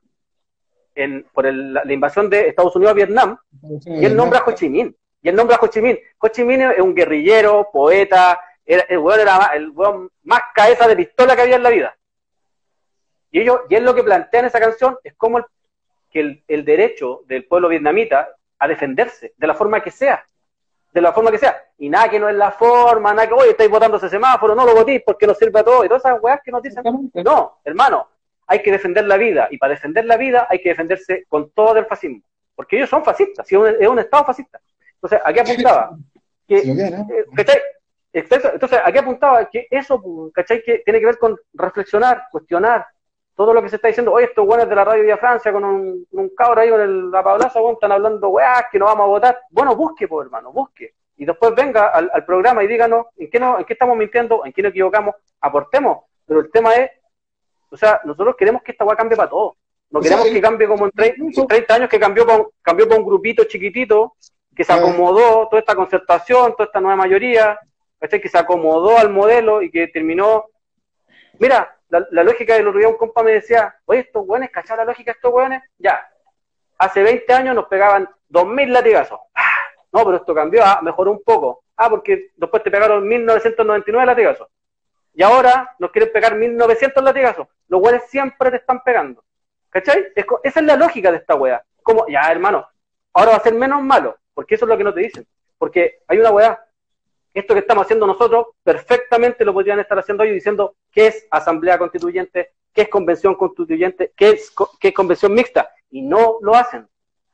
en, 0.95 1.25
por 1.33 1.51
la, 1.51 1.91
invasión 1.91 2.29
de 2.29 2.49
Estados 2.49 2.75
Unidos 2.75 2.91
a 2.91 2.95
Vietnam 2.95 3.37
y 3.85 4.05
él 4.05 4.15
nombra 4.15 4.39
a 4.39 4.43
Ho 4.45 4.51
Chi 4.51 4.69
Minh. 4.69 4.95
Y 5.21 5.29
él 5.29 5.35
nombra 5.35 5.55
a 5.55 5.59
Ho 5.63 5.67
Chi 5.67 5.81
Minh. 5.81 5.97
Ho 6.19 6.27
Chi 6.27 6.43
Minh 6.43 6.61
es 6.61 6.79
un 6.79 6.93
guerrillero, 6.93 7.69
poeta, 7.71 8.39
era, 8.65 8.83
el 8.89 8.97
weón 8.97 9.19
era 9.19 9.51
el 9.53 9.69
weón 9.69 10.09
más 10.23 10.41
cabeza 10.53 10.87
de 10.87 10.95
pistola 10.95 11.35
que 11.35 11.41
había 11.41 11.55
en 11.57 11.63
la 11.63 11.69
vida. 11.69 11.97
Y, 13.31 13.41
ellos, 13.41 13.61
y 13.69 13.75
él 13.75 13.83
lo 13.83 13.95
que 13.95 14.03
plantea 14.03 14.41
en 14.41 14.45
esa 14.45 14.59
canción 14.59 14.97
es 15.03 15.13
como 15.15 15.39
el, 15.39 15.45
que 16.11 16.43
el 16.47 16.65
derecho 16.65 17.21
del 17.25 17.45
pueblo 17.45 17.69
vietnamita 17.69 18.29
a 18.59 18.67
defenderse, 18.67 19.33
de 19.35 19.47
la 19.47 19.55
forma 19.55 19.81
que 19.81 19.91
sea 19.91 20.23
de 20.93 21.01
la 21.01 21.11
forma 21.11 21.31
que 21.31 21.37
sea. 21.37 21.61
Y 21.77 21.89
nada 21.89 22.09
que 22.09 22.19
no 22.19 22.29
es 22.29 22.35
la 22.35 22.51
forma, 22.51 23.13
nada 23.13 23.27
que, 23.27 23.33
oye, 23.33 23.51
estáis 23.51 23.69
votando 23.69 23.97
ese 23.97 24.09
semáforo, 24.09 24.55
no 24.55 24.65
lo 24.65 24.75
votéis 24.75 25.01
porque 25.05 25.25
no 25.25 25.33
sirve 25.33 25.59
a 25.59 25.63
todo. 25.63 25.83
Y 25.83 25.87
todas 25.87 26.05
esas 26.05 26.21
weas 26.21 26.39
que 26.43 26.51
nos 26.51 26.61
dicen, 26.61 26.83
no, 27.25 27.59
hermano, 27.63 28.07
hay 28.47 28.61
que 28.61 28.71
defender 28.71 29.05
la 29.05 29.17
vida. 29.17 29.47
Y 29.49 29.57
para 29.57 29.73
defender 29.73 30.05
la 30.05 30.17
vida 30.17 30.47
hay 30.49 30.59
que 30.59 30.69
defenderse 30.69 31.25
con 31.27 31.49
todo 31.49 31.77
el 31.77 31.85
fascismo. 31.85 32.21
Porque 32.55 32.77
ellos 32.77 32.89
son 32.89 33.03
fascistas, 33.03 33.51
es 33.51 33.87
un, 33.87 33.99
Estado 33.99 34.25
fascista. 34.25 34.61
Entonces, 34.95 35.19
aquí 35.25 35.39
apuntaba 35.39 35.97
que, 36.47 36.61
Entonces, 38.13 38.79
aquí 38.85 38.99
apuntaba 38.99 39.49
que 39.49 39.67
eso, 39.71 40.01
¿cachai? 40.33 40.61
Que 40.61 40.79
tiene 40.85 40.99
que 40.99 41.07
ver 41.07 41.17
con 41.17 41.35
reflexionar, 41.53 42.25
cuestionar, 42.31 42.85
todo 43.35 43.53
lo 43.53 43.61
que 43.63 43.69
se 43.69 43.77
está 43.77 43.87
diciendo, 43.87 44.13
oye, 44.13 44.25
estos 44.25 44.45
buenos 44.45 44.69
de 44.69 44.75
la 44.75 44.83
radio 44.83 45.03
Vía 45.03 45.17
Francia 45.17 45.51
con 45.51 45.63
un, 45.63 46.07
un 46.11 46.29
cabro 46.29 46.61
ahí 46.61 46.69
con 46.69 46.79
el, 46.79 47.09
la 47.09 47.23
pablaza, 47.23 47.59
están 47.71 47.91
hablando, 47.91 48.29
weá, 48.29 48.67
que 48.71 48.77
no 48.77 48.85
vamos 48.85 49.05
a 49.05 49.07
votar. 49.07 49.39
Bueno, 49.49 49.75
busque, 49.75 50.07
pues, 50.07 50.25
hermano, 50.25 50.51
busque. 50.51 50.93
Y 51.17 51.25
después 51.25 51.55
venga 51.55 51.87
al, 51.87 52.25
programa 52.25 52.63
y 52.63 52.67
díganos 52.67 53.07
en 53.17 53.29
qué, 53.29 53.39
no, 53.39 53.57
en 53.57 53.65
qué 53.65 53.73
estamos 53.73 53.97
mintiendo, 53.97 54.45
en 54.45 54.53
qué 54.53 54.61
nos 54.61 54.69
equivocamos, 54.69 55.15
aportemos. 55.41 56.05
Pero 56.27 56.41
el 56.41 56.51
tema 56.51 56.75
es, 56.75 56.91
o 57.69 57.77
sea, 57.77 57.99
nosotros 58.03 58.35
queremos 58.37 58.61
que 58.61 58.73
esta 58.73 58.85
weá 58.85 58.95
cambie 58.95 59.17
para 59.17 59.29
todos. 59.29 59.53
No 59.89 59.99
queremos 59.99 60.25
que 60.25 60.41
cambie 60.41 60.67
como 60.67 60.85
en 60.85 60.91
30, 60.91 61.73
años 61.73 61.89
que 61.89 61.99
cambió 61.99 62.25
con, 62.25 62.47
cambió 62.61 62.87
con 62.87 62.97
un 62.97 63.05
grupito 63.05 63.43
chiquitito, 63.45 64.15
que 64.55 64.63
se 64.63 64.73
acomodó 64.73 65.47
toda 65.47 65.59
esta 65.59 65.75
concertación, 65.75 66.51
toda 66.53 66.65
esta 66.65 66.79
nueva 66.81 66.95
mayoría, 66.95 67.59
que 68.09 68.29
se 68.29 68.37
acomodó 68.37 68.97
al 68.97 69.09
modelo 69.09 69.61
y 69.61 69.71
que 69.71 69.87
terminó. 69.87 70.45
Mira, 71.39 71.77
la, 71.89 72.23
lógica 72.23 72.55
de 72.55 72.63
los 72.63 72.75
días 72.75 72.91
un 72.91 72.97
compa 72.97 73.23
me 73.23 73.33
decía, 73.33 73.75
oye, 73.85 74.01
estos 74.01 74.23
weones, 74.25 74.49
¿cachai 74.51 74.77
la 74.77 74.85
lógica 74.85 75.11
de 75.11 75.15
estos 75.15 75.33
weones? 75.33 75.61
Ya, 75.77 76.07
hace 76.77 77.03
20 77.03 77.31
años 77.33 77.55
nos 77.55 77.67
pegaban 77.67 78.09
2.000 78.29 78.67
latigazos. 78.69 79.19
Ah, 79.35 79.57
no, 79.91 80.03
pero 80.05 80.17
esto 80.17 80.33
cambió, 80.33 80.63
ah, 80.63 80.79
mejoró 80.81 81.11
un 81.11 81.23
poco. 81.23 81.63
Ah, 81.75 81.89
porque 81.89 82.31
después 82.35 82.63
te 82.63 82.71
pegaron 82.71 83.07
1.999 83.07 84.05
latigazos. 84.05 84.47
Y 85.13 85.21
ahora 85.21 85.75
nos 85.79 85.91
quieren 85.91 86.11
pegar 86.11 86.35
1.900 86.35 87.01
latigazos. 87.03 87.47
Los 87.67 87.81
weones 87.81 88.03
siempre 88.09 88.49
te 88.49 88.57
están 88.57 88.81
pegando. 88.83 89.23
¿Cachai? 89.69 90.07
esa 90.43 90.59
es 90.59 90.65
la 90.65 90.75
lógica 90.75 91.11
de 91.11 91.17
esta 91.17 91.35
wea. 91.35 91.63
Como, 91.81 92.07
ya, 92.07 92.31
hermano, 92.31 92.67
ahora 93.13 93.31
va 93.31 93.37
a 93.37 93.43
ser 93.43 93.53
menos 93.53 93.81
malo, 93.81 94.17
porque 94.33 94.55
eso 94.55 94.65
es 94.65 94.69
lo 94.69 94.77
que 94.77 94.83
no 94.83 94.93
te 94.93 95.01
dicen. 95.01 95.27
Porque 95.57 95.99
hay 96.07 96.19
una 96.19 96.31
weá, 96.31 96.65
esto 97.33 97.53
que 97.53 97.61
estamos 97.61 97.85
haciendo 97.85 98.05
nosotros, 98.05 98.47
perfectamente 98.63 99.43
lo 99.43 99.53
podrían 99.53 99.79
estar 99.79 99.97
haciendo 99.97 100.23
ellos 100.23 100.35
diciendo 100.35 100.75
qué 100.91 101.07
es 101.07 101.27
asamblea 101.31 101.77
constituyente, 101.77 102.51
qué 102.73 102.83
es 102.83 102.89
convención 102.89 103.35
constituyente, 103.35 104.13
qué 104.15 104.31
es, 104.31 104.53
qué 104.79 104.89
es 104.89 104.93
convención 104.93 105.33
mixta. 105.33 105.69
Y 105.89 106.01
no 106.01 106.37
lo 106.41 106.55
hacen, 106.55 106.87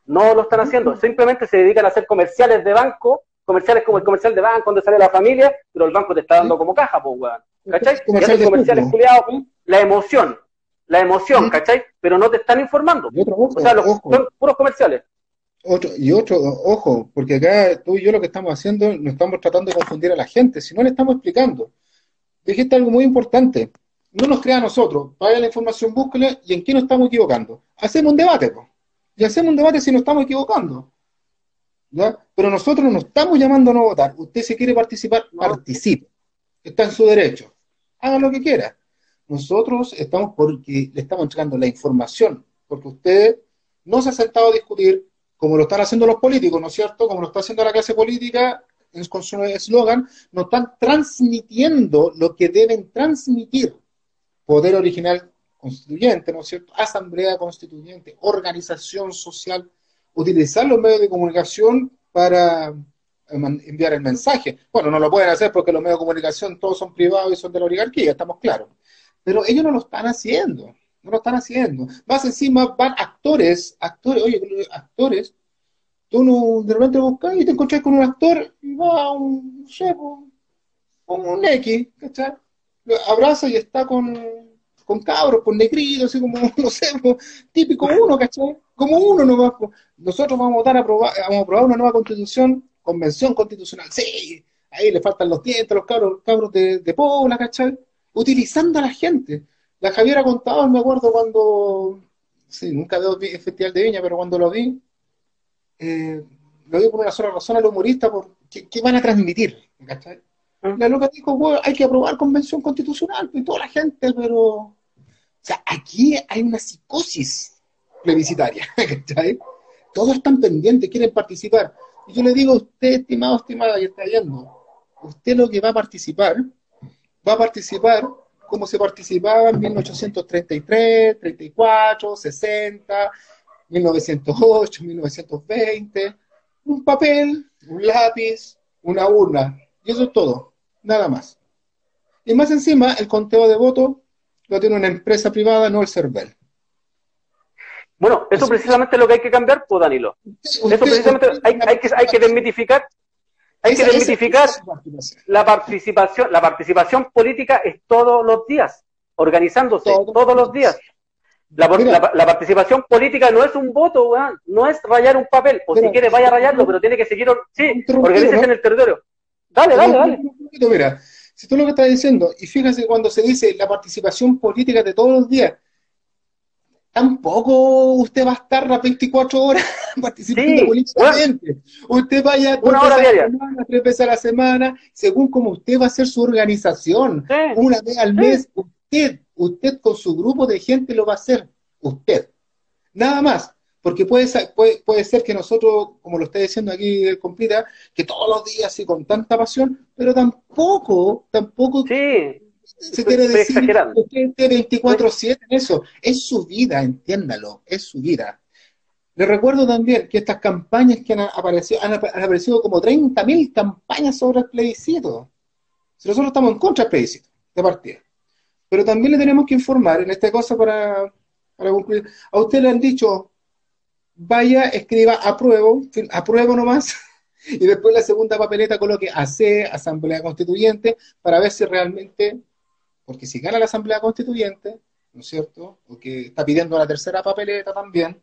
no 0.06 0.34
lo 0.34 0.44
están 0.44 0.62
haciendo. 0.62 0.96
Simplemente 0.96 1.48
se 1.48 1.58
dedican 1.58 1.86
a 1.86 1.90
hacer 1.90 2.06
comerciales 2.06 2.64
de 2.64 2.74
banco, 2.74 3.24
comerciales 3.46 3.84
como 3.84 3.98
el 3.98 4.04
comercial 4.04 4.36
de 4.36 4.42
banco 4.42 4.64
donde 4.66 4.82
sale 4.82 4.98
la 4.98 5.10
familia, 5.10 5.56
pero 5.72 5.86
el 5.86 5.92
banco 5.92 6.14
te 6.14 6.22
está 6.22 6.38
dando 6.38 6.58
como 6.58 6.74
caja, 6.74 7.02
pues, 7.02 7.20
weón. 7.20 7.42
¿Cachai? 7.70 7.98
Y 8.06 8.44
comerciales 8.44 8.90
culiados, 8.90 9.26
la 9.66 9.82
emoción, 9.82 10.40
la 10.88 11.00
emoción, 11.00 11.50
¿cachai? 11.50 11.84
Pero 12.00 12.18
no 12.18 12.30
te 12.30 12.38
están 12.38 12.60
informando. 12.60 13.10
o 13.14 13.60
sea, 13.60 13.74
los, 13.74 13.86
son 13.86 14.28
puros 14.38 14.56
comerciales. 14.56 15.04
Otro, 15.64 15.92
y 15.98 16.12
otro, 16.12 16.40
ojo, 16.40 17.10
porque 17.14 17.36
acá 17.36 17.82
tú 17.84 17.98
y 17.98 18.04
yo 18.04 18.12
lo 18.12 18.20
que 18.22 18.28
estamos 18.28 18.54
haciendo, 18.54 18.98
no 18.98 19.12
estamos 19.12 19.42
tratando 19.42 19.72
de 19.72 19.76
confundir 19.76 20.12
a 20.12 20.16
la 20.16 20.26
gente, 20.26 20.62
sino 20.62 20.82
le 20.82 20.90
estamos 20.90 21.16
explicando. 21.16 21.72
Dijiste 22.46 22.76
algo 22.76 22.90
muy 22.90 23.04
importante. 23.04 23.72
No 24.12 24.28
nos 24.28 24.42
crea 24.42 24.58
a 24.58 24.62
nosotros, 24.62 25.12
vaya 25.20 25.40
la 25.40 25.48
información, 25.48 25.94
búsquela 25.94 26.40
y 26.46 26.54
en 26.54 26.64
qué 26.64 26.74
nos 26.74 26.84
estamos 26.84 27.08
equivocando. 27.08 27.64
Hacemos 27.78 28.12
un 28.12 28.18
debate, 28.18 28.50
pues. 28.50 28.68
Y 29.16 29.24
hacemos 29.24 29.52
un 29.52 29.58
debate 29.58 29.82
si 29.82 29.92
nos 29.92 30.00
estamos 30.00 30.24
equivocando. 30.24 30.92
¿ya? 31.92 32.18
Pero 32.34 32.50
nosotros 32.50 32.92
no 32.92 33.00
estamos 33.00 33.38
llamando 33.38 33.72
a 33.72 33.74
no 33.74 33.84
votar. 33.84 34.16
Usted 34.18 34.42
si 34.42 34.56
quiere 34.56 34.74
participar, 34.74 35.26
participe. 35.36 36.08
Está 36.64 36.86
en 36.86 36.92
su 36.92 37.06
derecho. 37.06 37.54
Haga 38.00 38.18
lo 38.20 38.32
que 38.32 38.42
quiera. 38.42 38.78
Nosotros 39.28 39.94
estamos 39.94 40.34
porque 40.36 40.90
le 40.94 41.02
estamos 41.02 41.24
entregando 41.24 41.58
la 41.58 41.68
información, 41.68 42.44
porque 42.68 42.88
usted 42.88 43.40
no 43.86 44.02
se 44.02 44.10
ha 44.10 44.12
sentado 44.12 44.50
a 44.50 44.54
discutir, 44.54 45.09
como 45.40 45.56
lo 45.56 45.64
están 45.64 45.80
haciendo 45.80 46.06
los 46.06 46.18
políticos, 46.18 46.60
¿no 46.60 46.68
es 46.68 46.74
cierto? 46.74 47.08
Como 47.08 47.22
lo 47.22 47.28
está 47.28 47.40
haciendo 47.40 47.64
la 47.64 47.72
clase 47.72 47.94
política 47.94 48.62
con 49.08 49.24
su 49.24 49.42
eslogan, 49.42 50.06
nos 50.34 50.46
están 50.46 50.74
transmitiendo 50.78 52.12
lo 52.18 52.36
que 52.36 52.50
deben 52.50 52.92
transmitir. 52.92 53.74
Poder 54.46 54.76
original 54.76 55.32
constituyente, 55.58 56.34
¿no 56.34 56.42
es 56.42 56.48
cierto? 56.48 56.74
Asamblea 56.76 57.38
constituyente, 57.38 58.18
organización 58.20 59.14
social, 59.14 59.72
utilizar 60.14 60.66
los 60.66 60.78
medios 60.78 61.00
de 61.00 61.10
comunicación 61.10 61.98
para 62.12 62.68
eh, 62.70 63.60
enviar 63.66 63.94
el 63.94 64.02
mensaje. 64.02 64.58
Bueno, 64.74 64.92
no 64.92 65.00
lo 65.00 65.10
pueden 65.10 65.30
hacer 65.30 65.54
porque 65.54 65.72
los 65.72 65.82
medios 65.82 66.00
de 66.00 66.06
comunicación 66.06 66.60
todos 66.60 66.80
son 66.80 66.94
privados 66.94 67.32
y 67.32 67.38
son 67.38 67.54
de 67.54 67.60
la 67.60 67.66
oligarquía, 67.66 68.12
estamos 68.12 68.40
claros. 68.40 68.68
Pero 69.24 69.46
ellos 69.46 69.64
no 69.64 69.72
lo 69.72 69.80
están 69.80 70.06
haciendo 70.06 70.76
no 71.04 71.12
lo 71.12 71.18
están 71.18 71.36
haciendo. 71.36 71.88
Más 72.06 72.26
encima 72.26 72.76
van 72.78 72.94
actores, 72.98 73.78
actores, 73.80 74.24
oye, 74.24 74.42
actores, 74.72 75.34
tú 76.10 76.24
no, 76.24 76.64
de 76.64 76.74
repente 76.74 77.00
buscas 77.00 77.36
y 77.38 77.46
te 77.46 77.52
encontrás 77.52 77.82
con 77.82 77.94
un 77.94 78.04
actor 78.04 78.56
y 78.62 78.76
va 78.76 79.12
un, 79.12 79.64
no 79.64 79.70
sé, 79.70 79.96
un, 81.06 81.46
X, 81.46 81.88
¿cachai? 81.98 82.34
abraza 83.08 83.48
y 83.48 83.56
está 83.56 83.86
con, 83.86 84.18
con 84.86 85.00
cabros, 85.02 85.44
con 85.44 85.58
negritos, 85.58 86.06
así 86.06 86.20
como, 86.20 86.38
no 86.58 86.70
sé, 86.70 86.88
típico 87.52 87.86
uno, 87.86 88.18
¿cachai? 88.18 88.58
Como 88.76 88.98
uno 88.98 89.26
nomás. 89.26 89.54
Nosotros 89.98 90.38
vamos 90.38 90.54
a 90.54 90.58
votar 90.58 90.78
a 90.78 90.82
aprobar, 90.82 91.14
vamos 91.22 91.38
a 91.38 91.42
aprobar 91.42 91.66
una 91.66 91.78
nueva 91.78 91.94
constitución, 91.94 92.68
convención 92.82 93.34
constitucional, 93.34 93.88
sí, 93.92 94.44
ahí 94.72 94.92
le 94.92 95.02
faltan 95.02 95.30
los 95.30 95.44
dientes, 95.44 95.76
los 95.76 95.86
cabros, 95.86 96.22
cabros 96.24 96.52
de, 96.52 96.80
de 96.80 96.94
Pobla, 96.94 97.38
¿cachai? 97.38 97.78
Utilizando 98.14 98.80
a 98.80 98.84
la 98.84 98.90
gente. 98.90 99.46
La 99.80 99.92
Javiera 99.92 100.24
contaba, 100.24 100.68
me 100.68 100.80
acuerdo 100.80 101.12
cuando, 101.12 102.00
sí, 102.48 102.74
nunca 102.74 103.00
veo 103.00 103.18
el 103.20 103.40
Festival 103.40 103.74
de 103.74 103.84
Viña, 103.84 104.02
pero 104.02 104.18
cuando 104.18 104.38
lo 104.38 104.50
vi, 104.50 104.82
eh, 105.78 106.24
lo 106.68 106.80
vi 106.80 106.90
por 106.90 107.00
una 107.00 107.12
sola 107.12 107.32
razón 107.32 107.58
al 107.58 107.66
humorista, 107.66 108.12
por 108.12 108.36
qué, 108.50 108.68
van 108.84 108.96
a 108.96 109.02
transmitir, 109.02 109.58
¿cachai? 109.86 110.22
Ah. 110.62 110.76
La 110.78 110.90
loca 110.90 111.10
dijo, 111.14 111.38
bueno, 111.38 111.62
hay 111.64 111.74
que 111.74 111.86
aprobar 111.86 112.18
convención 112.18 112.62
constitucional, 112.62 113.30
y 113.34 113.44
toda 113.44 113.60
la 113.60 113.68
gente, 113.68 114.14
pero... 114.14 114.40
O 114.42 114.76
sea, 115.42 115.64
aquí 115.66 116.18
hay 116.28 116.42
una 116.42 116.60
psicosis 116.60 117.62
plebiscitaria, 118.04 118.68
¿cachai? 118.76 119.40
todos 119.94 120.16
están 120.16 120.40
pendientes, 120.40 120.90
quieren 120.90 121.12
participar. 121.12 121.74
Y 122.08 122.14
yo 122.14 122.24
le 122.24 122.34
digo 122.34 122.54
a 122.54 122.58
usted, 122.58 123.02
estimado, 123.02 123.38
estimada, 123.38 123.78
que 123.78 123.86
está 123.86 124.04
viendo, 124.04 124.50
usted 125.02 125.36
lo 125.36 125.50
que 125.50 125.60
va 125.62 125.70
a 125.70 125.74
participar, 125.74 126.38
va 127.28 127.34
a 127.34 127.38
participar 127.38 128.08
como 128.50 128.68
se 128.68 128.78
participaba 128.78 129.50
en 129.50 129.60
1833, 129.60 131.20
34, 131.20 132.16
60, 132.16 133.12
1908, 133.70 134.84
1920. 134.84 136.16
Un 136.66 136.84
papel, 136.84 137.46
un 137.68 137.86
lápiz, 137.86 138.58
una 138.82 139.08
urna. 139.08 139.58
Y 139.84 139.92
eso 139.92 140.04
es 140.04 140.14
todo. 140.14 140.54
Nada 140.84 141.08
más. 141.08 141.38
Y 142.26 142.34
más 142.34 142.52
encima, 142.52 142.94
el 142.94 143.08
conteo 143.08 143.48
de 143.48 143.56
votos 143.56 143.98
lo 144.48 144.60
tiene 144.60 144.76
una 144.76 144.88
empresa 144.88 145.32
privada, 145.32 145.70
no 145.70 145.82
el 145.82 145.88
CERVEL. 145.88 146.36
Bueno, 147.98 148.28
eso 148.32 148.48
precisamente 148.48 148.96
es 148.96 149.00
lo 149.00 149.08
que 149.08 149.14
hay 149.14 149.22
que 149.22 149.32
cambiar, 149.32 149.66
pues, 149.68 149.82
Danilo. 149.82 150.18
eso 150.42 150.70
precisamente 150.70 151.28
hay, 151.44 151.60
hay, 151.68 151.80
que, 151.80 151.90
hay 151.96 152.08
que 152.08 152.20
desmitificar 152.20 152.88
hay 153.62 153.76
que 153.76 153.84
desmitificar 153.86 154.50
la 155.28 155.46
participación. 155.46 156.32
La 156.32 156.42
participación 156.42 157.10
política 157.12 157.62
es 157.64 157.82
todos 157.88 158.26
los 158.26 158.46
días, 158.48 158.84
organizándose 159.16 159.92
todos 160.14 160.36
los 160.36 160.52
días. 160.52 160.80
La, 161.56 161.68
participación 161.68 162.86
política 162.88 163.32
no 163.32 163.44
es 163.44 163.56
un 163.56 163.74
voto, 163.74 164.14
no 164.46 164.68
es 164.68 164.80
rayar 164.84 165.18
un 165.18 165.26
papel. 165.30 165.62
O 165.68 165.76
si 165.76 165.90
quiere, 165.90 166.10
vaya 166.10 166.28
a 166.28 166.32
rayarlo, 166.32 166.66
pero 166.66 166.80
tiene 166.80 166.96
que 166.96 167.06
seguir. 167.06 167.28
Sí, 167.52 167.84
organícese 167.88 168.44
en 168.44 168.52
el 168.52 168.62
territorio. 168.62 169.04
Dale, 169.50 169.76
dale, 169.76 169.98
dale. 169.98 170.20
Mira, 170.70 171.02
si 171.34 171.48
tú 171.48 171.58
lo 171.58 171.64
que 171.64 171.72
estás 171.72 171.90
diciendo, 171.90 172.34
y 172.38 172.46
fíjate 172.46 172.86
cuando 172.86 173.10
se 173.10 173.24
dice 173.24 173.56
la 173.58 173.68
participación 173.68 174.40
política 174.40 174.84
de 174.84 174.94
todos 174.94 175.22
los 175.22 175.30
días, 175.30 175.54
tampoco 176.92 177.94
usted 177.94 178.26
va 178.26 178.32
a 178.32 178.36
estar 178.36 178.70
las 178.70 178.82
24 178.82 179.42
horas 179.42 179.64
participando 180.02 180.66
políticamente. 180.66 181.58
usted 181.88 182.24
vaya 182.24 182.60
una 182.62 182.82
hora 182.82 182.98
diaria. 182.98 183.30
tres 183.68 183.84
veces 183.84 184.02
a 184.02 184.06
la 184.08 184.18
semana, 184.18 184.80
según 184.94 185.30
como 185.30 185.52
usted 185.52 185.80
va 185.80 185.86
a 185.86 185.88
hacer 185.88 186.08
su 186.08 186.22
organización. 186.22 187.26
Una 187.56 187.82
vez 187.82 187.98
al 187.98 188.14
mes, 188.14 188.50
usted, 188.54 189.20
usted 189.36 189.80
con 189.80 189.96
su 189.96 190.16
grupo 190.16 190.46
de 190.46 190.60
gente 190.60 190.94
lo 190.94 191.06
va 191.06 191.14
a 191.14 191.16
hacer. 191.16 191.48
Usted. 191.82 192.30
Nada 192.94 193.22
más. 193.22 193.54
Porque 193.82 194.06
puede, 194.06 194.28
puede, 194.54 194.84
puede 194.86 195.06
ser 195.06 195.24
que 195.24 195.34
nosotros, 195.34 195.92
como 196.02 196.18
lo 196.18 196.26
está 196.26 196.40
diciendo 196.40 196.70
aquí 196.70 197.06
el 197.06 197.18
compita, 197.18 197.66
que 197.94 198.04
todos 198.04 198.28
los 198.28 198.44
días 198.44 198.78
y 198.78 198.86
con 198.86 199.06
tanta 199.06 199.38
pasión, 199.38 199.88
pero 199.96 200.14
tampoco, 200.14 201.28
tampoco 201.32 201.86
sí 201.88 202.49
se 202.80 203.04
quiere 203.04 203.28
decir 203.28 203.60
que 204.10 204.34
24-7 204.36 205.38
en 205.50 205.58
eso. 205.58 205.84
Es 206.02 206.26
su 206.26 206.46
vida, 206.46 206.82
entiéndalo, 206.82 207.62
es 207.66 207.84
su 207.84 208.00
vida. 208.00 208.40
Le 209.16 209.26
recuerdo 209.26 209.68
también 209.68 210.08
que 210.08 210.20
estas 210.20 210.40
campañas 210.40 211.00
que 211.06 211.12
han 211.12 211.20
aparecido, 211.20 211.82
han, 211.84 211.94
aparecido 211.94 212.62
como 212.62 212.82
30.000 212.82 213.54
campañas 213.54 214.18
sobre 214.18 214.40
el 214.40 214.50
plebiscito. 214.50 215.30
Si 215.98 216.08
nosotros 216.08 216.28
estamos 216.28 216.54
en 216.54 216.60
contra 216.60 216.86
del 216.86 216.90
plebiscito, 216.90 217.28
de 217.54 217.62
partida. 217.64 218.00
Pero 218.70 218.86
también 218.86 219.12
le 219.12 219.18
tenemos 219.18 219.46
que 219.46 219.56
informar 219.56 220.02
en 220.02 220.12
esta 220.12 220.32
cosa 220.32 220.56
para, 220.56 221.14
para 221.58 221.72
concluir. 221.72 222.08
A 222.32 222.40
usted 222.40 222.62
le 222.62 222.70
han 222.70 222.80
dicho, 222.80 223.32
vaya, 224.16 224.70
escriba 224.70 225.16
apruebo, 225.16 225.82
apruebo 226.12 226.56
nomás, 226.56 226.96
y 227.48 227.66
después 227.66 227.94
la 227.94 228.02
segunda 228.02 228.38
papeleta 228.38 228.80
coloque 228.80 229.10
AC, 229.14 229.68
Asamblea 229.70 230.22
Constituyente, 230.22 230.96
para 231.22 231.42
ver 231.42 231.52
si 231.52 231.66
realmente 231.66 232.40
porque 233.10 233.26
si 233.26 233.40
gana 233.40 233.58
la 233.58 233.66
Asamblea 233.66 234.00
Constituyente, 234.00 234.82
¿no 235.14 235.22
es 235.22 235.26
cierto? 235.26 235.80
O 235.88 235.98
que 235.98 236.28
está 236.28 236.46
pidiendo 236.46 236.78
la 236.78 236.86
tercera 236.86 237.24
papeleta 237.24 237.74
también, 237.74 238.22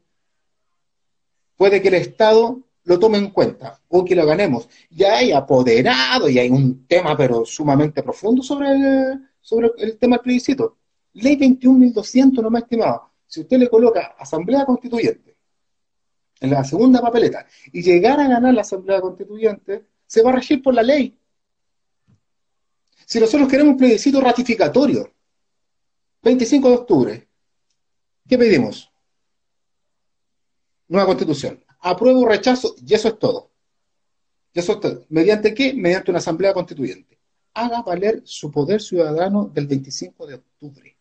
puede 1.56 1.82
que 1.82 1.88
el 1.88 1.94
Estado 1.94 2.60
lo 2.84 2.96
tome 2.96 3.18
en 3.18 3.30
cuenta 3.30 3.80
o 3.88 4.04
que 4.04 4.14
lo 4.14 4.24
ganemos. 4.24 4.68
Ya 4.90 5.16
hay 5.16 5.32
apoderado 5.32 6.28
y 6.28 6.38
hay 6.38 6.50
un 6.50 6.86
tema 6.86 7.16
pero 7.16 7.44
sumamente 7.44 8.00
profundo 8.00 8.44
sobre 8.44 8.70
el, 8.70 9.28
sobre 9.40 9.72
el 9.78 9.98
tema 9.98 10.18
del 10.18 10.22
plebiscito. 10.22 10.76
Ley 11.14 11.36
21.200, 11.36 12.40
no 12.40 12.50
me 12.50 12.60
estimado. 12.60 13.10
Si 13.26 13.40
usted 13.40 13.58
le 13.58 13.68
coloca 13.68 14.14
Asamblea 14.16 14.64
Constituyente 14.64 15.36
en 16.38 16.50
la 16.50 16.62
segunda 16.62 17.00
papeleta 17.00 17.44
y 17.72 17.82
llegara 17.82 18.26
a 18.26 18.28
ganar 18.28 18.54
la 18.54 18.60
Asamblea 18.60 19.00
Constituyente, 19.00 19.84
se 20.06 20.22
va 20.22 20.30
a 20.30 20.34
regir 20.34 20.62
por 20.62 20.74
la 20.74 20.84
ley. 20.84 21.18
Si 23.06 23.20
nosotros 23.20 23.48
queremos 23.48 23.74
un 23.74 23.78
plebiscito 23.78 24.20
ratificatorio, 24.20 25.14
25 26.22 26.68
de 26.68 26.74
octubre, 26.74 27.28
¿qué 28.28 28.36
pedimos? 28.36 28.90
Nueva 30.88 31.06
constitución. 31.06 31.64
Apruebo 31.78 32.22
o 32.22 32.26
rechazo, 32.26 32.74
y 32.84 32.94
eso 32.94 33.06
es 33.06 33.18
todo. 33.20 33.52
Y 34.52 34.58
eso 34.58 34.72
es 34.72 34.80
todo. 34.80 35.06
¿Mediante 35.08 35.54
qué? 35.54 35.72
Mediante 35.72 36.10
una 36.10 36.18
asamblea 36.18 36.52
constituyente. 36.52 37.20
Haga 37.54 37.82
valer 37.82 38.22
su 38.24 38.50
poder 38.50 38.82
ciudadano 38.82 39.48
del 39.54 39.68
25 39.68 40.26
de 40.26 40.34
octubre. 40.34 40.96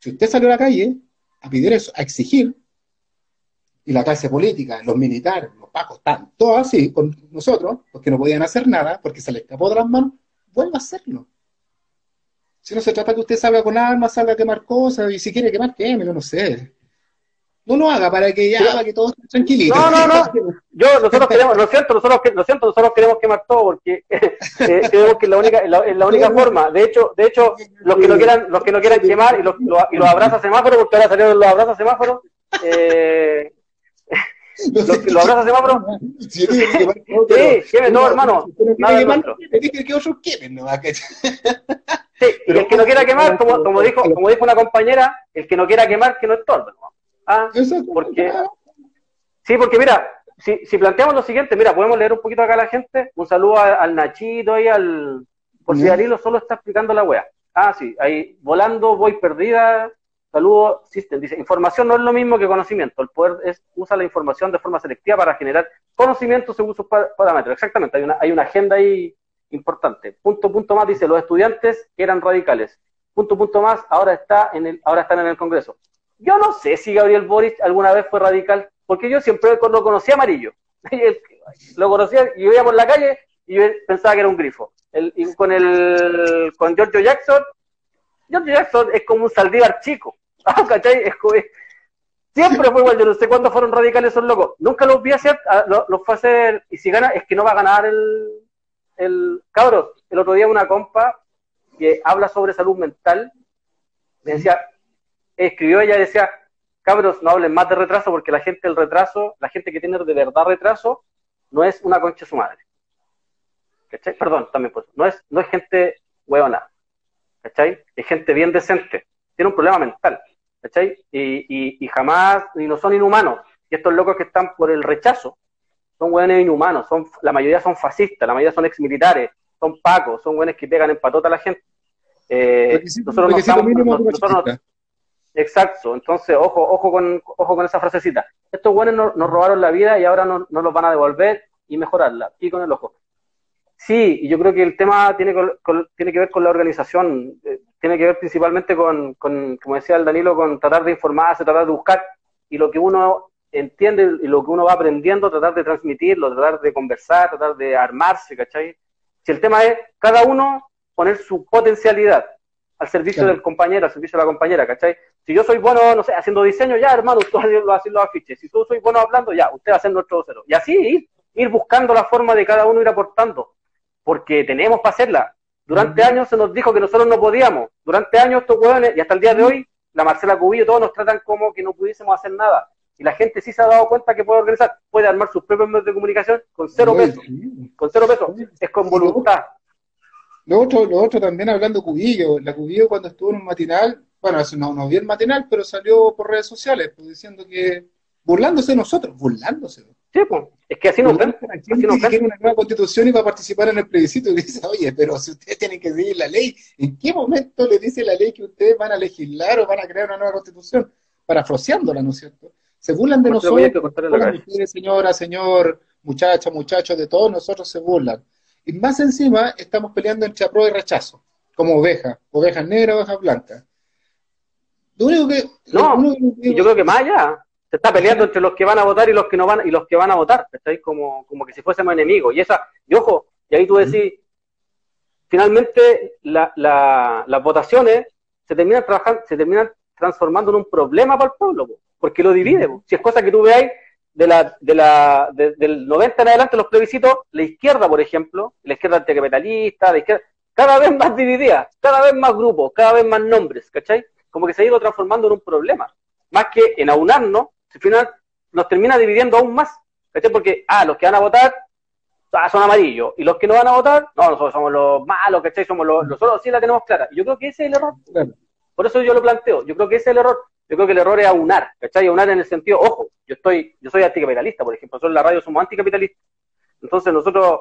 Si 0.00 0.10
usted 0.10 0.28
salió 0.28 0.48
a 0.48 0.52
la 0.52 0.58
calle 0.58 0.96
a 1.40 1.48
pedir 1.48 1.72
eso, 1.72 1.92
a 1.94 2.02
exigir, 2.02 2.52
y 3.84 3.92
la 3.92 4.02
clase 4.02 4.28
política, 4.28 4.82
los 4.82 4.96
militares, 4.96 5.50
los 5.56 5.70
pacos, 5.70 5.98
están 5.98 6.32
todos 6.36 6.66
así 6.66 6.90
con 6.90 7.16
nosotros, 7.30 7.78
porque 7.92 8.10
no 8.10 8.18
podían 8.18 8.42
hacer 8.42 8.66
nada, 8.66 9.00
porque 9.00 9.20
se 9.20 9.30
les 9.30 9.42
escapó 9.42 9.68
de 9.68 9.76
las 9.76 9.88
manos, 9.88 10.14
vuelva 10.56 10.72
a 10.74 10.78
hacerlo. 10.78 11.28
Si 12.60 12.74
no 12.74 12.80
se 12.80 12.92
trata 12.92 13.14
que 13.14 13.20
usted 13.20 13.36
salga 13.36 13.62
con 13.62 13.78
armas, 13.78 14.14
salga 14.14 14.32
a 14.32 14.36
quemar 14.36 14.64
cosas, 14.64 15.12
y 15.12 15.18
si 15.20 15.32
quiere 15.32 15.52
quemar, 15.52 15.74
quémelo, 15.74 16.12
no 16.12 16.20
sé. 16.20 16.72
No 17.66 17.76
lo 17.76 17.90
haga 17.90 18.10
para 18.10 18.32
que 18.32 18.50
ya, 18.50 18.64
para 18.64 18.84
que 18.84 18.92
todo 18.92 19.08
esté 19.08 19.28
tranquilito. 19.28 19.74
No, 19.74 19.90
no, 19.90 20.06
no. 20.06 20.24
Yo, 20.70 20.86
nosotros 21.00 21.28
queremos, 21.28 21.56
lo 21.56 21.66
siento, 21.66 21.94
nosotros, 21.94 22.20
lo 22.34 22.44
siento, 22.44 22.66
nosotros 22.66 22.92
queremos 22.94 23.18
quemar 23.20 23.44
todo 23.46 23.62
porque 23.64 24.04
eh, 24.08 24.88
creemos 24.90 25.16
que 25.18 25.26
es 25.26 25.30
la 25.30 25.36
única, 25.36 25.58
es 25.58 25.96
la, 25.96 26.06
única 26.06 26.30
forma. 26.30 26.70
De 26.70 26.84
hecho, 26.84 27.12
de 27.16 27.26
hecho, 27.26 27.54
los 27.80 27.96
que 27.96 28.08
no 28.08 28.16
quieran, 28.16 28.46
los 28.48 28.64
que 28.64 28.72
no 28.72 28.80
quieran 28.80 29.00
quemar 29.00 29.38
y 29.40 29.42
los, 29.42 29.56
y 29.90 29.96
los 29.96 30.08
abrazos 30.08 30.40
semáforos, 30.40 30.78
porque 30.78 30.96
ahora 30.96 31.08
salieron 31.08 31.38
los 31.38 31.48
abrazos 31.48 31.76
semáforos, 31.76 32.20
eh, 32.62 33.52
los, 34.72 34.88
los 35.12 35.22
abrazos 35.22 35.44
semáforos. 35.44 35.82
Sí, 36.28 36.46
quemen, 37.70 37.92
no, 37.92 38.06
hermano. 38.06 38.46
Nada 38.78 38.98
dije 39.60 39.84
que 39.84 39.94
otros 39.94 40.16
quemen, 40.22 40.54
¿no? 40.54 40.66
Sí, 42.18 42.26
y 42.46 42.52
el 42.52 42.66
que 42.66 42.76
no 42.76 42.84
quiera 42.84 43.04
quemar, 43.04 43.36
como, 43.36 43.62
como, 43.62 43.82
dijo, 43.82 44.02
como 44.14 44.28
dijo 44.28 44.42
una 44.44 44.54
compañera, 44.54 45.14
el 45.34 45.46
que 45.46 45.56
no 45.56 45.66
quiera 45.66 45.86
quemar, 45.86 46.18
que 46.18 46.26
no 46.26 46.34
estorbe. 46.34 46.72
Ah, 47.26 47.50
porque, 47.92 48.32
sí, 49.42 49.56
porque 49.58 49.78
mira, 49.78 50.08
si, 50.38 50.64
si 50.64 50.78
planteamos 50.78 51.14
lo 51.14 51.22
siguiente, 51.22 51.56
mira, 51.56 51.74
podemos 51.74 51.98
leer 51.98 52.12
un 52.14 52.20
poquito 52.20 52.42
acá 52.42 52.54
a 52.54 52.58
la 52.58 52.68
gente. 52.68 53.10
Un 53.14 53.26
saludo 53.26 53.58
al 53.58 53.94
Nachito 53.94 54.58
y 54.58 54.68
al. 54.68 55.26
Por 55.64 55.76
si 55.76 55.84
Danilo 55.84 56.16
solo 56.16 56.38
está 56.38 56.54
explicando 56.54 56.94
la 56.94 57.02
wea. 57.02 57.26
Ah, 57.52 57.74
sí, 57.76 57.96
ahí 57.98 58.38
volando, 58.40 58.96
voy 58.96 59.18
perdida, 59.18 59.90
Saludo 60.36 60.82
System. 60.90 61.18
Dice, 61.18 61.34
información 61.34 61.88
no 61.88 61.94
es 61.94 62.00
lo 62.02 62.12
mismo 62.12 62.38
que 62.38 62.46
conocimiento. 62.46 63.00
El 63.00 63.08
poder 63.08 63.38
es, 63.48 63.62
usa 63.74 63.96
la 63.96 64.04
información 64.04 64.52
de 64.52 64.58
forma 64.58 64.78
selectiva 64.78 65.16
para 65.16 65.34
generar 65.36 65.66
conocimiento 65.94 66.52
según 66.52 66.74
sus 66.74 66.84
parámetros. 66.86 67.54
Exactamente, 67.54 67.96
hay 67.96 68.02
una, 68.02 68.18
hay 68.20 68.32
una 68.32 68.42
agenda 68.42 68.76
ahí 68.76 69.16
importante. 69.48 70.12
Punto, 70.20 70.52
punto 70.52 70.76
más, 70.76 70.86
dice, 70.86 71.08
los 71.08 71.18
estudiantes 71.18 71.88
eran 71.96 72.20
radicales. 72.20 72.78
Punto, 73.14 73.38
punto 73.38 73.62
más, 73.62 73.80
ahora, 73.88 74.12
está 74.12 74.50
en 74.52 74.66
el, 74.66 74.80
ahora 74.84 75.02
están 75.02 75.20
en 75.20 75.28
el 75.28 75.38
Congreso. 75.38 75.78
Yo 76.18 76.36
no 76.36 76.52
sé 76.52 76.76
si 76.76 76.92
Gabriel 76.92 77.26
Boric 77.26 77.58
alguna 77.62 77.94
vez 77.94 78.04
fue 78.10 78.20
radical, 78.20 78.68
porque 78.84 79.08
yo 79.08 79.22
siempre 79.22 79.58
lo 79.58 79.82
conocía 79.82 80.16
amarillo. 80.16 80.52
lo 81.78 81.88
conocía 81.88 82.30
y 82.36 82.44
iba 82.44 82.62
por 82.62 82.74
la 82.74 82.86
calle 82.86 83.20
y 83.46 83.58
pensaba 83.86 84.12
que 84.12 84.20
era 84.20 84.28
un 84.28 84.36
grifo. 84.36 84.74
El, 84.92 85.14
y 85.16 85.34
con 85.34 85.50
el 85.50 86.52
con 86.58 86.76
Giorgio 86.76 87.00
Jackson 87.00 87.42
George 88.28 88.52
Jackson 88.52 88.88
es 88.92 89.04
como 89.04 89.24
un 89.24 89.30
Saldívar 89.30 89.80
chico. 89.80 90.16
Ah, 90.46 90.64
¿Cachai? 90.68 91.12
Siempre 92.34 92.70
fue 92.70 92.80
igual, 92.82 92.98
yo 92.98 93.04
no 93.06 93.14
sé 93.14 93.28
cuándo 93.28 93.50
fueron 93.50 93.72
radicales 93.72 94.12
esos 94.12 94.24
locos. 94.24 94.54
Nunca 94.58 94.86
los 94.86 95.02
vi 95.02 95.12
hacer, 95.12 95.38
ah, 95.48 95.64
los 95.66 96.04
fue 96.04 96.14
a 96.14 96.18
hacer, 96.18 96.64
y 96.70 96.76
si 96.76 96.90
gana, 96.90 97.08
es 97.08 97.24
que 97.26 97.34
no 97.34 97.44
va 97.44 97.52
a 97.52 97.56
ganar 97.56 97.86
el, 97.86 98.42
el 98.96 99.42
cabros. 99.50 100.04
El 100.10 100.18
otro 100.18 100.34
día 100.34 100.46
una 100.46 100.68
compa 100.68 101.20
que 101.78 102.00
habla 102.04 102.28
sobre 102.28 102.52
salud 102.52 102.76
mental, 102.76 103.32
me 104.22 104.34
decía, 104.34 104.60
escribió 105.36 105.80
ella, 105.80 105.96
decía, 105.98 106.30
cabros, 106.82 107.22
no 107.22 107.30
hablen 107.30 107.52
más 107.54 107.68
de 107.68 107.74
retraso 107.74 108.10
porque 108.10 108.32
la 108.32 108.40
gente 108.40 108.68
del 108.68 108.76
retraso, 108.76 109.34
la 109.40 109.48
gente 109.48 109.72
que 109.72 109.80
tiene 109.80 109.98
de 109.98 110.14
verdad 110.14 110.44
retraso, 110.44 111.04
no 111.50 111.64
es 111.64 111.80
una 111.82 112.00
concha 112.00 112.26
su 112.26 112.36
madre. 112.36 112.58
¿Cachai? 113.88 114.16
Perdón, 114.16 114.48
también 114.52 114.72
pues, 114.72 114.86
no 114.94 115.06
es, 115.06 115.22
no 115.30 115.40
es 115.40 115.48
gente 115.48 115.96
huevona. 116.26 116.68
¿cachai? 117.46 117.78
Es 117.94 118.06
gente 118.06 118.34
bien 118.34 118.52
decente, 118.52 119.06
tiene 119.36 119.50
un 119.50 119.54
problema 119.54 119.78
mental, 119.78 120.20
¿cachai? 120.66 120.98
Y, 121.12 121.84
y, 121.84 121.88
jamás, 121.88 122.44
y 122.56 122.66
no 122.66 122.76
son 122.76 122.94
inhumanos. 122.94 123.40
Y 123.70 123.76
estos 123.76 123.92
locos 123.92 124.16
que 124.16 124.24
están 124.24 124.54
por 124.56 124.70
el 124.70 124.82
rechazo, 124.82 125.38
son 125.98 126.10
buenos 126.10 126.38
inhumanos, 126.38 126.86
son, 126.88 127.06
la 127.22 127.32
mayoría 127.32 127.60
son 127.60 127.76
fascistas, 127.76 128.26
la 128.26 128.34
mayoría 128.34 128.52
son 128.52 128.66
exmilitares, 128.66 129.30
son 129.58 129.80
pacos, 129.80 130.22
son 130.22 130.36
buenos 130.36 130.56
que 130.56 130.68
pegan 130.68 130.90
en 130.90 131.00
patota 131.00 131.28
a 131.28 131.30
la 131.30 131.38
gente. 131.38 131.64
Eh, 132.28 132.82
nosotros 133.04 133.30
no 133.30 133.38
estamos, 133.38 133.64
nosotros 133.64 134.58
exacto, 135.32 135.94
entonces 135.94 136.34
ojo, 136.36 136.62
ojo 136.62 136.90
con, 136.90 137.22
ojo 137.24 137.56
con 137.56 137.64
esa 137.64 137.78
frasecita. 137.78 138.26
estos 138.50 138.74
buenos 138.74 139.14
nos, 139.14 139.30
robaron 139.30 139.60
la 139.60 139.70
vida 139.70 139.98
y 139.98 140.04
ahora 140.04 140.24
no, 140.24 140.46
nos 140.50 140.64
los 140.64 140.72
van 140.72 140.86
a 140.86 140.90
devolver 140.90 141.44
y 141.68 141.76
mejorarla, 141.76 142.32
y 142.40 142.50
con 142.50 142.62
el 142.62 142.72
ojo. 142.72 142.94
Sí, 143.76 144.20
y 144.22 144.28
yo 144.28 144.38
creo 144.38 144.52
que 144.52 144.62
el 144.62 144.76
tema 144.76 145.16
tiene, 145.16 145.34
tiene 145.94 146.12
que 146.12 146.18
ver 146.18 146.30
con 146.30 146.42
la 146.42 146.50
organización, 146.50 147.38
eh, 147.44 147.60
tiene 147.86 147.98
que 147.98 148.06
ver 148.06 148.18
principalmente 148.18 148.74
con, 148.74 149.14
como 149.14 149.74
decía 149.76 149.94
el 149.94 150.04
Danilo, 150.04 150.34
con 150.34 150.58
tratar 150.58 150.82
de 150.82 150.90
informarse, 150.90 151.44
tratar 151.44 151.66
de 151.66 151.72
buscar, 151.72 152.04
y 152.48 152.58
lo 152.58 152.68
que 152.68 152.80
uno 152.80 153.30
entiende 153.52 154.18
y 154.22 154.26
lo 154.26 154.44
que 154.44 154.50
uno 154.50 154.64
va 154.64 154.72
aprendiendo, 154.72 155.30
tratar 155.30 155.54
de 155.54 155.62
transmitirlo, 155.62 156.34
tratar 156.34 156.60
de 156.60 156.72
conversar, 156.72 157.30
tratar 157.30 157.56
de 157.56 157.76
armarse, 157.76 158.36
¿cachai? 158.36 158.76
Si 159.22 159.30
el 159.30 159.40
tema 159.40 159.62
es 159.62 159.78
cada 160.00 160.24
uno 160.24 160.68
poner 160.96 161.16
su 161.18 161.44
potencialidad 161.46 162.26
al 162.78 162.88
servicio 162.88 163.24
del 163.24 163.40
compañero, 163.40 163.86
al 163.86 163.92
servicio 163.92 164.18
de 164.18 164.24
la 164.24 164.26
compañera, 164.26 164.66
¿cachai? 164.66 164.96
Si 165.24 165.32
yo 165.32 165.44
soy 165.44 165.58
bueno, 165.58 165.94
no 165.94 166.02
sé, 166.02 166.12
haciendo 166.12 166.42
diseño, 166.42 166.76
ya, 166.76 166.92
hermano, 166.92 167.20
usted 167.20 167.38
lo 167.64 167.72
hace 167.72 167.88
los 167.88 168.02
afiches. 168.02 168.40
Si 168.40 168.48
tú 168.48 168.64
soy 168.66 168.80
bueno 168.80 168.98
hablando, 168.98 169.32
ya, 169.32 169.48
usted 169.54 169.70
va 169.70 169.76
a 169.76 169.80
ser 169.80 169.92
nuestro 169.92 170.18
vocero. 170.18 170.42
Y 170.48 170.54
así 170.54 170.74
ir, 170.74 171.08
ir 171.34 171.48
buscando 171.48 171.94
la 171.94 172.02
forma 172.02 172.34
de 172.34 172.44
cada 172.44 172.66
uno 172.66 172.80
ir 172.80 172.88
aportando, 172.88 173.54
porque 174.02 174.42
tenemos 174.42 174.80
para 174.80 174.90
hacerla. 174.92 175.35
Durante 175.66 176.02
años 176.02 176.28
se 176.28 176.36
nos 176.36 176.52
dijo 176.52 176.72
que 176.72 176.80
nosotros 176.80 177.06
no 177.06 177.18
podíamos. 177.20 177.70
Durante 177.84 178.18
años 178.18 178.42
estos 178.42 178.56
hueones, 178.58 178.96
y 178.96 179.00
hasta 179.00 179.14
el 179.14 179.20
día 179.20 179.34
de 179.34 179.42
hoy, 179.42 179.68
la 179.92 180.04
Marcela 180.04 180.38
Cubillo, 180.38 180.64
todos 180.64 180.80
nos 180.80 180.92
tratan 180.92 181.20
como 181.24 181.52
que 181.52 181.62
no 181.62 181.72
pudiésemos 181.72 182.14
hacer 182.14 182.32
nada. 182.32 182.70
Y 182.98 183.02
la 183.02 183.12
gente 183.12 183.40
sí 183.40 183.52
se 183.52 183.62
ha 183.62 183.66
dado 183.66 183.88
cuenta 183.88 184.14
que 184.14 184.24
puede 184.24 184.40
organizar, 184.40 184.78
puede 184.90 185.06
armar 185.06 185.30
sus 185.32 185.44
propios 185.44 185.68
medios 185.68 185.84
de 185.84 185.94
comunicación 185.94 186.42
con 186.52 186.68
cero 186.68 186.96
pesos. 186.96 187.22
Con 187.74 187.90
cero 187.90 188.06
pesos. 188.06 188.30
Es 188.60 188.70
con 188.70 188.88
voluntad. 188.88 189.44
Lo 190.46 190.60
otro, 190.60 190.84
lo 190.84 190.98
otro 190.98 191.20
también 191.20 191.48
hablando 191.48 191.82
Cubillo, 191.82 192.38
la 192.38 192.54
Cubillo 192.54 192.88
cuando 192.88 193.08
estuvo 193.08 193.30
en 193.30 193.36
un 193.36 193.44
matinal, 193.44 194.04
bueno, 194.20 194.38
no, 194.56 194.72
no 194.72 194.88
vi 194.88 194.96
el 194.96 195.04
matinal, 195.04 195.46
pero 195.50 195.64
salió 195.64 196.14
por 196.16 196.30
redes 196.30 196.46
sociales, 196.46 196.92
pues, 196.94 197.08
diciendo 197.08 197.44
que 197.44 197.86
burlándose 198.22 198.72
de 198.72 198.76
nosotros, 198.76 199.16
burlándose. 199.16 199.84
Sí, 200.16 200.22
pues, 200.26 200.44
es 200.66 200.78
que 200.78 200.88
así 200.88 201.02
nos 201.02 201.18
ven. 201.18 201.36
Así 201.50 201.70
nos 201.82 202.00
ven. 202.00 202.24
una 202.24 202.36
nueva 202.40 202.56
constitución 202.56 203.08
y 203.08 203.12
va 203.12 203.20
a 203.20 203.24
participar 203.24 203.68
en 203.68 203.78
el 203.78 203.86
plebiscito 203.86 204.30
y 204.30 204.34
dice, 204.34 204.66
oye, 204.66 204.90
pero 204.92 205.18
si 205.18 205.32
ustedes 205.32 205.58
tienen 205.58 205.78
que 205.78 205.92
seguir 205.92 206.16
la 206.16 206.26
ley, 206.26 206.56
¿en 206.78 206.96
qué 206.96 207.12
momento 207.12 207.66
le 207.66 207.78
dice 207.78 208.02
la 208.02 208.14
ley 208.14 208.32
que 208.32 208.44
ustedes 208.44 208.78
van 208.78 208.92
a 208.92 208.96
legislar 208.96 209.58
o 209.60 209.66
van 209.66 209.80
a 209.80 209.86
crear 209.86 210.06
una 210.06 210.16
nueva 210.16 210.32
constitución? 210.32 210.90
Parafraseándola, 211.26 212.02
¿no 212.02 212.10
es 212.10 212.18
cierto? 212.18 212.52
Se 212.78 212.94
burlan 212.94 213.22
de 213.22 213.30
nosotros, 213.30 213.92
señora, 214.64 215.12
señor, 215.12 215.80
muchacha, 216.02 216.50
muchachos, 216.50 216.96
de 216.96 217.08
todos 217.08 217.30
nosotros 217.30 217.68
se 217.68 217.78
burlan. 217.78 218.24
Y 218.64 218.72
más 218.72 218.98
encima 219.00 219.50
estamos 219.58 219.92
peleando 219.92 220.24
entre 220.24 220.46
apruebo 220.46 220.68
y 220.68 220.72
rechazo, 220.72 221.22
como 221.54 221.76
ovejas, 221.76 222.16
ovejas 222.30 222.66
negras, 222.66 222.96
ovejas 222.96 223.20
blancas. 223.20 223.64
Lo 224.96 225.06
único 225.06 225.28
que... 225.28 225.44
No, 225.74 226.02
yo 226.40 226.64
creo 226.64 226.74
que 226.74 226.84
más 226.84 227.00
allá, 227.00 227.45
se 227.76 227.78
está 227.78 227.92
peleando 227.92 228.24
entre 228.24 228.40
los 228.40 228.54
que 228.54 228.64
van 228.64 228.78
a 228.78 228.84
votar 228.84 229.06
y 229.10 229.12
los 229.12 229.26
que 229.26 229.36
no 229.36 229.46
van 229.46 229.66
y 229.68 229.70
los 229.70 229.86
que 229.86 229.96
van 229.96 230.10
a 230.10 230.14
votar, 230.14 230.46
¿estáis? 230.50 230.80
Como, 230.80 231.26
como 231.26 231.44
que 231.44 231.52
si 231.52 231.60
fuésemos 231.60 231.92
enemigos. 231.92 232.34
Y 232.34 232.40
esa, 232.40 232.66
y 232.86 232.94
ojo, 232.94 233.26
y 233.50 233.56
ahí 233.56 233.66
tú 233.66 233.76
decís, 233.76 234.14
finalmente 235.28 236.14
las 236.22 237.42
votaciones 237.42 238.06
se 238.48 238.56
terminan 238.56 238.86
trabajando, 238.86 239.20
se 239.28 239.36
terminan 239.36 239.70
transformando 239.94 240.52
en 240.52 240.56
un 240.56 240.70
problema 240.70 241.18
para 241.18 241.32
el 241.32 241.36
pueblo, 241.38 241.68
porque 241.98 242.22
lo 242.22 242.32
divide. 242.32 242.66
Si 242.86 242.94
es 242.94 243.00
cosa 243.02 243.22
que 243.22 243.30
tú 243.30 243.42
veáis 243.42 243.70
de 244.14 244.26
la, 244.26 244.56
de 244.58 244.74
la, 244.74 245.28
del 245.34 245.86
90 245.86 246.22
en 246.22 246.28
adelante 246.28 246.56
los 246.56 246.68
plebiscitos, 246.68 247.18
la 247.32 247.42
izquierda, 247.42 247.86
por 247.90 248.00
ejemplo, 248.00 248.54
la 248.62 248.72
izquierda 248.72 248.96
anticapitalista, 248.96 249.92
la 249.92 249.98
izquierda, 249.98 250.22
cada 250.54 250.78
vez 250.78 250.96
más 250.96 251.14
dividida, 251.14 251.68
cada 251.78 252.00
vez 252.00 252.14
más 252.14 252.34
grupos, 252.34 252.72
cada 252.74 252.94
vez 252.94 253.04
más 253.04 253.20
nombres, 253.20 253.70
¿cachai? 253.70 254.02
Como 254.30 254.46
que 254.46 254.54
se 254.54 254.62
ha 254.62 254.64
ido 254.64 254.80
transformando 254.80 255.26
en 255.26 255.34
un 255.34 255.40
problema. 255.40 255.94
Más 256.30 256.46
que 256.52 256.74
en 256.78 256.88
aunarnos, 256.88 257.48
al 257.76 257.82
final 257.82 258.10
nos 258.52 258.68
termina 258.68 258.96
dividiendo 258.96 259.36
aún 259.36 259.54
más, 259.54 259.78
¿cachai? 260.10 260.32
Porque, 260.32 260.64
ah, 260.66 260.84
los 260.84 260.96
que 260.96 261.06
van 261.06 261.14
a 261.14 261.20
votar 261.20 261.54
ah, 262.32 262.48
son 262.48 262.62
amarillos, 262.62 263.12
y 263.18 263.24
los 263.24 263.36
que 263.36 263.46
no 263.46 263.54
van 263.54 263.68
a 263.68 263.72
votar, 263.72 264.08
no, 264.16 264.30
nosotros 264.30 264.52
somos 264.52 264.72
los 264.72 265.06
malos, 265.06 265.42
¿cachai? 265.42 265.64
Somos 265.64 265.86
los, 265.86 266.06
nosotros 266.06 266.40
sí 266.42 266.50
la 266.50 266.60
tenemos 266.60 266.84
clara. 266.84 267.08
Y 267.10 267.16
yo 267.16 267.24
creo 267.24 267.38
que 267.38 267.48
ese 267.48 267.64
es 267.64 267.68
el 267.68 267.76
error. 267.76 267.94
Por 268.74 268.86
eso 268.86 269.02
yo 269.02 269.12
lo 269.12 269.22
planteo. 269.22 269.64
Yo 269.66 269.74
creo 269.76 269.88
que 269.88 269.96
ese 269.96 270.10
es 270.10 270.12
el 270.12 270.18
error. 270.18 270.38
Yo 270.68 270.76
creo 270.76 270.86
que 270.86 270.92
el 270.92 270.98
error 270.98 271.20
es 271.20 271.26
aunar, 271.26 271.70
¿cachai? 271.78 272.06
Aunar 272.06 272.30
en 272.30 272.38
el 272.38 272.44
sentido, 272.44 272.80
ojo, 272.80 273.08
yo 273.26 273.34
estoy, 273.34 273.76
yo 273.80 273.90
soy 273.90 274.02
anticapitalista, 274.02 274.64
por 274.64 274.74
ejemplo, 274.74 274.96
nosotros 274.96 275.10
en 275.10 275.14
la 275.14 275.22
radio 275.22 275.40
somos 275.40 275.60
anticapitalistas. 275.60 276.18
Entonces 276.80 277.12
nosotros 277.12 277.60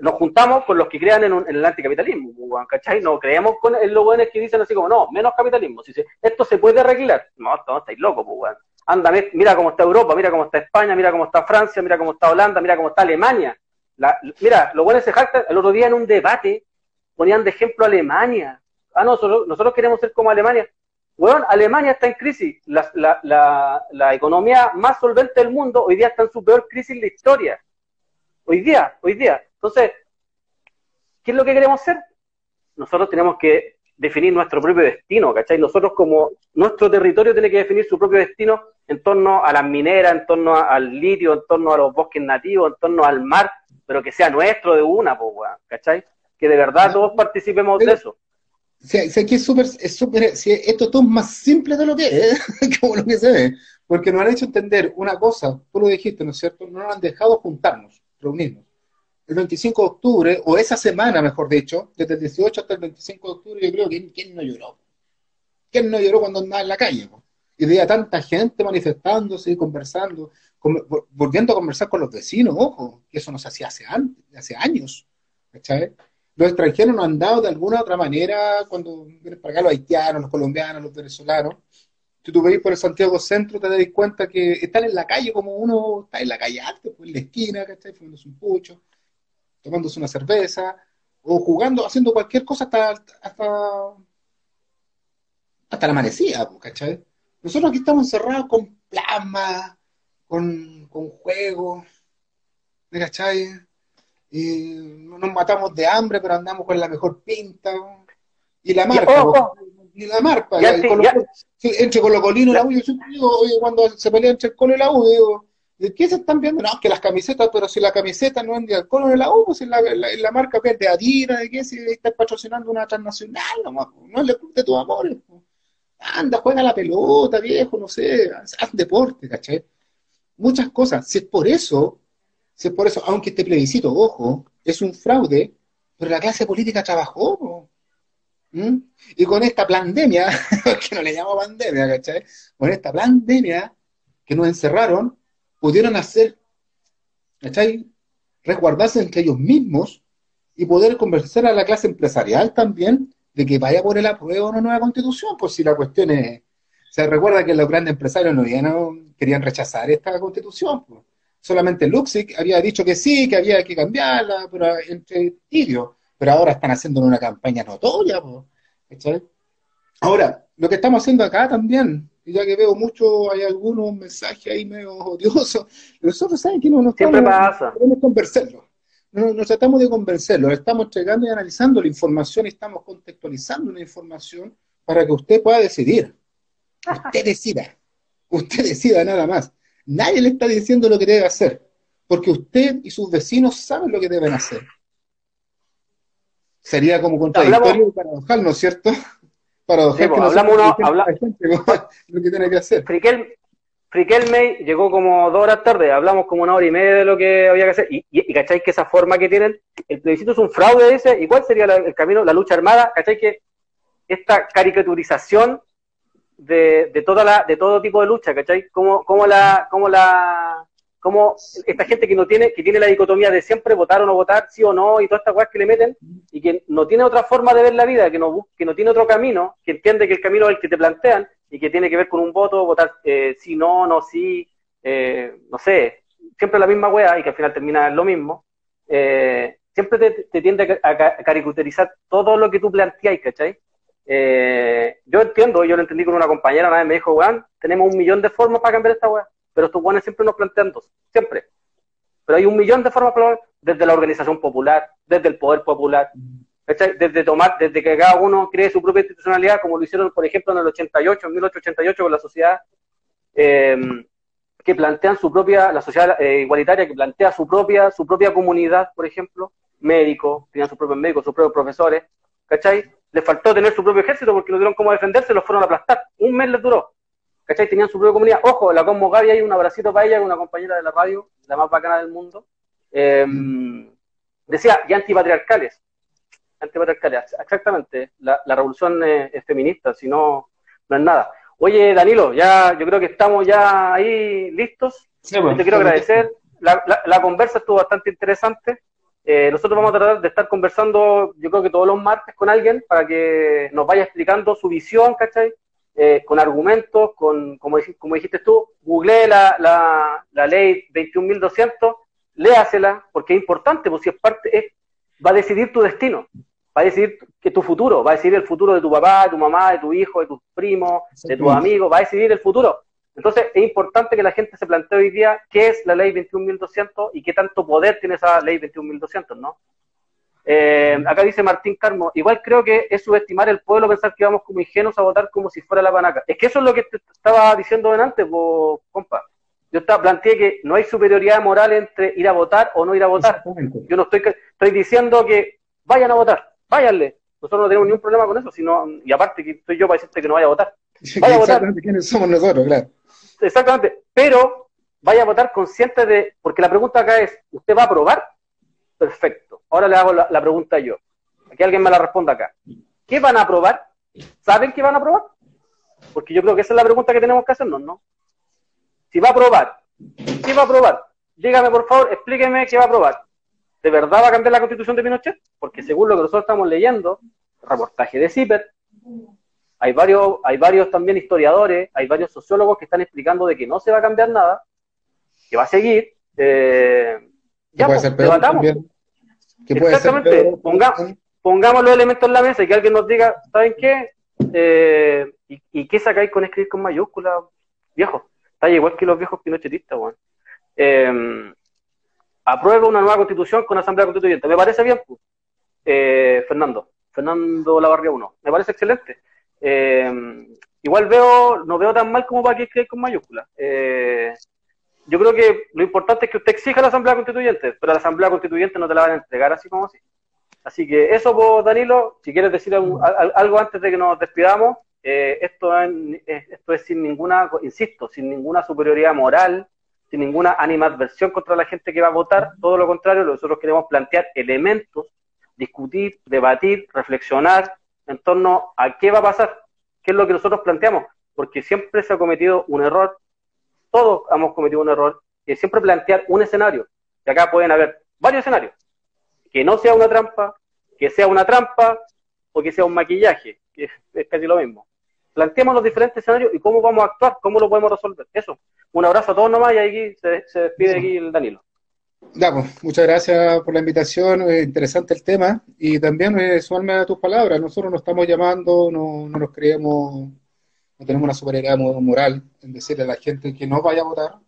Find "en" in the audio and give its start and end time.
1.24-1.44, 15.86-15.94, 22.06-22.14, 26.22-26.30, 26.96-27.02, 38.88-39.02, 40.12-40.26, 41.34-41.40, 42.72-42.76, 66.62-66.68, 84.82-84.94, 86.20-86.28, 87.06-87.12, 237.88-237.96, 260.54-260.60, 261.26-261.32, 392.28-392.32, 438.06-438.18, 472.60-472.72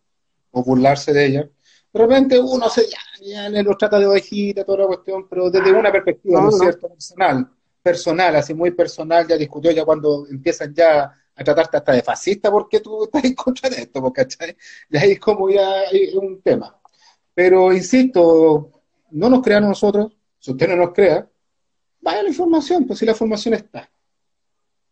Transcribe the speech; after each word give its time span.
o 0.51 0.63
burlarse 0.63 1.11
de 1.11 1.25
ella. 1.25 1.51
De 1.91 1.99
repente 1.99 2.39
uno 2.39 2.69
se 2.69 2.89
ya, 2.91 3.49
ya 3.51 3.63
los 3.63 3.79
trata 3.79 3.99
de 3.99 4.07
ovejita, 4.07 4.63
toda 4.63 4.81
la 4.81 4.87
cuestión, 4.87 5.27
pero 5.31 5.51
desde 5.51 5.73
una 5.73 5.91
perspectiva, 5.91 6.43
¿no, 6.43 6.51
es 6.51 6.59
cierto?, 6.59 6.91
personal, 6.91 7.51
personal, 7.83 8.37
así 8.37 8.53
muy 8.53 8.71
personal, 8.71 9.27
ya 9.27 9.39
discutió 9.39 9.71
ya 9.71 9.83
cuando 9.87 10.27
empiezan 10.29 10.75
ya 10.75 11.11
a 11.35 11.43
tratarte 11.43 11.79
hasta 11.79 11.93
de 11.93 12.03
fascista 12.03 12.51
porque 12.51 12.81
tú 12.81 13.05
estás 13.05 13.25
en 13.25 13.35
contra 13.35 13.71
de 13.71 13.77
esto, 13.77 14.13
¿cachai? 14.13 14.55
Y 14.91 14.97
ahí 14.99 15.13
es 15.13 15.21
como 15.21 15.49
ya 15.49 15.71
hay 15.91 16.15
un 16.15 16.43
tema. 16.43 16.79
Pero 17.33 17.73
insisto, 17.73 18.83
no 19.11 19.31
nos 19.31 19.41
crean 19.41 19.65
nosotros, 19.65 20.13
si 20.39 20.51
usted 20.51 20.69
no 20.69 20.77
nos 20.77 20.93
crea, 20.93 21.27
vaya 22.03 22.23
la 22.23 22.29
información, 22.29 22.87
pues 22.87 22.99
si 22.99 23.07
la 23.07 23.13
información 23.13 23.55
está. 23.55 23.91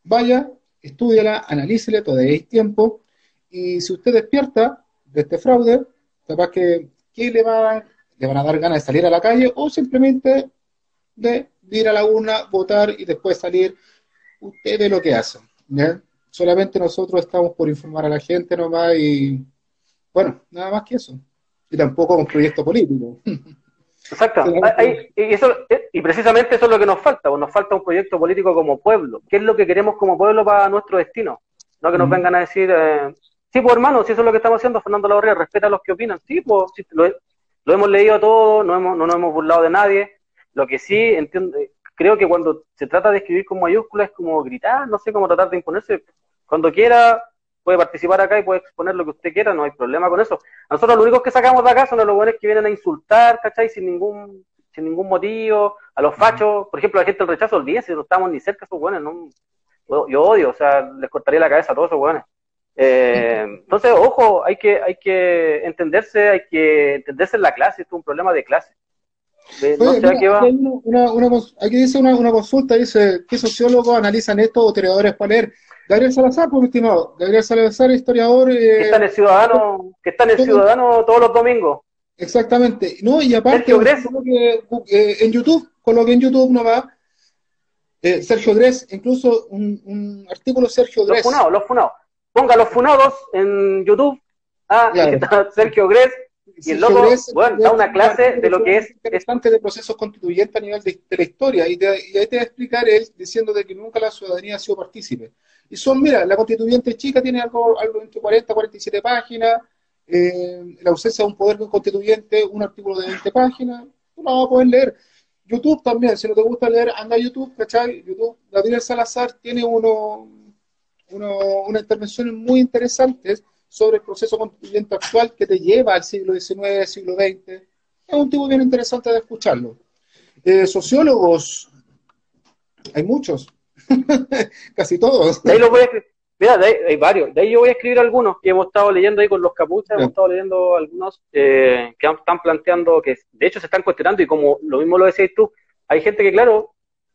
Vaya, 0.02 0.50
estúdiala, 0.82 1.44
analícele, 1.46 2.02
todavía 2.02 2.44
tiempo, 2.46 3.02
y 3.50 3.80
si 3.80 3.92
usted 3.92 4.12
despierta 4.12 4.84
de 5.04 5.22
este 5.22 5.38
fraude, 5.38 5.86
capaz 6.26 6.50
que 6.50 6.88
¿qué 7.12 7.30
le, 7.30 7.42
va 7.42 7.84
le 8.18 8.26
van 8.26 8.36
a 8.36 8.44
dar 8.44 8.58
ganas 8.58 8.82
de 8.82 8.86
salir 8.86 9.06
a 9.06 9.10
la 9.10 9.20
calle 9.20 9.50
o 9.54 9.68
simplemente 9.70 10.50
de 11.16 11.50
ir 11.70 11.88
a 11.88 11.92
la 11.92 12.04
urna, 12.04 12.44
votar 12.50 12.94
y 12.96 13.04
después 13.04 13.38
salir. 13.38 13.76
Usted 14.40 14.78
ve 14.78 14.88
lo 14.88 15.00
que 15.00 15.14
hace. 15.14 15.38
Solamente 16.30 16.78
nosotros 16.78 17.20
estamos 17.20 17.52
por 17.52 17.68
informar 17.68 18.06
a 18.06 18.08
la 18.08 18.20
gente 18.20 18.56
nomás 18.56 18.94
y, 18.96 19.44
bueno, 20.12 20.42
nada 20.50 20.70
más 20.70 20.82
que 20.84 20.96
eso 20.96 21.18
y 21.70 21.76
tampoco 21.76 22.16
un 22.16 22.26
proyecto 22.26 22.64
político. 22.64 23.20
Exacto. 24.10 24.44
y, 24.46 25.34
eso, 25.34 25.56
y 25.92 26.00
precisamente 26.00 26.56
eso 26.56 26.64
es 26.64 26.70
lo 26.70 26.78
que 26.78 26.86
nos 26.86 27.00
falta. 27.00 27.28
Pues 27.28 27.40
nos 27.40 27.52
falta 27.52 27.74
un 27.74 27.84
proyecto 27.84 28.18
político 28.18 28.54
como 28.54 28.80
pueblo. 28.80 29.22
¿Qué 29.28 29.36
es 29.36 29.42
lo 29.42 29.56
que 29.56 29.66
queremos 29.66 29.96
como 29.96 30.18
pueblo 30.18 30.44
para 30.44 30.68
nuestro 30.68 30.98
destino? 30.98 31.40
No 31.80 31.90
que 31.90 31.98
nos 31.98 32.10
vengan 32.10 32.34
a 32.34 32.40
decir, 32.40 32.70
eh, 32.70 33.14
sí, 33.52 33.60
pues 33.60 33.74
hermano, 33.74 34.02
si 34.02 34.12
eso 34.12 34.20
es 34.20 34.26
lo 34.26 34.32
que 34.32 34.36
estamos 34.36 34.58
haciendo, 34.58 34.82
Fernando 34.82 35.08
Laurria, 35.08 35.34
respeta 35.34 35.68
a 35.68 35.70
los 35.70 35.80
que 35.82 35.92
opinan. 35.92 36.20
Sí, 36.26 36.40
pues 36.42 36.70
lo, 36.90 37.10
hemos 37.66 37.88
leído 37.88 38.20
todo, 38.20 38.62
no, 38.62 38.76
hemos, 38.76 38.96
no 38.96 39.06
nos 39.06 39.16
hemos 39.16 39.32
burlado 39.32 39.62
de 39.62 39.70
nadie. 39.70 40.12
Lo 40.52 40.66
que 40.66 40.78
sí 40.78 40.96
entiendo, 40.96 41.56
creo 41.94 42.18
que 42.18 42.26
cuando 42.28 42.64
se 42.74 42.86
trata 42.86 43.10
de 43.10 43.18
escribir 43.18 43.44
con 43.44 43.60
mayúsculas 43.60 44.08
es 44.08 44.14
como 44.14 44.42
gritar, 44.42 44.88
no 44.88 44.98
sé 44.98 45.12
cómo 45.12 45.28
tratar 45.28 45.50
de 45.50 45.58
imponerse. 45.58 46.04
Cuando 46.46 46.72
quiera, 46.72 47.22
puede 47.70 47.78
participar 47.78 48.20
acá 48.20 48.36
y 48.36 48.42
puede 48.42 48.60
exponer 48.60 48.96
lo 48.96 49.04
que 49.04 49.10
usted 49.10 49.32
quiera, 49.32 49.54
no 49.54 49.62
hay 49.62 49.70
problema 49.70 50.08
con 50.08 50.20
eso. 50.20 50.40
A 50.68 50.74
nosotros 50.74 50.96
lo 50.96 51.04
único 51.04 51.22
que 51.22 51.30
sacamos 51.30 51.62
de 51.62 51.70
acá 51.70 51.86
son 51.86 51.98
los 52.04 52.16
buenos 52.16 52.34
que 52.40 52.48
vienen 52.48 52.66
a 52.66 52.70
insultar, 52.70 53.38
¿cachai? 53.40 53.68
Sin 53.68 53.86
ningún 53.86 54.44
sin 54.72 54.84
ningún 54.84 55.08
motivo, 55.08 55.76
a 55.94 56.02
los 56.02 56.14
fachos, 56.14 56.68
por 56.68 56.78
ejemplo, 56.78 57.00
la 57.00 57.04
gente 57.06 57.18
del 57.18 57.28
rechazo, 57.28 57.56
olvídense, 57.56 57.92
no 57.92 58.02
estamos 58.02 58.30
ni 58.30 58.38
cerca 58.38 58.60
de 58.60 58.66
esos 58.66 58.78
buenos, 58.78 59.02
no, 59.02 59.28
yo 60.08 60.22
odio, 60.22 60.50
o 60.50 60.54
sea, 60.54 60.82
les 60.82 61.10
cortaría 61.10 61.40
la 61.40 61.48
cabeza 61.48 61.72
a 61.72 61.74
todos 61.74 61.88
esos 61.88 61.98
buenos. 61.98 62.22
Eh, 62.76 63.42
entonces, 63.62 63.92
ojo, 63.92 64.44
hay 64.44 64.56
que, 64.56 64.80
hay 64.80 64.96
que 64.96 65.64
entenderse, 65.64 66.28
hay 66.28 66.42
que 66.48 66.94
entenderse 66.96 67.36
en 67.36 67.42
la 67.42 67.52
clase, 67.52 67.82
esto 67.82 67.96
es 67.96 67.98
un 67.98 68.04
problema 68.04 68.32
de 68.32 68.44
clase. 68.44 68.74
No 69.78 69.92
sé 69.92 70.16
qué 70.18 70.28
va. 70.28 70.44
Una, 70.44 71.12
una, 71.12 71.38
aquí 71.60 71.76
dice 71.76 71.98
una, 71.98 72.14
una 72.14 72.30
consulta, 72.30 72.76
dice, 72.76 73.24
¿qué 73.28 73.38
sociólogos 73.38 73.96
analizan 73.96 74.40
esto 74.40 74.64
o 74.64 74.72
teoreadores 74.72 75.14
para 75.14 75.28
leer? 75.28 75.52
Gabriel 75.88 76.12
Salazar, 76.12 76.48
por 76.48 76.64
estimado. 76.64 77.16
Gabriel 77.18 77.42
Salazar, 77.42 77.90
historiador. 77.90 78.50
Eh, 78.52 78.54
que 78.56 78.80
está 78.82 78.96
en 78.96 79.02
el 79.02 79.10
Ciudadano, 79.10 79.92
que 80.02 80.10
está 80.10 80.24
en 80.24 80.30
el 80.30 80.38
Ciudadano 80.38 81.04
todos 81.04 81.20
los 81.20 81.32
domingos. 81.34 81.80
Exactamente. 82.16 82.98
No, 83.02 83.20
y 83.20 83.34
aparte, 83.34 83.72
que, 84.24 84.62
eh, 84.86 85.16
en 85.20 85.32
YouTube, 85.32 85.68
con 85.82 85.96
lo 85.96 86.04
que 86.04 86.12
en 86.12 86.20
YouTube 86.20 86.52
no 86.52 86.62
va, 86.62 86.88
eh, 88.02 88.22
Sergio 88.22 88.54
Gres, 88.54 88.86
incluso 88.90 89.46
un, 89.50 89.82
un, 89.84 90.26
artículo 90.30 90.68
Sergio 90.68 91.04
Gres. 91.04 91.24
Los 91.24 91.32
funados, 91.32 91.52
los 91.52 91.64
funados. 91.64 91.92
Ponga 92.32 92.56
los 92.56 92.68
funados 92.68 93.14
en 93.32 93.84
YouTube. 93.84 94.20
Ah, 94.68 94.92
está 94.94 95.50
Sergio 95.50 95.88
Gres. 95.88 96.10
Y 96.62 96.72
el 96.72 96.80
loco, 96.80 97.08
bueno, 97.32 97.56
da 97.58 97.72
una 97.72 97.92
clase 97.92 98.32
de 98.40 98.50
lo 98.50 98.62
que 98.62 98.76
es... 98.76 98.90
Interesante 98.90 99.50
de 99.50 99.60
procesos 99.60 99.96
constituyentes 99.96 100.54
a 100.56 100.60
nivel 100.60 100.82
de, 100.82 101.00
la 101.10 101.22
historia. 101.22 101.68
Y, 101.68 101.78
y, 101.80 102.18
ahí 102.18 102.26
te 102.26 102.36
va 102.36 102.42
a 102.42 102.44
explicar 102.44 102.88
él 102.88 103.06
diciendo 103.16 103.52
de 103.52 103.64
que 103.64 103.74
nunca 103.74 103.98
la 103.98 104.10
ciudadanía 104.10 104.56
ha 104.56 104.58
sido 104.58 104.76
partícipe. 104.76 105.32
Y 105.70 105.76
son, 105.76 106.02
mira, 106.02 106.24
la 106.26 106.36
constituyente 106.36 106.96
chica 106.96 107.22
tiene 107.22 107.40
algo, 107.40 107.78
algo 107.78 108.02
entre 108.02 108.20
40 108.20 108.52
47 108.52 109.00
páginas, 109.00 109.62
eh, 110.06 110.76
la 110.82 110.90
ausencia 110.90 111.24
de 111.24 111.30
un 111.30 111.36
poder 111.36 111.58
constituyente, 111.58 112.44
un 112.44 112.62
artículo 112.62 113.00
de 113.00 113.06
20 113.06 113.30
páginas, 113.30 113.84
tú 114.14 114.22
no 114.22 114.36
vas 114.36 114.46
a 114.46 114.48
poder 114.48 114.66
leer. 114.66 114.96
YouTube 115.46 115.82
también, 115.82 116.16
si 116.16 116.28
no 116.28 116.34
te 116.34 116.42
gusta 116.42 116.68
leer, 116.68 116.90
anda 116.96 117.16
a 117.16 117.18
YouTube, 117.18 117.54
¿cachai? 117.56 118.02
YouTube, 118.04 118.36
Gabriel 118.50 118.80
Salazar 118.80 119.32
tiene 119.34 119.64
uno, 119.64 120.28
uno, 121.10 121.38
unas 121.68 121.82
intervenciones 121.82 122.34
muy 122.34 122.60
interesantes 122.60 123.44
sobre 123.70 123.98
el 123.98 124.02
proceso 124.02 124.36
constituyente 124.36 124.96
actual 124.96 125.32
que 125.34 125.46
te 125.46 125.56
lleva 125.58 125.94
al 125.94 126.02
siglo 126.02 126.34
XIX, 126.34 126.90
siglo 126.90 127.14
XX. 127.14 127.48
Es 127.48 128.14
un 128.14 128.28
tipo 128.28 128.48
bien 128.48 128.62
interesante 128.62 129.10
de 129.10 129.18
escucharlo. 129.18 129.78
Eh, 130.42 130.66
sociólogos, 130.66 131.70
hay 132.92 133.04
muchos, 133.04 133.46
Casi 134.74 134.98
todos. 134.98 135.42
De 135.42 135.52
ahí 135.52 135.58
lo 135.58 135.70
voy 135.70 135.82
a 135.82 135.90
Mira, 136.38 136.58
hay 136.88 136.96
varios. 136.96 137.34
De 137.34 137.42
ahí 137.42 137.50
yo 137.50 137.60
voy 137.60 137.68
a 137.68 137.72
escribir 137.72 137.98
algunos 137.98 138.36
que 138.40 138.48
hemos 138.48 138.66
estado 138.66 138.90
leyendo 138.90 139.20
ahí 139.20 139.28
con 139.28 139.42
los 139.42 139.52
capuchas, 139.52 139.98
hemos 139.98 140.08
estado 140.08 140.28
leyendo 140.28 140.74
algunos 140.74 141.20
eh, 141.32 141.94
que 141.98 142.06
están 142.06 142.40
planteando, 142.40 143.02
que 143.02 143.16
de 143.32 143.46
hecho 143.46 143.60
se 143.60 143.66
están 143.66 143.82
cuestionando 143.82 144.22
y 144.22 144.26
como 144.26 144.58
lo 144.62 144.78
mismo 144.78 144.96
lo 144.96 145.04
decías 145.04 145.30
tú, 145.36 145.52
hay 145.86 146.00
gente 146.00 146.22
que, 146.22 146.32
claro, 146.32 146.74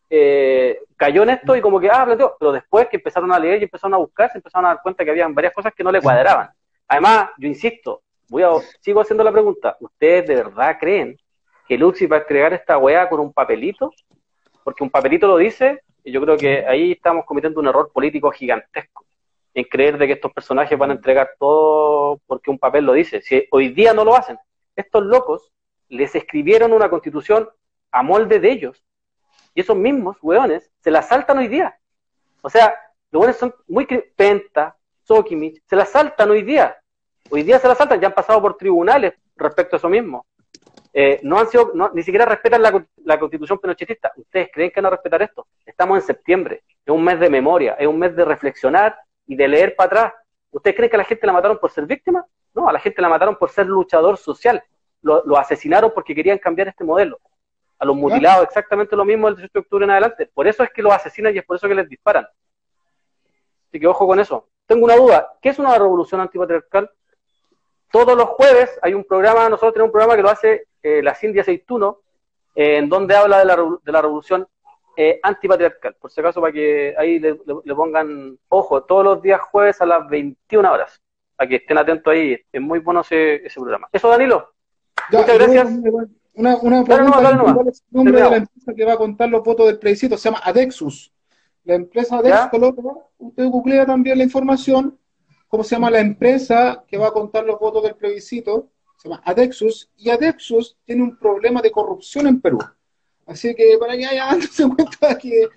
eh, 0.09 0.79
cayó 0.95 1.23
en 1.23 1.29
esto 1.29 1.55
y 1.55 1.61
como 1.61 1.79
que, 1.79 1.89
ah, 1.89 2.05
planteó, 2.05 2.35
pero 2.39 2.51
después 2.51 2.87
que 2.87 2.97
empezaron 2.97 3.31
a 3.31 3.39
leer 3.39 3.61
y 3.61 3.63
empezaron 3.63 3.95
a 3.95 3.97
buscar, 3.97 4.31
se 4.31 4.37
empezaron 4.37 4.65
a 4.65 4.69
dar 4.69 4.81
cuenta 4.81 5.03
que 5.03 5.11
había 5.11 5.27
varias 5.27 5.53
cosas 5.53 5.73
que 5.73 5.83
no 5.83 5.91
le 5.91 6.01
cuadraban. 6.01 6.49
Además, 6.87 7.29
yo 7.37 7.47
insisto, 7.47 8.03
voy 8.29 8.43
a, 8.43 8.49
sigo 8.79 9.01
haciendo 9.01 9.23
la 9.23 9.31
pregunta, 9.31 9.77
¿ustedes 9.79 10.27
de 10.27 10.35
verdad 10.35 10.77
creen 10.79 11.17
que 11.67 11.77
Luxi 11.77 12.05
va 12.05 12.17
a 12.17 12.19
entregar 12.19 12.53
esta 12.53 12.77
weá 12.77 13.09
con 13.09 13.19
un 13.19 13.33
papelito? 13.33 13.91
Porque 14.63 14.83
un 14.83 14.89
papelito 14.89 15.27
lo 15.27 15.37
dice 15.37 15.81
y 16.03 16.11
yo 16.11 16.21
creo 16.21 16.37
que 16.37 16.65
ahí 16.65 16.91
estamos 16.91 17.25
cometiendo 17.25 17.59
un 17.59 17.67
error 17.67 17.91
político 17.91 18.31
gigantesco 18.31 19.05
en 19.55 19.63
creer 19.63 19.97
de 19.97 20.05
que 20.05 20.13
estos 20.13 20.31
personajes 20.33 20.77
van 20.77 20.91
a 20.91 20.93
entregar 20.93 21.31
todo 21.39 22.19
porque 22.27 22.51
un 22.51 22.59
papel 22.59 22.85
lo 22.85 22.93
dice. 22.93 23.21
Si 23.21 23.47
hoy 23.51 23.69
día 23.69 23.93
no 23.93 24.03
lo 24.03 24.15
hacen, 24.15 24.37
estos 24.75 25.03
locos 25.03 25.51
les 25.87 26.13
escribieron 26.13 26.73
una 26.73 26.89
constitución 26.89 27.49
a 27.91 28.03
molde 28.03 28.39
de 28.39 28.51
ellos. 28.51 28.83
Y 29.55 29.61
esos 29.61 29.75
mismos 29.75 30.17
weones 30.21 30.69
se 30.81 30.91
la 30.91 31.01
saltan 31.01 31.39
hoy 31.39 31.47
día. 31.47 31.75
O 32.43 32.49
sea, 32.49 32.75
los 33.09 33.21
weones 33.21 33.37
son 33.37 33.55
muy 33.67 33.87
Penta, 34.15 34.77
Sokimich, 35.01 35.63
se 35.65 35.75
la 35.75 35.85
saltan 35.85 36.29
hoy 36.29 36.43
día. 36.43 36.77
Hoy 37.31 37.41
día 37.41 37.57
se 37.57 37.67
la 37.67 37.73
saltan, 37.73 37.99
ya 37.99 38.07
han 38.07 38.13
pasado 38.13 38.39
por 38.39 38.57
tribunales 38.57 39.13
respecto 39.35 39.75
a 39.75 39.77
eso 39.77 39.89
mismo. 39.89 40.27
Eh, 40.93 41.19
no 41.23 41.39
han 41.39 41.47
sido, 41.47 41.73
ni 41.93 42.03
siquiera 42.03 42.25
respetan 42.25 42.61
la, 42.61 43.19
constitución 43.19 43.59
pinochetista. 43.59 44.13
¿Ustedes 44.15 44.49
creen 44.53 44.71
que 44.71 44.79
a 44.79 44.89
respetar 44.89 45.21
esto? 45.21 45.47
Estamos 45.65 45.97
en 45.97 46.05
septiembre, 46.05 46.63
es 46.85 46.93
un 46.93 47.03
mes 47.03 47.19
de 47.19 47.29
memoria, 47.29 47.73
es 47.79 47.87
un 47.87 47.99
mes 47.99 48.15
de 48.15 48.23
reflexionar 48.23 48.97
y 49.27 49.35
de 49.35 49.47
leer 49.47 49.75
para 49.75 49.87
atrás. 49.87 50.13
¿Ustedes 50.51 50.75
creen 50.75 50.89
que 50.89 50.95
a 50.95 50.99
la 50.99 51.03
gente 51.03 51.27
la 51.27 51.33
mataron 51.33 51.57
por 51.57 51.71
ser 51.71 51.85
víctima? 51.85 52.25
No, 52.53 52.69
a 52.69 52.73
la 52.73 52.79
gente 52.79 53.01
la 53.01 53.09
mataron 53.09 53.35
por 53.35 53.49
ser 53.49 53.65
luchador 53.65 54.17
social. 54.17 54.63
Lo, 55.01 55.37
asesinaron 55.37 55.91
porque 55.93 56.15
querían 56.15 56.37
cambiar 56.37 56.69
este 56.69 56.83
modelo. 56.83 57.19
A 57.77 57.85
los 57.85 57.95
mutilados, 57.95 58.45
exactamente 58.45 58.95
lo 58.95 59.03
mismo 59.03 59.27
el 59.27 59.35
18 59.35 59.51
de 59.53 59.59
octubre 59.59 59.85
en 59.85 59.91
adelante. 59.91 60.29
Por 60.33 60.47
eso 60.47 60.63
es 60.63 60.69
que 60.71 60.81
los 60.81 60.93
asesinan 60.93 61.35
y 61.35 61.39
es 61.39 61.45
por 61.45 61.57
eso 61.57 61.67
que 61.67 61.75
les 61.75 61.89
disparan. 61.89 62.25
Así 63.67 63.79
que 63.79 63.87
ojo 63.87 64.07
con 64.07 64.19
eso. 64.19 64.47
Tengo 64.65 64.85
una 64.85 64.95
duda. 64.95 65.33
¿Qué 65.41 65.49
es 65.49 65.59
una 65.59 65.77
revolución 65.77 66.21
antipatriarcal? 66.21 66.89
Todos 67.91 68.17
los 68.17 68.29
jueves 68.29 68.79
hay 68.81 68.93
un 68.93 69.03
programa, 69.03 69.49
nosotros 69.49 69.73
tenemos 69.73 69.89
un 69.89 69.91
programa 69.91 70.15
que 70.15 70.21
lo 70.21 70.29
hace 70.29 70.67
eh, 70.81 71.01
la 71.03 71.15
Cindy 71.15 71.39
Aceituno, 71.39 71.99
eh, 72.55 72.77
en 72.77 72.89
donde 72.89 73.15
habla 73.15 73.39
de 73.39 73.45
la, 73.45 73.55
de 73.55 73.91
la 73.91 74.01
revolución 74.01 74.47
eh, 74.97 75.19
antipatriarcal. 75.21 75.95
Por 75.95 76.09
si 76.09 76.21
acaso, 76.21 76.39
para 76.39 76.53
que 76.53 76.95
ahí 76.97 77.19
le, 77.19 77.35
pongan 77.75 78.37
ojo, 78.47 78.83
todos 78.83 79.03
los 79.03 79.21
días 79.21 79.41
jueves 79.41 79.81
a 79.81 79.85
las 79.85 80.07
21 80.07 80.71
horas, 80.71 81.01
para 81.35 81.49
que 81.49 81.55
estén 81.57 81.77
atentos 81.77 82.13
ahí. 82.13 82.39
Es 82.51 82.61
muy 82.61 82.79
bueno 82.79 83.01
ese, 83.01 83.45
ese 83.45 83.59
programa. 83.59 83.89
Eso, 83.91 84.09
Danilo. 84.09 84.53
Muchas 85.11 85.37
gracias. 85.37 85.69
Una, 86.35 86.57
una 86.57 86.83
pregunta, 86.83 87.53
¿cuál 87.53 87.67
es 87.69 87.81
el 87.81 87.95
nombre 87.95 88.21
de 88.21 88.29
la 88.29 88.37
empresa 88.37 88.73
que 88.73 88.85
va 88.85 88.93
a 88.93 88.97
contar 88.97 89.29
los 89.29 89.43
votos 89.43 89.67
del 89.67 89.79
plebiscito? 89.79 90.17
Se 90.17 90.29
llama 90.29 90.41
Adexus. 90.43 91.13
La 91.63 91.75
empresa 91.75 92.17
Adexus, 92.17 92.61
usted 93.17 93.45
googlea 93.45 93.85
también 93.85 94.17
la 94.17 94.23
información, 94.25 94.97
cómo 95.47 95.63
se 95.63 95.75
llama 95.75 95.89
la 95.89 95.99
empresa 95.99 96.83
que 96.87 96.97
va 96.97 97.07
a 97.07 97.11
contar 97.11 97.45
los 97.45 97.59
votos 97.59 97.83
del 97.83 97.95
plebiscito, 97.95 98.69
se 98.97 99.09
llama 99.09 99.21
Adexus, 99.25 99.89
y 99.97 100.09
Adexus 100.09 100.77
tiene 100.85 101.03
un 101.03 101.17
problema 101.17 101.61
de 101.61 101.71
corrupción 101.71 102.27
en 102.27 102.41
Perú. 102.41 102.59
Así 103.25 103.55
que 103.55 103.77
para 103.79 103.95
que 103.95 104.05
haya 104.05 104.25
dándose 104.25 104.63
cuenta 104.75 105.17
que 105.17 105.49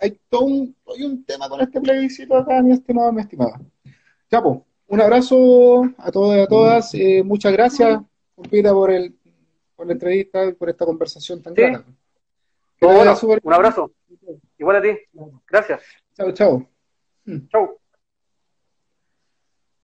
hay 0.00 0.18
todo 0.28 0.44
un, 0.46 0.76
hay 0.94 1.02
un 1.02 1.24
tema 1.24 1.48
con 1.48 1.60
este 1.60 1.80
plebiscito 1.80 2.36
acá, 2.36 2.62
mi 2.62 2.72
estimado, 2.72 3.12
mi 3.12 3.20
estimada. 3.20 3.60
Chapo, 4.30 4.64
un 4.86 5.00
abrazo 5.00 5.90
a 5.98 6.10
todos 6.10 6.36
y 6.36 6.40
a 6.40 6.46
todas. 6.46 6.94
Eh, 6.94 7.22
muchas 7.22 7.52
gracias, 7.52 8.00
compita, 8.34 8.72
por, 8.72 8.90
el, 8.90 9.14
por 9.74 9.86
la 9.86 9.92
entrevista 9.92 10.44
y 10.44 10.52
por 10.52 10.68
esta 10.70 10.84
conversación 10.84 11.42
tan 11.42 11.54
clara. 11.54 11.84
Un 12.80 13.52
abrazo. 13.52 13.92
Igual 14.58 14.76
a 14.76 14.82
ti. 14.82 14.90
Gracias. 15.48 15.82
Chao, 16.16 16.32
chao. 16.32 16.68
Chao. 17.48 17.83